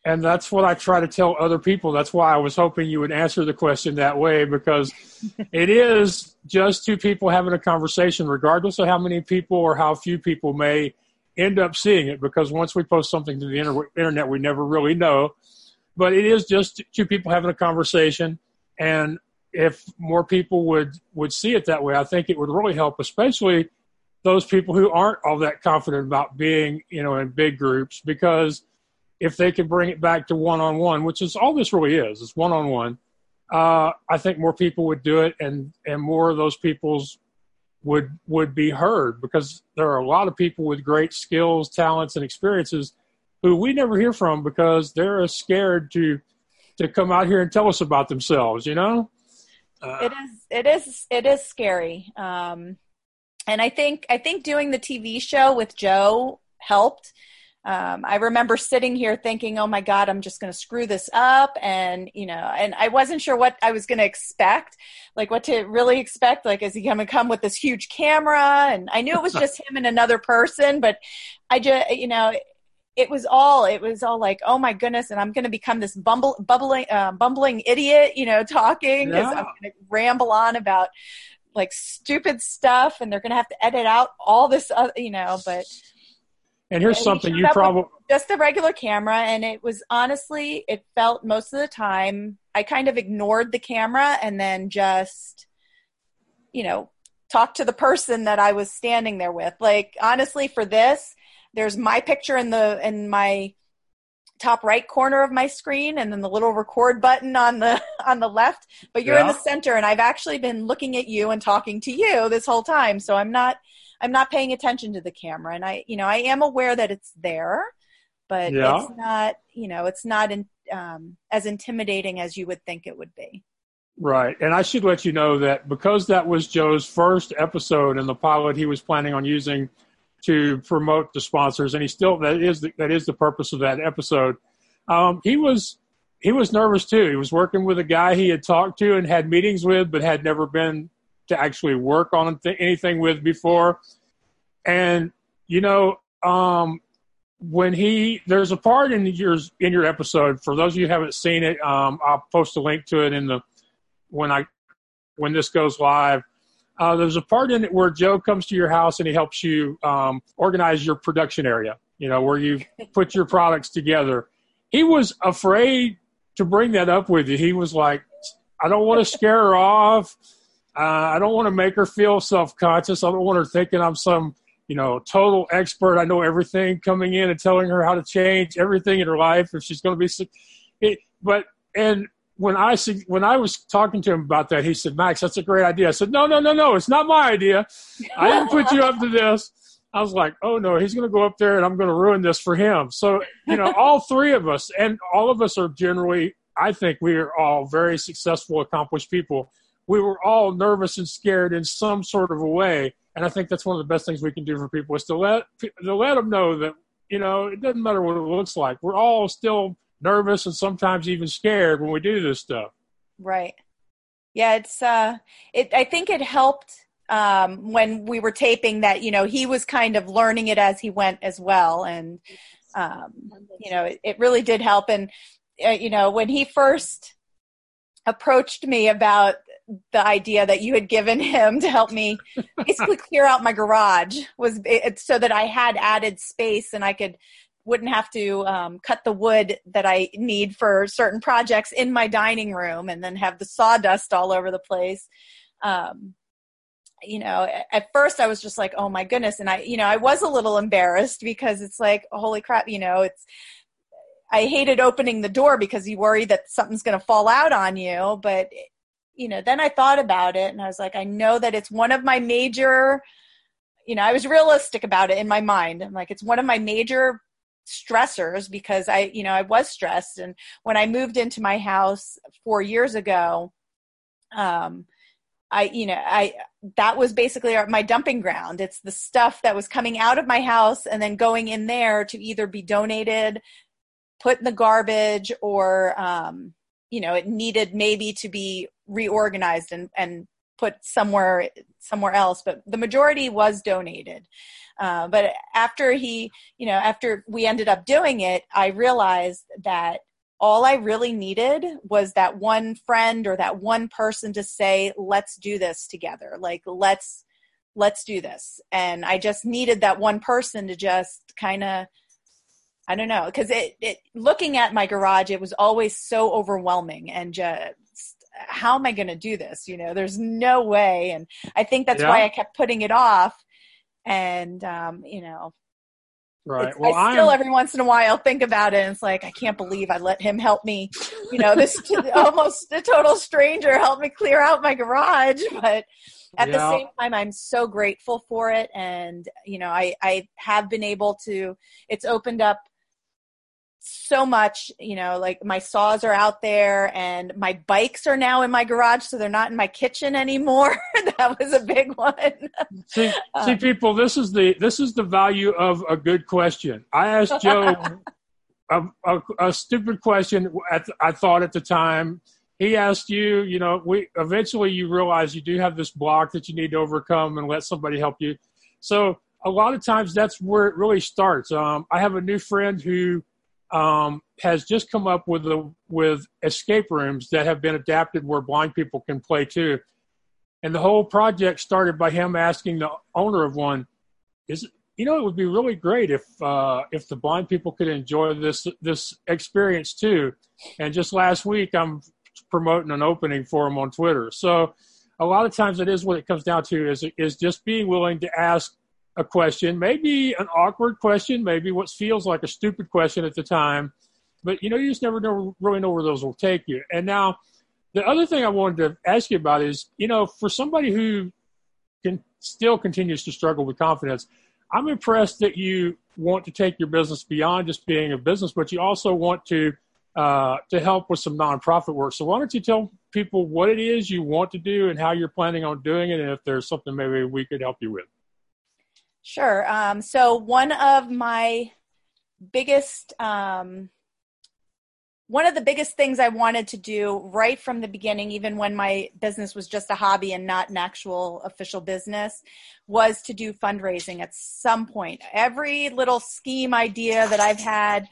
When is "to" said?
1.00-1.08, 13.40-13.46, 30.26-30.34, 45.92-46.18, 46.78-46.88, 60.52-60.58, 63.98-64.04, 65.44-65.60, 66.98-67.06, 75.44-75.50, 79.64-79.72, 83.30-83.36, 83.48-83.64, 97.54-97.64, 111.80-111.92, 114.92-115.00, 130.22-130.58, 138.78-138.96, 141.32-141.40, 152.86-153.04, 158.46-158.54, 166.36-166.44, 169.00-169.04, 171.46-171.50, 177.94-178.02, 179.94-179.98, 184.02-184.12, 189.00-189.08, 191.08-191.12, 191.88-191.94, 205.04-205.16, 205.60-205.94, 231.60-231.70, 238.10-238.44, 256.98-257.04, 282.06-282.18, 288.12-288.28, 304.34-304.42, 310.66-310.76, 319.08-319.16, 341.26-341.56, 366.72-366.76, 396.64-396.90, 398.20-398.30, 408.78-408.96, 413.24-413.32, 416.46-416.50, 419.46-419.72, 420.70-420.80, 424.52-424.58, 436.68-436.76, 443.22-443.32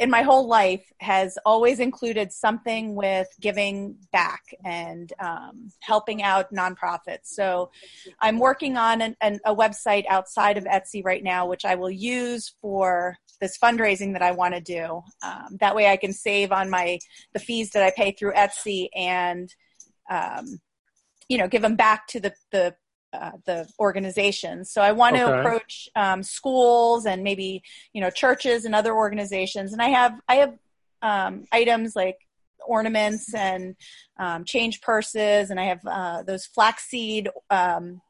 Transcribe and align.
in 0.00 0.08
my 0.08 0.22
whole 0.22 0.48
life 0.48 0.90
has 1.00 1.36
always 1.44 1.78
included 1.78 2.32
something 2.32 2.94
with 2.94 3.28
giving 3.38 3.94
back 4.12 4.42
and 4.64 5.12
um, 5.20 5.70
helping 5.80 6.22
out 6.22 6.52
nonprofits. 6.52 7.26
So 7.26 7.70
I'm 8.18 8.38
working 8.38 8.78
on 8.78 9.02
an, 9.02 9.14
an, 9.20 9.40
a 9.44 9.54
website 9.54 10.06
outside 10.08 10.56
of 10.56 10.64
Etsy 10.64 11.04
right 11.04 11.22
now, 11.22 11.46
which 11.46 11.66
I 11.66 11.74
will 11.74 11.90
use 11.90 12.54
for 12.62 13.18
this 13.42 13.58
fundraising 13.58 14.14
that 14.14 14.22
I 14.22 14.32
want 14.32 14.54
to 14.54 14.60
do. 14.62 15.02
Um, 15.22 15.58
that 15.60 15.76
way, 15.76 15.86
I 15.86 15.98
can 15.98 16.14
save 16.14 16.50
on 16.50 16.70
my 16.70 16.98
the 17.34 17.38
fees 17.38 17.70
that 17.70 17.82
I 17.82 17.92
pay 17.94 18.12
through 18.12 18.32
Etsy 18.32 18.88
and 18.96 19.54
um, 20.10 20.60
you 21.28 21.36
know 21.36 21.46
give 21.46 21.62
them 21.62 21.76
back 21.76 22.06
to 22.08 22.20
the 22.20 22.32
the 22.52 22.74
uh, 23.12 23.32
the 23.44 23.68
organizations. 23.78 24.70
So 24.70 24.80
I 24.80 24.92
want 24.92 25.16
to 25.16 25.40
approach 25.40 25.88
um, 25.96 26.22
schools 26.22 27.06
and 27.06 27.22
maybe 27.22 27.62
you 27.92 28.00
know 28.00 28.10
churches 28.10 28.64
and 28.64 28.74
other 28.74 28.94
organizations. 28.94 29.72
And 29.72 29.82
I 29.82 29.88
have 29.88 30.20
I 30.28 30.34
have 30.36 30.58
um, 31.02 31.44
items 31.52 31.96
like 31.96 32.18
ornaments 32.66 33.34
and 33.34 33.74
um, 34.18 34.44
change 34.44 34.80
purses, 34.80 35.50
and 35.50 35.58
I 35.58 35.64
have 35.64 35.80
uh, 35.86 36.22
those 36.22 36.46
flaxseed. 36.46 37.28
Um, 37.50 38.00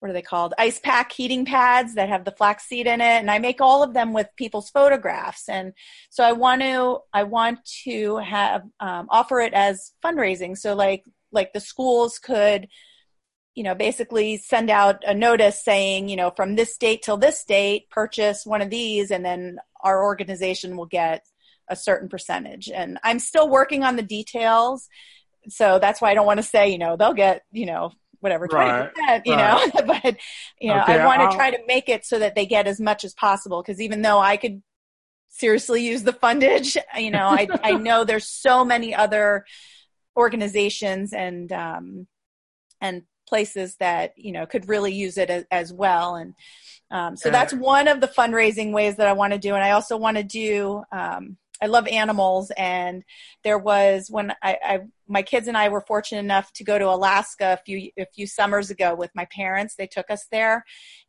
what 0.00 0.10
are 0.10 0.14
they 0.14 0.22
called? 0.22 0.52
Ice 0.58 0.80
pack 0.80 1.12
heating 1.12 1.44
pads 1.44 1.94
that 1.94 2.08
have 2.08 2.24
the 2.24 2.32
flaxseed 2.32 2.88
in 2.88 3.00
it, 3.00 3.04
and 3.04 3.30
I 3.30 3.38
make 3.38 3.60
all 3.60 3.84
of 3.84 3.94
them 3.94 4.12
with 4.12 4.26
people's 4.36 4.68
photographs. 4.68 5.48
And 5.48 5.74
so 6.10 6.24
I 6.24 6.32
want 6.32 6.62
to 6.62 6.98
I 7.12 7.22
want 7.22 7.64
to 7.84 8.16
have 8.16 8.64
um, 8.80 9.06
offer 9.10 9.38
it 9.40 9.54
as 9.54 9.92
fundraising. 10.04 10.58
So 10.58 10.74
like 10.74 11.04
like 11.30 11.52
the 11.52 11.60
schools 11.60 12.18
could 12.18 12.66
you 13.54 13.62
know, 13.62 13.74
basically 13.74 14.38
send 14.38 14.70
out 14.70 15.02
a 15.06 15.14
notice 15.14 15.62
saying, 15.62 16.08
you 16.08 16.16
know, 16.16 16.30
from 16.30 16.54
this 16.54 16.76
date 16.78 17.02
till 17.02 17.18
this 17.18 17.44
date, 17.44 17.90
purchase 17.90 18.46
one 18.46 18.62
of 18.62 18.70
these, 18.70 19.10
and 19.10 19.24
then 19.24 19.58
our 19.82 20.02
organization 20.02 20.76
will 20.76 20.86
get 20.86 21.24
a 21.68 21.76
certain 21.76 22.08
percentage. 22.08 22.70
And 22.70 22.98
I'm 23.02 23.18
still 23.18 23.48
working 23.48 23.84
on 23.84 23.96
the 23.96 24.02
details. 24.02 24.88
So 25.48 25.78
that's 25.78 26.00
why 26.00 26.10
I 26.10 26.14
don't 26.14 26.26
want 26.26 26.38
to 26.38 26.44
say, 26.44 26.70
you 26.70 26.78
know, 26.78 26.96
they'll 26.96 27.14
get, 27.14 27.42
you 27.50 27.66
know, 27.66 27.92
whatever, 28.20 28.46
20%, 28.46 28.92
Right, 28.96 29.22
you 29.24 29.36
know, 29.36 29.68
but, 29.74 30.16
you 30.60 30.68
know, 30.68 30.82
Okay, 30.82 31.00
I 31.00 31.06
want 31.06 31.30
to 31.30 31.36
try 31.36 31.50
to 31.50 31.58
make 31.66 31.88
it 31.88 32.04
so 32.04 32.20
that 32.20 32.34
they 32.34 32.46
get 32.46 32.66
as 32.66 32.80
much 32.80 33.04
as 33.04 33.12
possible. 33.14 33.62
Cause 33.62 33.80
even 33.80 34.02
though 34.02 34.18
I 34.18 34.36
could 34.36 34.62
seriously 35.28 35.84
use 35.84 36.04
the 36.04 36.12
fundage, 36.12 36.76
you 36.96 37.10
know, 37.10 37.26
I, 37.26 37.48
I 37.62 37.72
know 37.72 38.04
there's 38.04 38.28
so 38.28 38.64
many 38.64 38.94
other 38.94 39.44
organizations 40.16 41.12
and, 41.12 41.50
um, 41.52 42.06
and 42.80 43.02
places 43.32 43.76
that 43.76 44.12
you 44.14 44.30
know 44.30 44.44
could 44.44 44.68
really 44.68 44.92
use 44.92 45.16
it 45.16 45.30
as, 45.30 45.46
as 45.50 45.72
well. 45.72 46.16
And 46.16 46.34
um, 46.90 47.16
so 47.16 47.30
that's 47.30 47.54
one 47.54 47.88
of 47.88 48.02
the 48.02 48.06
fundraising 48.06 48.72
ways 48.72 48.96
that 48.96 49.08
i 49.08 49.14
want 49.14 49.32
to 49.32 49.38
do. 49.38 49.54
And 49.54 49.64
i 49.64 49.70
also 49.70 49.96
want 49.96 50.18
to 50.18 50.22
do 50.22 50.82
um, 50.92 51.38
i 51.62 51.66
love 51.66 51.88
animals. 51.88 52.52
And 52.58 53.04
there 53.42 53.56
was 53.56 54.10
when 54.10 54.34
I, 54.42 54.58
I 54.62 54.80
my 55.08 55.22
kids 55.22 55.48
and 55.48 55.56
i 55.56 55.70
were 55.70 55.80
fortunate 55.80 56.20
enough 56.20 56.52
to 56.52 56.62
go 56.62 56.78
to 56.78 56.90
alaska 56.90 57.54
a 57.58 57.62
few 57.64 57.90
a 57.96 58.04
few 58.04 58.26
summers 58.26 58.68
ago 58.68 58.94
with 58.94 59.10
my 59.14 59.26
parents. 59.40 59.76
They 59.76 59.86
took 59.86 60.10
us 60.10 60.26
there. 60.30 60.66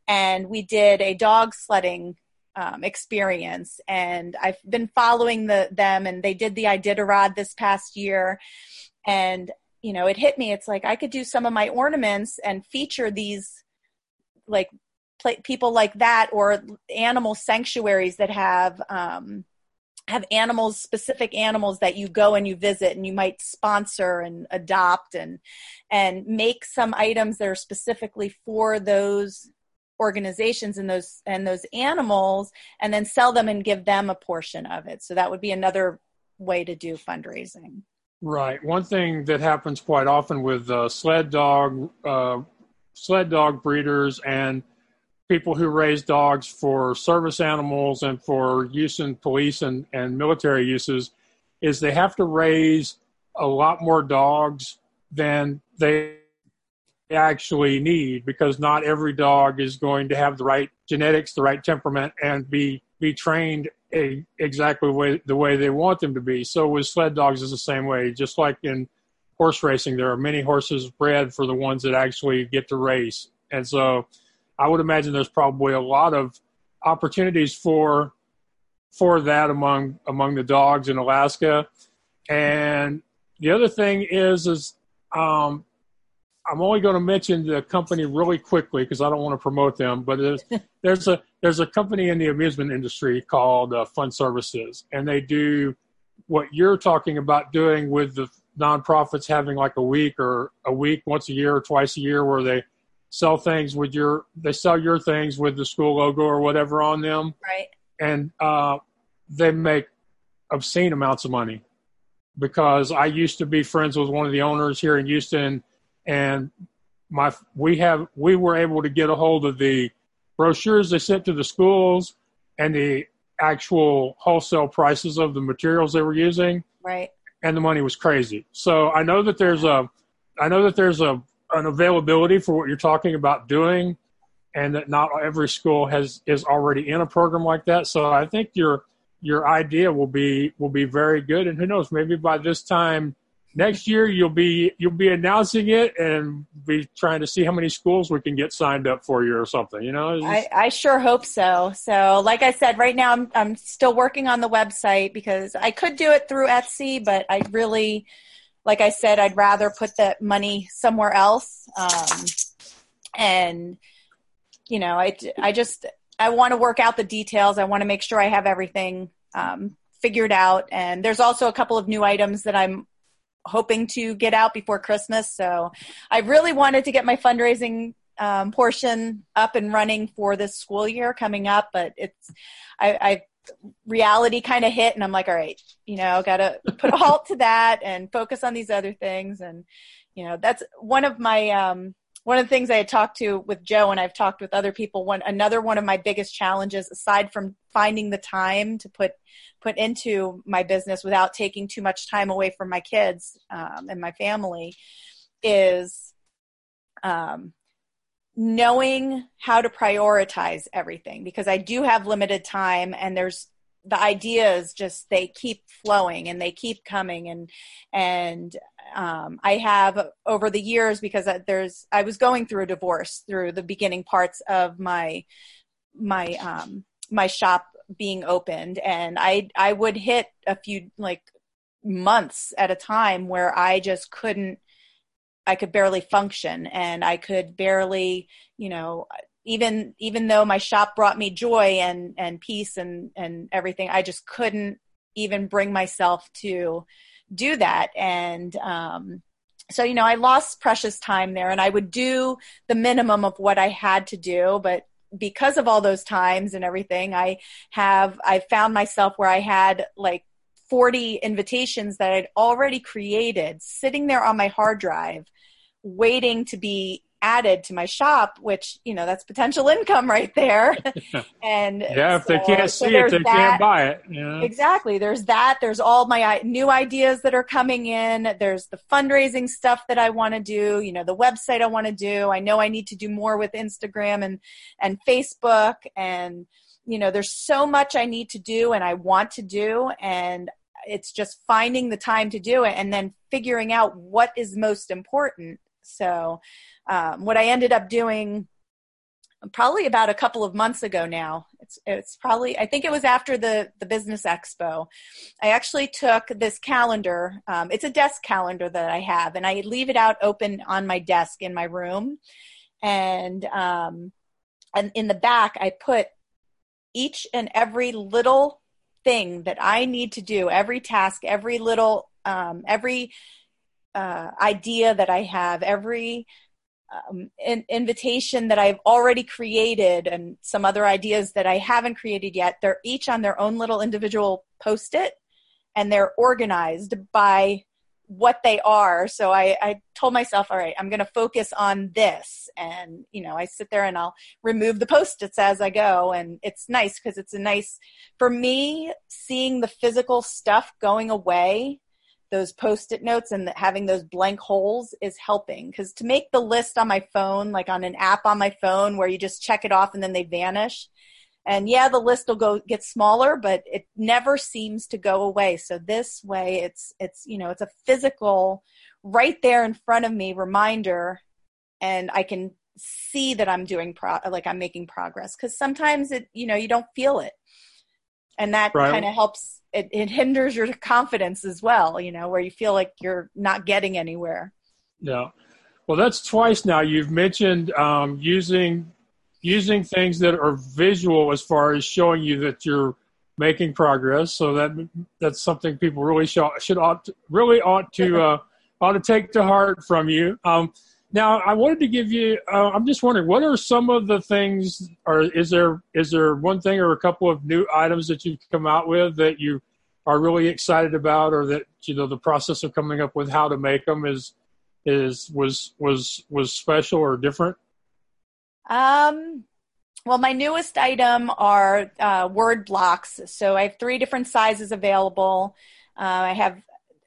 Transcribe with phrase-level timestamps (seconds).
[0.07, 2.15] And we did a dog sledding
[2.55, 3.82] um, experience.
[3.86, 6.07] And i've been following the them.
[6.07, 8.39] And they did the iditarod this past year.
[9.05, 9.51] And
[9.84, 10.51] you know it hit me.
[10.51, 13.63] It's like i could do some of my ornaments and feature these
[14.47, 14.69] like
[15.21, 16.63] pla people like that or
[16.95, 19.45] animal sanctuaries that have um
[20.09, 24.47] have animals specific animals that you go and you visit and you might sponsor and
[24.51, 25.39] adopt and
[25.91, 29.49] and make some items that are specifically for those
[29.99, 34.65] organizations and those and those animals and then sell them and give them a portion
[34.65, 35.01] of it.
[35.01, 35.99] So that would be another
[36.38, 37.84] way to do fundraising
[38.26, 38.63] Right.
[38.63, 42.39] One thing that happens quite often with uh, sled dog, uh,
[42.93, 44.63] sled dog breeders and
[45.28, 50.65] people who raise dogs for service animals and for use in police and, and military
[50.65, 51.11] uses
[51.61, 52.95] is they have to raise
[53.36, 54.78] a lot more dogs
[55.11, 56.15] than they
[57.11, 61.61] actually need because not every dog is going to have the right genetics, the right
[61.61, 66.22] temperament, and be be trained a, exactly the way, the way they want them to
[66.22, 66.45] be.
[66.45, 68.14] So with sled dogs is the same way.
[68.14, 68.88] Just like in
[69.38, 73.28] horse racing, there are many horses bred for the ones that actually get to race,
[73.51, 74.08] and so
[74.58, 76.39] I would imagine there's probably a lot of
[76.82, 78.14] opportunities for
[78.91, 81.68] for that among among the dogs in Alaska.
[82.30, 83.01] And
[83.39, 84.76] the other thing is is
[85.14, 85.66] um,
[86.49, 89.78] I'm only going to mention the company really quickly because I don't want to promote
[89.78, 90.04] them.
[90.04, 90.43] But there's,
[90.82, 95.20] there's a there's a company in the amusement industry called uh, Fun Services, and they
[95.20, 95.76] do
[96.28, 101.04] what you're talking about doing with the nonprofits having like a week or a week
[101.06, 102.64] once a year or twice a year where they
[103.10, 107.02] sell things with your they sell your things with the school logo or whatever on
[107.02, 107.34] them.
[107.46, 107.68] Right.
[108.00, 108.78] And uh,
[109.28, 109.88] they make
[110.50, 111.62] obscene amounts of money
[112.38, 115.64] because i used to be friends with one of the owners here in houston
[116.06, 116.52] and
[117.10, 119.89] my we have we were able to get a hold of the
[120.38, 122.15] brochures they sent to the schools
[122.57, 123.05] and the
[123.39, 126.63] actual wholesale prices of the materials they were using.
[126.84, 127.09] Right.
[127.41, 128.45] And the money was crazy.
[128.51, 129.89] So i know that there's a
[130.39, 131.21] i know that there's a
[131.51, 133.97] an availability for what you're talking about doing
[134.55, 137.88] and that not every school has is already in a program like that.
[137.88, 138.84] So i think your
[139.21, 141.47] your idea will be will be very good.
[141.47, 143.15] And who knows maybe by this time
[143.56, 147.70] next year you'll be you'll be announcing it and be trying to see how many
[147.70, 150.20] schools we can get signed up for you or something you know?
[150.20, 150.28] Just...
[150.28, 151.72] I, I sure hope so.
[151.76, 155.72] So like i said right now I'm, I'm still working on the website because i
[155.72, 158.06] could do it through etsy but i really
[158.66, 161.68] like i said i'd rather put that money somewhere else.
[161.78, 162.26] Um,
[163.16, 163.78] and
[164.68, 165.86] you know i, I just
[166.18, 167.58] i want to work out the details.
[167.58, 170.70] I want to make sure i have everything um, figured out.
[170.72, 172.88] And there's also a couple of new items that i'm
[173.46, 175.36] hoping to get out before Christmas.
[175.36, 175.72] So
[176.10, 180.88] I really wanted to get my fundraising um, portion up and running for this school
[180.88, 182.32] year coming up, but it's
[182.80, 183.22] I, I
[183.86, 186.98] reality kind of hit, and I'm like, all right, you know, got to put a
[186.98, 189.66] halt to that and focus on these other things, and
[190.16, 193.39] you know, that's one of my um, one of the things I had talked to
[193.39, 195.05] with Joe, and I've talked with other people.
[195.05, 199.11] One another one of my biggest challenges, aside from finding the time to put
[199.61, 203.99] put into my business without taking too much time away from my kids um, and
[203.99, 204.76] my family,
[205.41, 206.13] is
[207.03, 207.53] um,
[208.36, 211.26] knowing how to prioritize everything.
[211.26, 213.47] Because I do have limited time, and there's
[213.86, 217.49] the ideas just they keep flowing and they keep coming and
[217.91, 218.55] and
[218.95, 223.53] um, I have over the years because there's I was going through a divorce through
[223.53, 225.25] the beginning parts of my
[225.95, 227.65] my um, my shop
[227.97, 231.21] being opened, and I I would hit a few like
[231.84, 234.59] months at a time where I just couldn't
[235.45, 236.67] I could barely function.
[236.67, 238.27] And I could barely
[238.57, 239.07] you know
[239.45, 244.01] even even though my shop brought me joy and and peace and and everything I
[244.01, 244.79] just couldn't
[245.15, 246.86] even bring myself to
[247.34, 247.89] do that.
[247.95, 249.21] And um,
[249.71, 253.38] so, you know, I lost precious time there and I would do the minimum of
[253.38, 257.38] what I had to do, but because of all those times and everything, I
[257.71, 260.23] have, I found myself where I had like
[260.69, 265.25] 40 invitations that I'd already created sitting there on my hard drive
[265.84, 270.78] waiting to be added to my shop, which you know that's potential income right there.
[271.43, 273.24] and yeah, if so, they can't see so it, they that.
[273.24, 274.03] can't buy it.
[274.11, 274.41] Yeah.
[274.41, 274.99] Exactly.
[274.99, 275.57] There's that.
[275.61, 278.36] There's all my new ideas that are coming in.
[278.39, 280.82] There's the fundraising stuff that I want to do.
[280.82, 282.30] You know, the website I want to do.
[282.30, 284.39] I know I need to do more with Instagram and
[284.80, 286.45] and Facebook and
[286.86, 290.51] you know there's so much I need to do and I want to do and
[290.86, 294.91] it's just finding the time to do it and then figuring out what is most
[294.91, 295.59] important.
[295.84, 296.41] So
[296.89, 298.47] um, what I ended up doing
[299.51, 301.47] probably about a couple of months ago now.
[301.59, 304.88] It's it's probably I think it was after the the business expo.
[305.41, 307.41] I actually took this calendar.
[307.47, 310.88] Um, it's a desk calendar that I have, and I leave it out open on
[310.88, 312.19] my desk in my room,
[312.81, 314.11] and um,
[314.75, 316.07] and in the back I put
[316.93, 318.61] each and every little
[319.03, 323.11] thing that I need to do, every task, every little um, every
[323.96, 326.26] uh, idea that I have, every
[327.10, 332.36] um, in, invitation that I've already created and some other ideas that I haven't created
[332.36, 332.58] yet.
[332.62, 335.14] They're each on their own little individual post it
[335.76, 337.64] and they're organized by
[338.08, 339.08] what they are.
[339.08, 342.50] So I, I told myself, all right, I'm going to focus on this.
[342.58, 344.14] And, you know, I sit there and I'll
[344.44, 346.12] remove the post its as I go.
[346.12, 347.80] And it's nice because it's a nice,
[348.20, 351.80] for me, seeing the physical stuff going away
[352.34, 355.69] those post-it notes and having those blank holes is helping.
[355.69, 358.97] Because to make the list on my phone like on an app on my phone
[358.97, 360.89] where you just check it off and then they vanish
[361.45, 365.57] and yeah the list will go get smaller but it never seems to go away.
[365.57, 368.63] So this way it's it's you know it's a physical
[369.03, 371.19] right there in front of me reminder
[371.81, 375.36] and i can see that I'm doing pro like I'm making progress.
[375.36, 377.34] Because sometimes it you know you don't feel it
[378.38, 378.91] and that Right.
[378.91, 382.73] kind of helps it, it hinders your confidence as well you know where you feel
[382.73, 384.53] like you're not getting anywhere
[385.01, 385.29] Yeah.
[385.88, 386.79] Well, that's twice now.
[386.79, 388.89] You've mentioned um, using
[389.41, 392.95] using things that are visual as far as showing you that you're
[393.38, 394.31] making progress.
[394.34, 394.71] So that
[395.19, 398.38] that's something people really should, should ought to, really ought to uh,
[398.79, 400.39] ought to take to heart from you.
[400.45, 400.73] Um,
[401.14, 402.39] now, I wanted to give you.
[402.51, 406.34] Uh, I'm just wondering, what are some of the things, or is there is there
[406.34, 409.61] one thing or a couple of new items that you've come out with that you
[410.07, 413.47] are really excited about, or that you know the process of coming up with how
[413.47, 414.34] to make them is
[414.88, 417.57] is was was was special or different?
[418.68, 419.43] Um,
[420.07, 423.20] well, my newest item are uh, word blocks.
[423.28, 425.55] So I have three different sizes available.
[425.95, 426.59] Uh, I have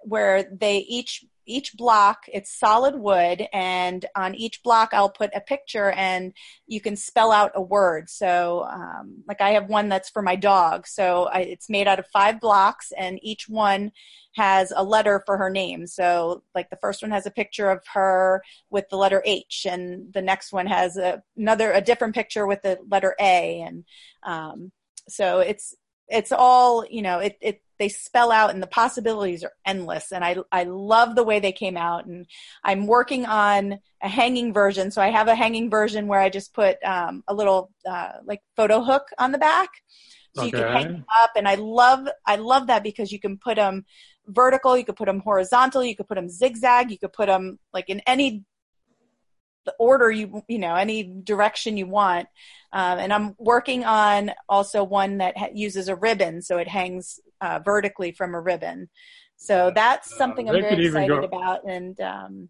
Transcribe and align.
where 0.03 0.45
they 0.45 0.79
each 0.79 1.25
each 1.47 1.77
block 1.77 2.25
it's 2.29 2.59
solid 2.59 2.97
wood, 2.97 3.47
and 3.53 4.05
on 4.15 4.35
each 4.35 4.63
block 4.63 4.91
I'll 4.93 5.11
put 5.11 5.31
a 5.35 5.41
picture, 5.41 5.91
and 5.93 6.33
you 6.67 6.81
can 6.81 6.97
spell 6.97 7.33
out 7.33 7.53
a 7.55 7.63
word. 7.63 8.11
So, 8.11 8.67
um, 8.71 9.23
like 9.29 9.41
I 9.41 9.51
have 9.51 9.69
one 9.69 9.89
that's 9.89 10.11
for 10.11 10.23
my 10.23 10.37
dog. 10.37 10.87
So 10.87 11.25
I, 11.25 11.41
it's 11.41 11.71
made 11.71 11.89
out 11.89 11.99
of 11.99 12.07
five 12.09 12.41
blocks, 12.41 12.93
and 12.97 13.19
each 13.23 13.49
one 13.49 13.93
has 14.35 14.73
a 14.77 14.85
letter 14.85 15.23
for 15.25 15.39
her 15.39 15.51
name. 15.51 15.87
So, 15.87 16.43
like 16.55 16.71
the 16.71 16.79
first 16.83 17.03
one 17.03 17.11
has 17.11 17.27
a 17.27 17.31
picture 17.31 17.71
of 17.71 17.83
her 17.95 18.43
with 18.71 18.89
the 18.91 18.97
letter 18.97 19.23
H, 19.25 19.67
and 19.69 20.13
the 20.13 20.23
next 20.23 20.53
one 20.53 20.67
has 20.67 20.97
a, 20.97 21.23
another 21.37 21.73
a 21.73 21.81
different 21.81 22.15
picture 22.15 22.47
with 22.47 22.63
the 22.63 22.79
letter 22.89 23.15
A, 23.21 23.61
and 23.61 23.85
um, 24.23 24.73
so 25.09 25.39
it's 25.39 25.75
it's 26.09 26.33
all 26.33 26.85
you 26.89 27.03
know. 27.03 27.19
It 27.19 27.37
it 27.41 27.63
they 27.79 27.89
spell 27.89 28.31
out, 28.31 28.51
and 28.51 28.63
the 28.63 28.67
possibilities 28.67 29.45
are 29.45 29.53
endless. 29.65 30.13
And 30.13 30.25
I 30.25 30.37
I 30.51 30.65
love 30.65 31.15
the 31.15 31.25
way 31.25 31.41
they 31.41 31.53
came 31.53 31.77
out, 31.77 32.07
and 32.07 32.27
I'm 32.65 32.87
working 32.87 33.27
on 33.27 33.79
a 34.03 34.09
hanging 34.09 34.53
version. 34.53 34.91
So 34.91 35.03
I 35.03 35.09
have 35.09 35.29
a 35.29 35.35
hanging 35.35 35.71
version 35.71 36.07
where 36.07 36.21
I 36.21 36.29
just 36.29 36.55
put 36.55 36.83
um, 36.85 37.23
a 37.29 37.35
little 37.35 37.71
uh, 37.89 38.13
like 38.25 38.41
photo 38.57 38.83
hook 38.83 39.05
on 39.19 39.33
the 39.33 39.39
back, 39.39 39.71
so 40.35 40.45
you 40.45 40.53
can 40.53 40.73
hang 40.73 40.89
them 40.89 41.05
up. 41.23 41.31
And 41.37 41.49
I 41.49 41.57
love 41.57 42.09
I 42.25 42.37
love 42.37 42.69
that 42.69 42.83
because 42.83 43.13
you 43.13 43.21
can 43.21 43.39
put 43.39 43.57
them 43.57 43.85
vertical, 44.27 44.77
you 44.77 44.85
could 44.85 44.97
put 44.97 45.07
them 45.07 45.21
horizontal, 45.21 45.85
you 45.85 45.97
could 45.97 46.09
put 46.09 46.17
them 46.17 46.29
zigzag, 46.29 46.91
you 46.91 46.99
could 46.99 47.13
put 47.13 47.27
them 47.27 47.59
like 47.73 47.89
in 47.89 48.01
any 48.07 48.45
the 49.67 49.75
order 49.79 50.11
you 50.11 50.43
you 50.49 50.59
know 50.59 50.75
any 50.75 51.03
direction 51.03 51.77
you 51.77 51.87
want. 51.87 52.29
Um, 52.73 52.99
and 52.99 53.13
i'm 53.13 53.35
working 53.39 53.85
on 53.85 54.33
also 54.49 54.83
one 54.85 55.19
that 55.19 55.37
ha- 55.39 55.49
uses 55.55 55.89
a 55.89 55.97
ribbon 55.97 56.43
so 56.43 56.59
it 56.59 56.69
hangs 56.69 57.21
uh, 57.41 57.59
vertically 57.65 58.13
from 58.13 58.35
a 58.35 58.41
ribbon. 58.41 58.89
So 59.37 59.71
that's 59.75 60.17
something 60.17 60.49
i'm 60.49 60.61
very 60.61 60.87
excited 60.87 61.25
about 61.25 61.65
and 61.69 62.01
um, 62.01 62.49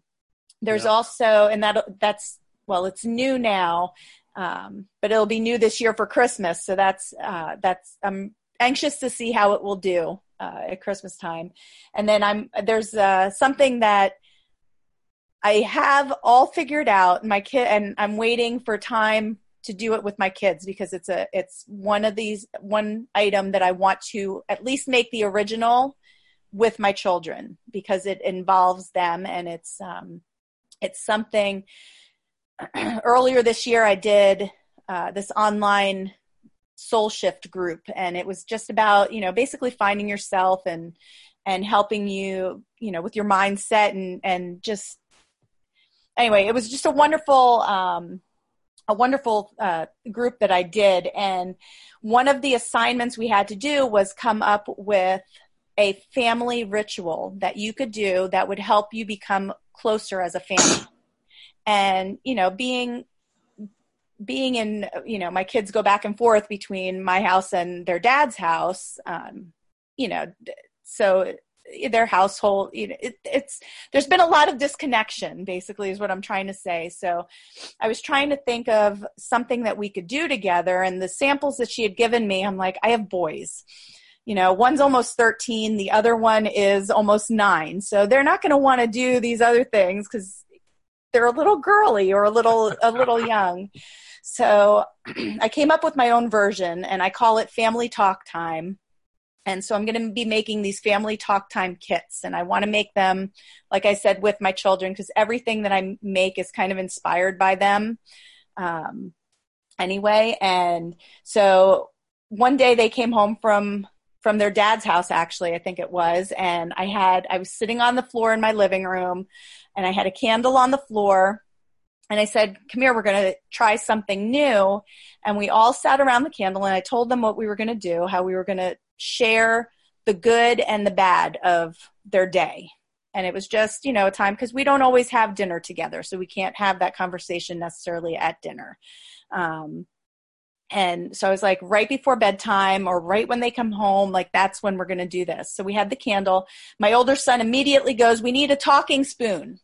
there's 0.61 0.85
Yeah. 0.85 0.91
also 0.91 1.47
and 1.51 1.61
that 1.63 1.99
that's 1.99 2.39
well 2.65 2.85
it's 2.85 3.05
new 3.05 3.37
now 3.37 3.93
um, 4.35 4.85
but 5.01 5.11
it'll 5.11 5.25
be 5.25 5.39
new 5.39 5.57
this 5.57 5.81
year 5.81 5.93
for 5.93 6.07
christmas 6.07 6.65
so 6.65 6.75
that's 6.75 7.13
uh, 7.21 7.55
that's 7.61 7.97
i'm 8.03 8.33
anxious 8.59 8.97
to 8.99 9.09
see 9.09 9.31
how 9.31 9.53
it 9.53 9.61
will 9.63 9.75
do 9.75 10.19
uh, 10.39 10.61
at 10.71 10.81
christmas 10.81 11.17
time. 11.17 11.51
And 11.93 12.07
then 12.09 12.23
i'm 12.23 12.49
there's 12.63 12.93
uh, 12.93 13.29
something 13.29 13.79
that 13.81 14.13
I 15.43 15.61
have 15.61 16.13
all 16.23 16.47
figured 16.47 16.89
out 16.89 17.25
my 17.25 17.41
kid 17.41 17.67
and 17.67 17.95
I'm 17.97 18.17
waiting 18.17 18.59
for 18.59 18.77
time 18.77 19.37
to 19.63 19.73
do 19.73 19.93
it 19.93 20.03
with 20.03 20.17
my 20.17 20.29
kids 20.29 20.65
because 20.65 20.93
it's 20.93 21.09
a 21.09 21.27
it's 21.33 21.63
one 21.67 22.05
of 22.05 22.15
these 22.15 22.47
one 22.59 23.07
item 23.13 23.51
that 23.51 23.61
I 23.61 23.71
want 23.71 24.01
to 24.11 24.41
at 24.47 24.63
least 24.63 24.87
make 24.87 25.11
the 25.11 25.23
original 25.23 25.97
with 26.51 26.79
my 26.79 26.91
children 26.91 27.57
because 27.71 28.05
it 28.05 28.21
involves 28.21 28.91
them 28.91 29.25
and 29.25 29.47
it's 29.47 29.79
um 29.81 30.21
it's 30.81 31.05
something 31.05 31.63
earlier 33.03 33.43
this 33.43 33.67
year 33.67 33.83
I 33.83 33.95
did 33.95 34.51
uh, 34.89 35.11
this 35.11 35.31
online 35.35 36.13
soul 36.75 37.09
shift 37.09 37.51
group 37.51 37.81
and 37.93 38.15
it 38.15 38.25
was 38.25 38.43
just 38.43 38.69
about 38.69 39.11
you 39.11 39.19
know 39.19 39.31
basically 39.31 39.71
finding 39.71 40.07
yourself 40.07 40.61
and 40.65 40.95
and 41.45 41.65
helping 41.65 42.07
you 42.07 42.63
you 42.79 42.91
know 42.91 43.01
with 43.01 43.15
your 43.15 43.25
mindset 43.25 43.91
and 43.91 44.21
and 44.23 44.61
just 44.61 44.97
anyway 46.17 46.45
it 46.45 46.53
was 46.53 46.69
just 46.69 46.85
a 46.85 46.91
wonderful 46.91 47.61
um 47.61 48.21
a 48.87 48.93
wonderful 48.93 49.51
uh, 49.59 49.85
group 50.11 50.39
that 50.39 50.51
I 50.51 50.63
did. 50.63 51.07
And 51.15 51.55
one 52.01 52.27
of 52.27 52.41
the 52.41 52.53
assignments 52.53 53.17
we 53.17 53.27
had 53.27 53.49
to 53.49 53.55
do 53.55 53.85
was 53.85 54.13
come 54.13 54.41
up 54.41 54.65
with 54.77 55.21
a 55.77 55.93
family 56.13 56.63
ritual 56.63 57.35
that 57.39 57.57
you 57.57 57.73
could 57.73 57.91
do 57.91 58.29
that 58.31 58.47
would 58.47 58.59
help 58.59 58.93
you 58.93 59.05
become 59.05 59.53
closer 59.73 60.21
as 60.21 60.35
a 60.35 60.39
family. 60.39 60.87
And 61.65 62.17
you 62.23 62.33
know 62.33 62.49
being 62.49 63.05
being 64.23 64.55
in 64.55 64.89
you 65.05 65.19
know 65.19 65.29
my 65.29 65.43
kids 65.43 65.69
go 65.69 65.83
back 65.83 66.05
and 66.05 66.17
forth 66.17 66.49
between 66.49 67.03
my 67.03 67.21
house 67.21 67.53
and 67.53 67.85
their 67.85 67.99
dad's 67.99 68.35
house 68.35 68.97
um 69.05 69.53
you 69.95 70.07
know 70.07 70.25
so 70.81 71.35
their 71.91 72.05
household 72.05 72.69
you 72.73 72.87
know 72.87 72.95
it, 73.01 73.15
it's 73.25 73.59
there's 73.91 74.07
been 74.07 74.21
a 74.21 74.25
lot 74.27 74.49
of 74.49 74.57
disconnection 74.57 75.43
basically 75.43 75.89
is 75.89 75.99
what 75.99 76.11
i'm 76.11 76.21
trying 76.21 76.47
to 76.47 76.53
say. 76.53 76.89
So 76.89 77.27
i 77.79 77.87
was 77.87 78.01
trying 78.01 78.29
to 78.29 78.37
think 78.37 78.67
of 78.67 79.05
something 79.17 79.63
that 79.63 79.77
we 79.77 79.89
could 79.89 80.07
do 80.07 80.27
together 80.27 80.81
and 80.81 81.01
the 81.01 81.09
samples 81.09 81.57
that 81.57 81.69
she 81.69 81.83
had 81.83 81.97
given 81.97 82.27
me 82.27 82.45
i'm 82.45 82.57
like 82.57 82.77
i 82.83 82.89
have 82.89 83.09
boys. 83.09 83.63
You 84.25 84.35
know 84.35 84.51
one's 84.51 84.81
almost 84.81 85.15
13 85.15 85.77
the 85.77 85.91
other 85.91 86.15
one 86.15 86.45
is 86.45 86.89
almost 86.89 87.29
9 87.31 87.81
so 87.81 88.05
they're 88.05 88.23
not 88.23 88.41
going 88.41 88.51
to 88.51 88.57
want 88.57 88.81
to 88.81 88.87
do 88.87 89.19
these 89.19 89.41
other 89.41 89.63
things 89.63 90.07
cuz 90.07 90.43
they're 91.13 91.25
a 91.25 91.31
little 91.31 91.57
girly 91.57 92.13
or 92.13 92.23
a 92.23 92.29
little 92.29 92.73
a 92.83 92.91
little 92.91 93.25
young. 93.35 93.69
So 94.21 94.83
i 95.41 95.49
came 95.49 95.71
up 95.71 95.83
with 95.83 95.95
my 95.95 96.09
own 96.11 96.29
version 96.29 96.83
and 96.83 97.01
i 97.01 97.09
call 97.09 97.37
it 97.37 97.49
family 97.49 97.89
talk 97.89 98.25
time 98.25 98.79
and 99.47 99.65
so 99.65 99.75
i'm 99.75 99.85
going 99.85 99.99
to 99.99 100.13
be 100.13 100.25
making 100.25 100.61
these 100.61 100.79
family 100.79 101.17
talk 101.17 101.49
time 101.49 101.75
kits 101.75 102.23
and 102.23 102.35
i 102.35 102.43
want 102.43 102.63
to 102.63 102.69
make 102.69 102.93
them 102.93 103.31
like 103.71 103.85
i 103.87 103.95
said 103.95 104.21
with 104.21 104.39
my 104.39 104.51
children 104.51 104.91
because 104.91 105.09
everything 105.15 105.63
that 105.63 105.71
i 105.71 105.97
make 106.03 106.37
is 106.37 106.51
kind 106.51 106.71
of 106.71 106.77
inspired 106.77 107.39
by 107.39 107.55
them 107.55 107.97
um, 108.57 109.13
anyway. 109.79 110.37
And 110.41 110.95
so 111.23 111.89
one 112.29 112.57
day 112.57 112.75
they 112.75 112.89
came 112.89 113.11
home 113.11 113.37
from 113.41 113.87
from 114.21 114.39
their 114.39 114.51
dad's 114.51 114.83
house 114.83 115.09
actually 115.09 115.53
i 115.53 115.59
think 115.59 115.79
it 115.79 115.89
was 115.89 116.33
and 116.37 116.73
i 116.75 116.85
had 116.85 117.25
i 117.29 117.37
was 117.37 117.49
sitting 117.49 117.79
on 117.79 117.95
the 117.95 118.03
floor 118.03 118.33
in 118.33 118.41
my 118.41 118.51
living 118.51 118.83
room 118.83 119.25
and 119.77 119.85
i 119.85 119.91
had 119.91 120.05
a 120.05 120.11
candle 120.11 120.57
on 120.57 120.71
the 120.71 120.77
floor 120.77 121.41
and 122.09 122.19
i 122.19 122.25
said 122.25 122.57
come 122.71 122.81
here 122.81 122.93
we're 122.93 123.01
going 123.01 123.31
to 123.31 123.37
try 123.51 123.75
something 123.75 124.29
new 124.29 124.81
and 125.25 125.37
we 125.37 125.49
all 125.49 125.73
sat 125.73 125.99
around 125.99 126.23
the 126.23 126.29
candle 126.29 126.65
and 126.65 126.75
i 126.75 126.79
told 126.79 127.09
them 127.09 127.21
what 127.21 127.37
we 127.37 127.47
were 127.47 127.55
going 127.55 127.67
to 127.67 127.75
do 127.75 128.07
how 128.07 128.23
we 128.23 128.35
were 128.35 128.43
going 128.43 128.57
to 128.57 128.77
share 128.97 129.69
the 130.05 130.13
good 130.13 130.59
and 130.59 130.85
the 130.85 130.91
bad 130.91 131.37
of 131.43 131.75
their 132.05 132.27
day 132.27 132.69
and 133.13 133.25
it 133.25 133.33
was 133.33 133.47
just 133.47 133.85
you 133.85 133.93
know 133.93 134.07
a 134.07 134.11
time 134.11 134.33
because 134.33 134.53
we 134.53 134.63
don't 134.63 134.81
always 134.81 135.09
have 135.09 135.35
dinner 135.35 135.59
together 135.59 136.03
so 136.03 136.17
we 136.17 136.27
can't 136.27 136.57
have 136.57 136.79
that 136.79 136.95
conversation 136.95 137.59
necessarily 137.59 138.15
at 138.15 138.41
dinner 138.41 138.77
um, 139.31 139.85
and 140.69 141.15
so 141.15 141.27
I 141.27 141.31
was 141.31 141.43
like, 141.43 141.59
right 141.61 141.87
before 141.87 142.17
bedtime 142.17 142.87
or 142.87 142.99
right 142.99 143.27
when 143.27 143.39
they 143.39 143.51
come 143.51 143.71
home, 143.71 144.11
like 144.11 144.31
that's 144.33 144.61
when 144.61 144.77
we're 144.77 144.85
going 144.85 144.97
to 144.97 145.07
do 145.07 145.23
this. 145.23 145.51
So 145.53 145.63
we 145.63 145.73
had 145.73 145.89
the 145.89 145.95
candle. 145.95 146.47
My 146.79 146.93
older 146.93 147.15
son 147.15 147.39
immediately 147.39 147.93
goes, 147.93 148.21
We 148.21 148.31
need 148.31 148.51
a 148.51 148.55
talking 148.55 149.03
spoon. 149.03 149.59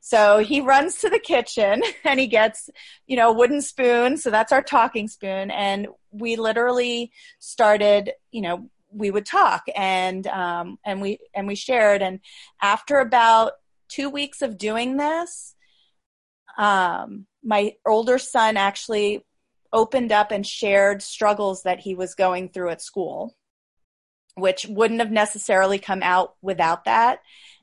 So 0.00 0.38
he 0.38 0.60
runs 0.60 0.96
to 1.00 1.10
the 1.10 1.18
kitchen 1.18 1.82
and 2.04 2.18
he 2.18 2.26
gets, 2.26 2.70
you 3.06 3.16
know, 3.16 3.30
a 3.30 3.34
wooden 3.34 3.62
spoon. 3.62 4.16
So 4.16 4.30
that's 4.30 4.52
our 4.52 4.62
talking 4.62 5.08
spoon. 5.08 5.50
And 5.50 5.88
we 6.10 6.36
literally 6.36 7.12
started, 7.38 8.12
you 8.32 8.40
know, 8.42 8.70
we 8.92 9.10
would 9.10 9.26
talk 9.26 9.62
and 9.76 10.26
um, 10.26 10.78
and 10.84 11.00
we 11.00 11.18
and 11.34 11.46
we 11.46 11.54
shared. 11.54 12.02
And 12.02 12.20
after 12.60 12.98
about 12.98 13.52
two 13.88 14.10
weeks 14.10 14.42
of 14.42 14.58
doing 14.58 14.96
this, 14.96 15.54
um, 16.58 17.26
my 17.42 17.74
older 17.86 18.18
son 18.18 18.56
actually 18.56 19.24
opened 19.72 20.10
up 20.10 20.32
and 20.32 20.46
shared 20.46 21.02
struggles 21.02 21.62
that 21.62 21.80
he 21.80 21.94
was 21.94 22.14
going 22.14 22.48
through 22.48 22.70
at 22.70 22.82
school, 22.82 23.36
which 24.34 24.66
wouldn't 24.66 25.00
have 25.00 25.12
necessarily 25.12 25.78
come 25.78 26.02
out 26.02 26.34
without 26.42 26.84
that. 26.84 27.20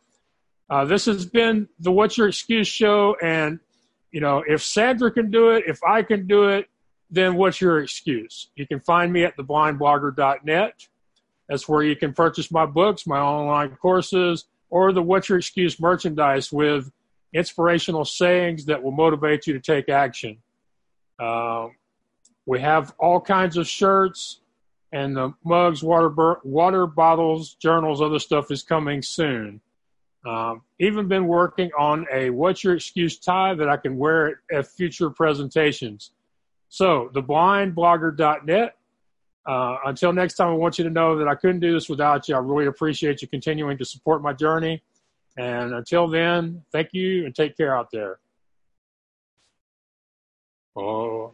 Uh, 0.71 0.85
this 0.85 1.07
has 1.07 1.27
been 1.27 1.69
the 1.79 1.93
What's 1.93 2.17
Your 2.17 2.29
Excuse 2.29 2.67
show, 2.67 3.17
and 3.23 3.61
you 4.11 4.21
know, 4.21 4.45
if 4.47 4.63
Sandra 4.63 5.11
can 5.11 5.31
do 5.31 5.51
it, 5.51 5.65
if 5.67 5.81
I 5.83 6.03
can 6.03 6.27
do 6.27 6.45
it, 6.45 6.69
then 7.11 7.35
what's 7.35 7.61
your 7.61 7.81
excuse? 7.81 8.51
You 8.57 8.67
can 8.67 8.81
find 8.81 9.13
me 9.13 9.25
at 9.25 9.37
theblindblogger.net. 9.37 10.89
That's 11.49 11.69
where 11.69 11.83
you 11.83 11.97
can 11.97 12.13
purchase 12.13 12.51
my 12.51 12.67
books, 12.67 13.07
my 13.07 13.19
online 13.19 13.77
courses, 13.77 14.47
or 14.71 14.93
the 14.93 15.03
What's 15.03 15.29
Your 15.29 15.39
Excuse 15.39 15.79
merchandise 15.79 16.51
with 16.53 16.91
inspirational 17.33 18.05
sayings 18.05 18.67
that 18.67 18.83
will 18.83 18.93
motivate 18.93 19.47
you 19.47 19.53
to 19.55 19.61
take 19.61 19.89
action. 19.89 20.39
Um, 21.19 21.77
we 22.47 22.61
have 22.61 22.95
all 22.99 23.21
kinds 23.21 23.57
of 23.57 23.67
shirts 23.67 24.41
and 24.93 25.17
the 25.17 25.35
mugs, 25.45 25.83
water, 25.83 26.39
water 26.45 26.87
bottles, 26.87 27.55
journals, 27.55 28.01
other 28.01 28.21
stuff 28.21 28.51
is 28.51 28.63
coming 28.63 29.03
soon. 29.03 29.61
Um, 30.25 30.63
even 30.79 31.09
been 31.09 31.27
working 31.27 31.71
on 31.79 32.07
a 32.13 32.31
what's 32.31 32.65
your 32.65 32.77
excuse 32.77 33.19
tie 33.19 33.55
that 33.55 33.69
I 33.69 33.77
can 33.77 33.99
wear 33.99 34.41
at 34.51 34.67
future 34.69 35.11
presentations. 35.11 36.13
So, 36.69 37.11
theblindblogger.net. 37.13 38.77
Uh, 39.47 39.77
until 39.85 40.13
next 40.13 40.35
time, 40.35 40.49
I 40.49 40.55
want 40.55 40.79
you 40.79 40.85
to 40.85 40.91
know 40.91 41.19
that 41.19 41.29
I 41.29 41.35
couldn't 41.35 41.61
do 41.61 41.73
this 41.73 41.89
without 41.89 42.29
you. 42.29 42.35
I 42.35 42.39
really 42.39 42.67
appreciate 42.67 43.21
you 43.21 43.29
continuing 43.29 43.77
to 43.79 43.85
support 43.85 44.23
my 44.23 44.33
journey. 44.33 44.83
And 45.37 45.75
until 45.75 46.09
then, 46.09 46.65
thank 46.73 46.91
you 46.93 47.27
and 47.27 47.35
take 47.35 47.57
care 47.57 47.77
out 47.77 47.91
there. 47.93 48.19
Oh, 50.77 51.33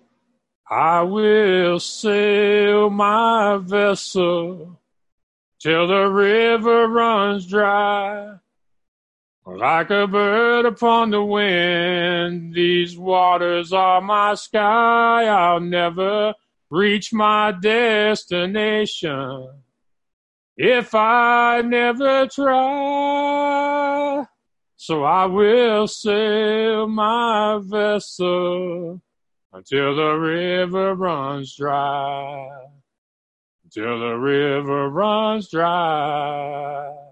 I 0.68 1.02
will 1.02 1.80
sail 1.80 2.90
my 2.90 3.58
vessel 3.58 4.80
till 5.60 5.86
the 5.86 6.06
river 6.06 6.88
runs 6.88 7.46
dry. 7.46 8.34
Like 9.46 9.90
a 9.90 10.06
bird 10.06 10.66
upon 10.66 11.10
the 11.10 11.24
wind, 11.24 12.54
these 12.54 12.96
waters 12.96 13.72
are 13.72 14.00
my 14.00 14.34
sky. 14.34 15.24
I'll 15.24 15.60
never 15.60 16.34
reach 16.70 17.12
my 17.12 17.52
destination 17.52 19.48
if 20.56 20.94
I 20.94 21.62
never 21.62 22.26
try. 22.28 24.24
So 24.76 25.04
I 25.04 25.26
will 25.26 25.86
sail 25.88 26.86
my 26.86 27.60
vessel 27.62 29.02
until 29.52 29.96
the 29.96 30.12
river 30.12 30.94
runs 30.94 31.56
dry. 31.56 32.48
Until 33.64 34.00
the 34.00 34.14
river 34.16 34.88
runs 34.88 35.50
dry. 35.50 37.09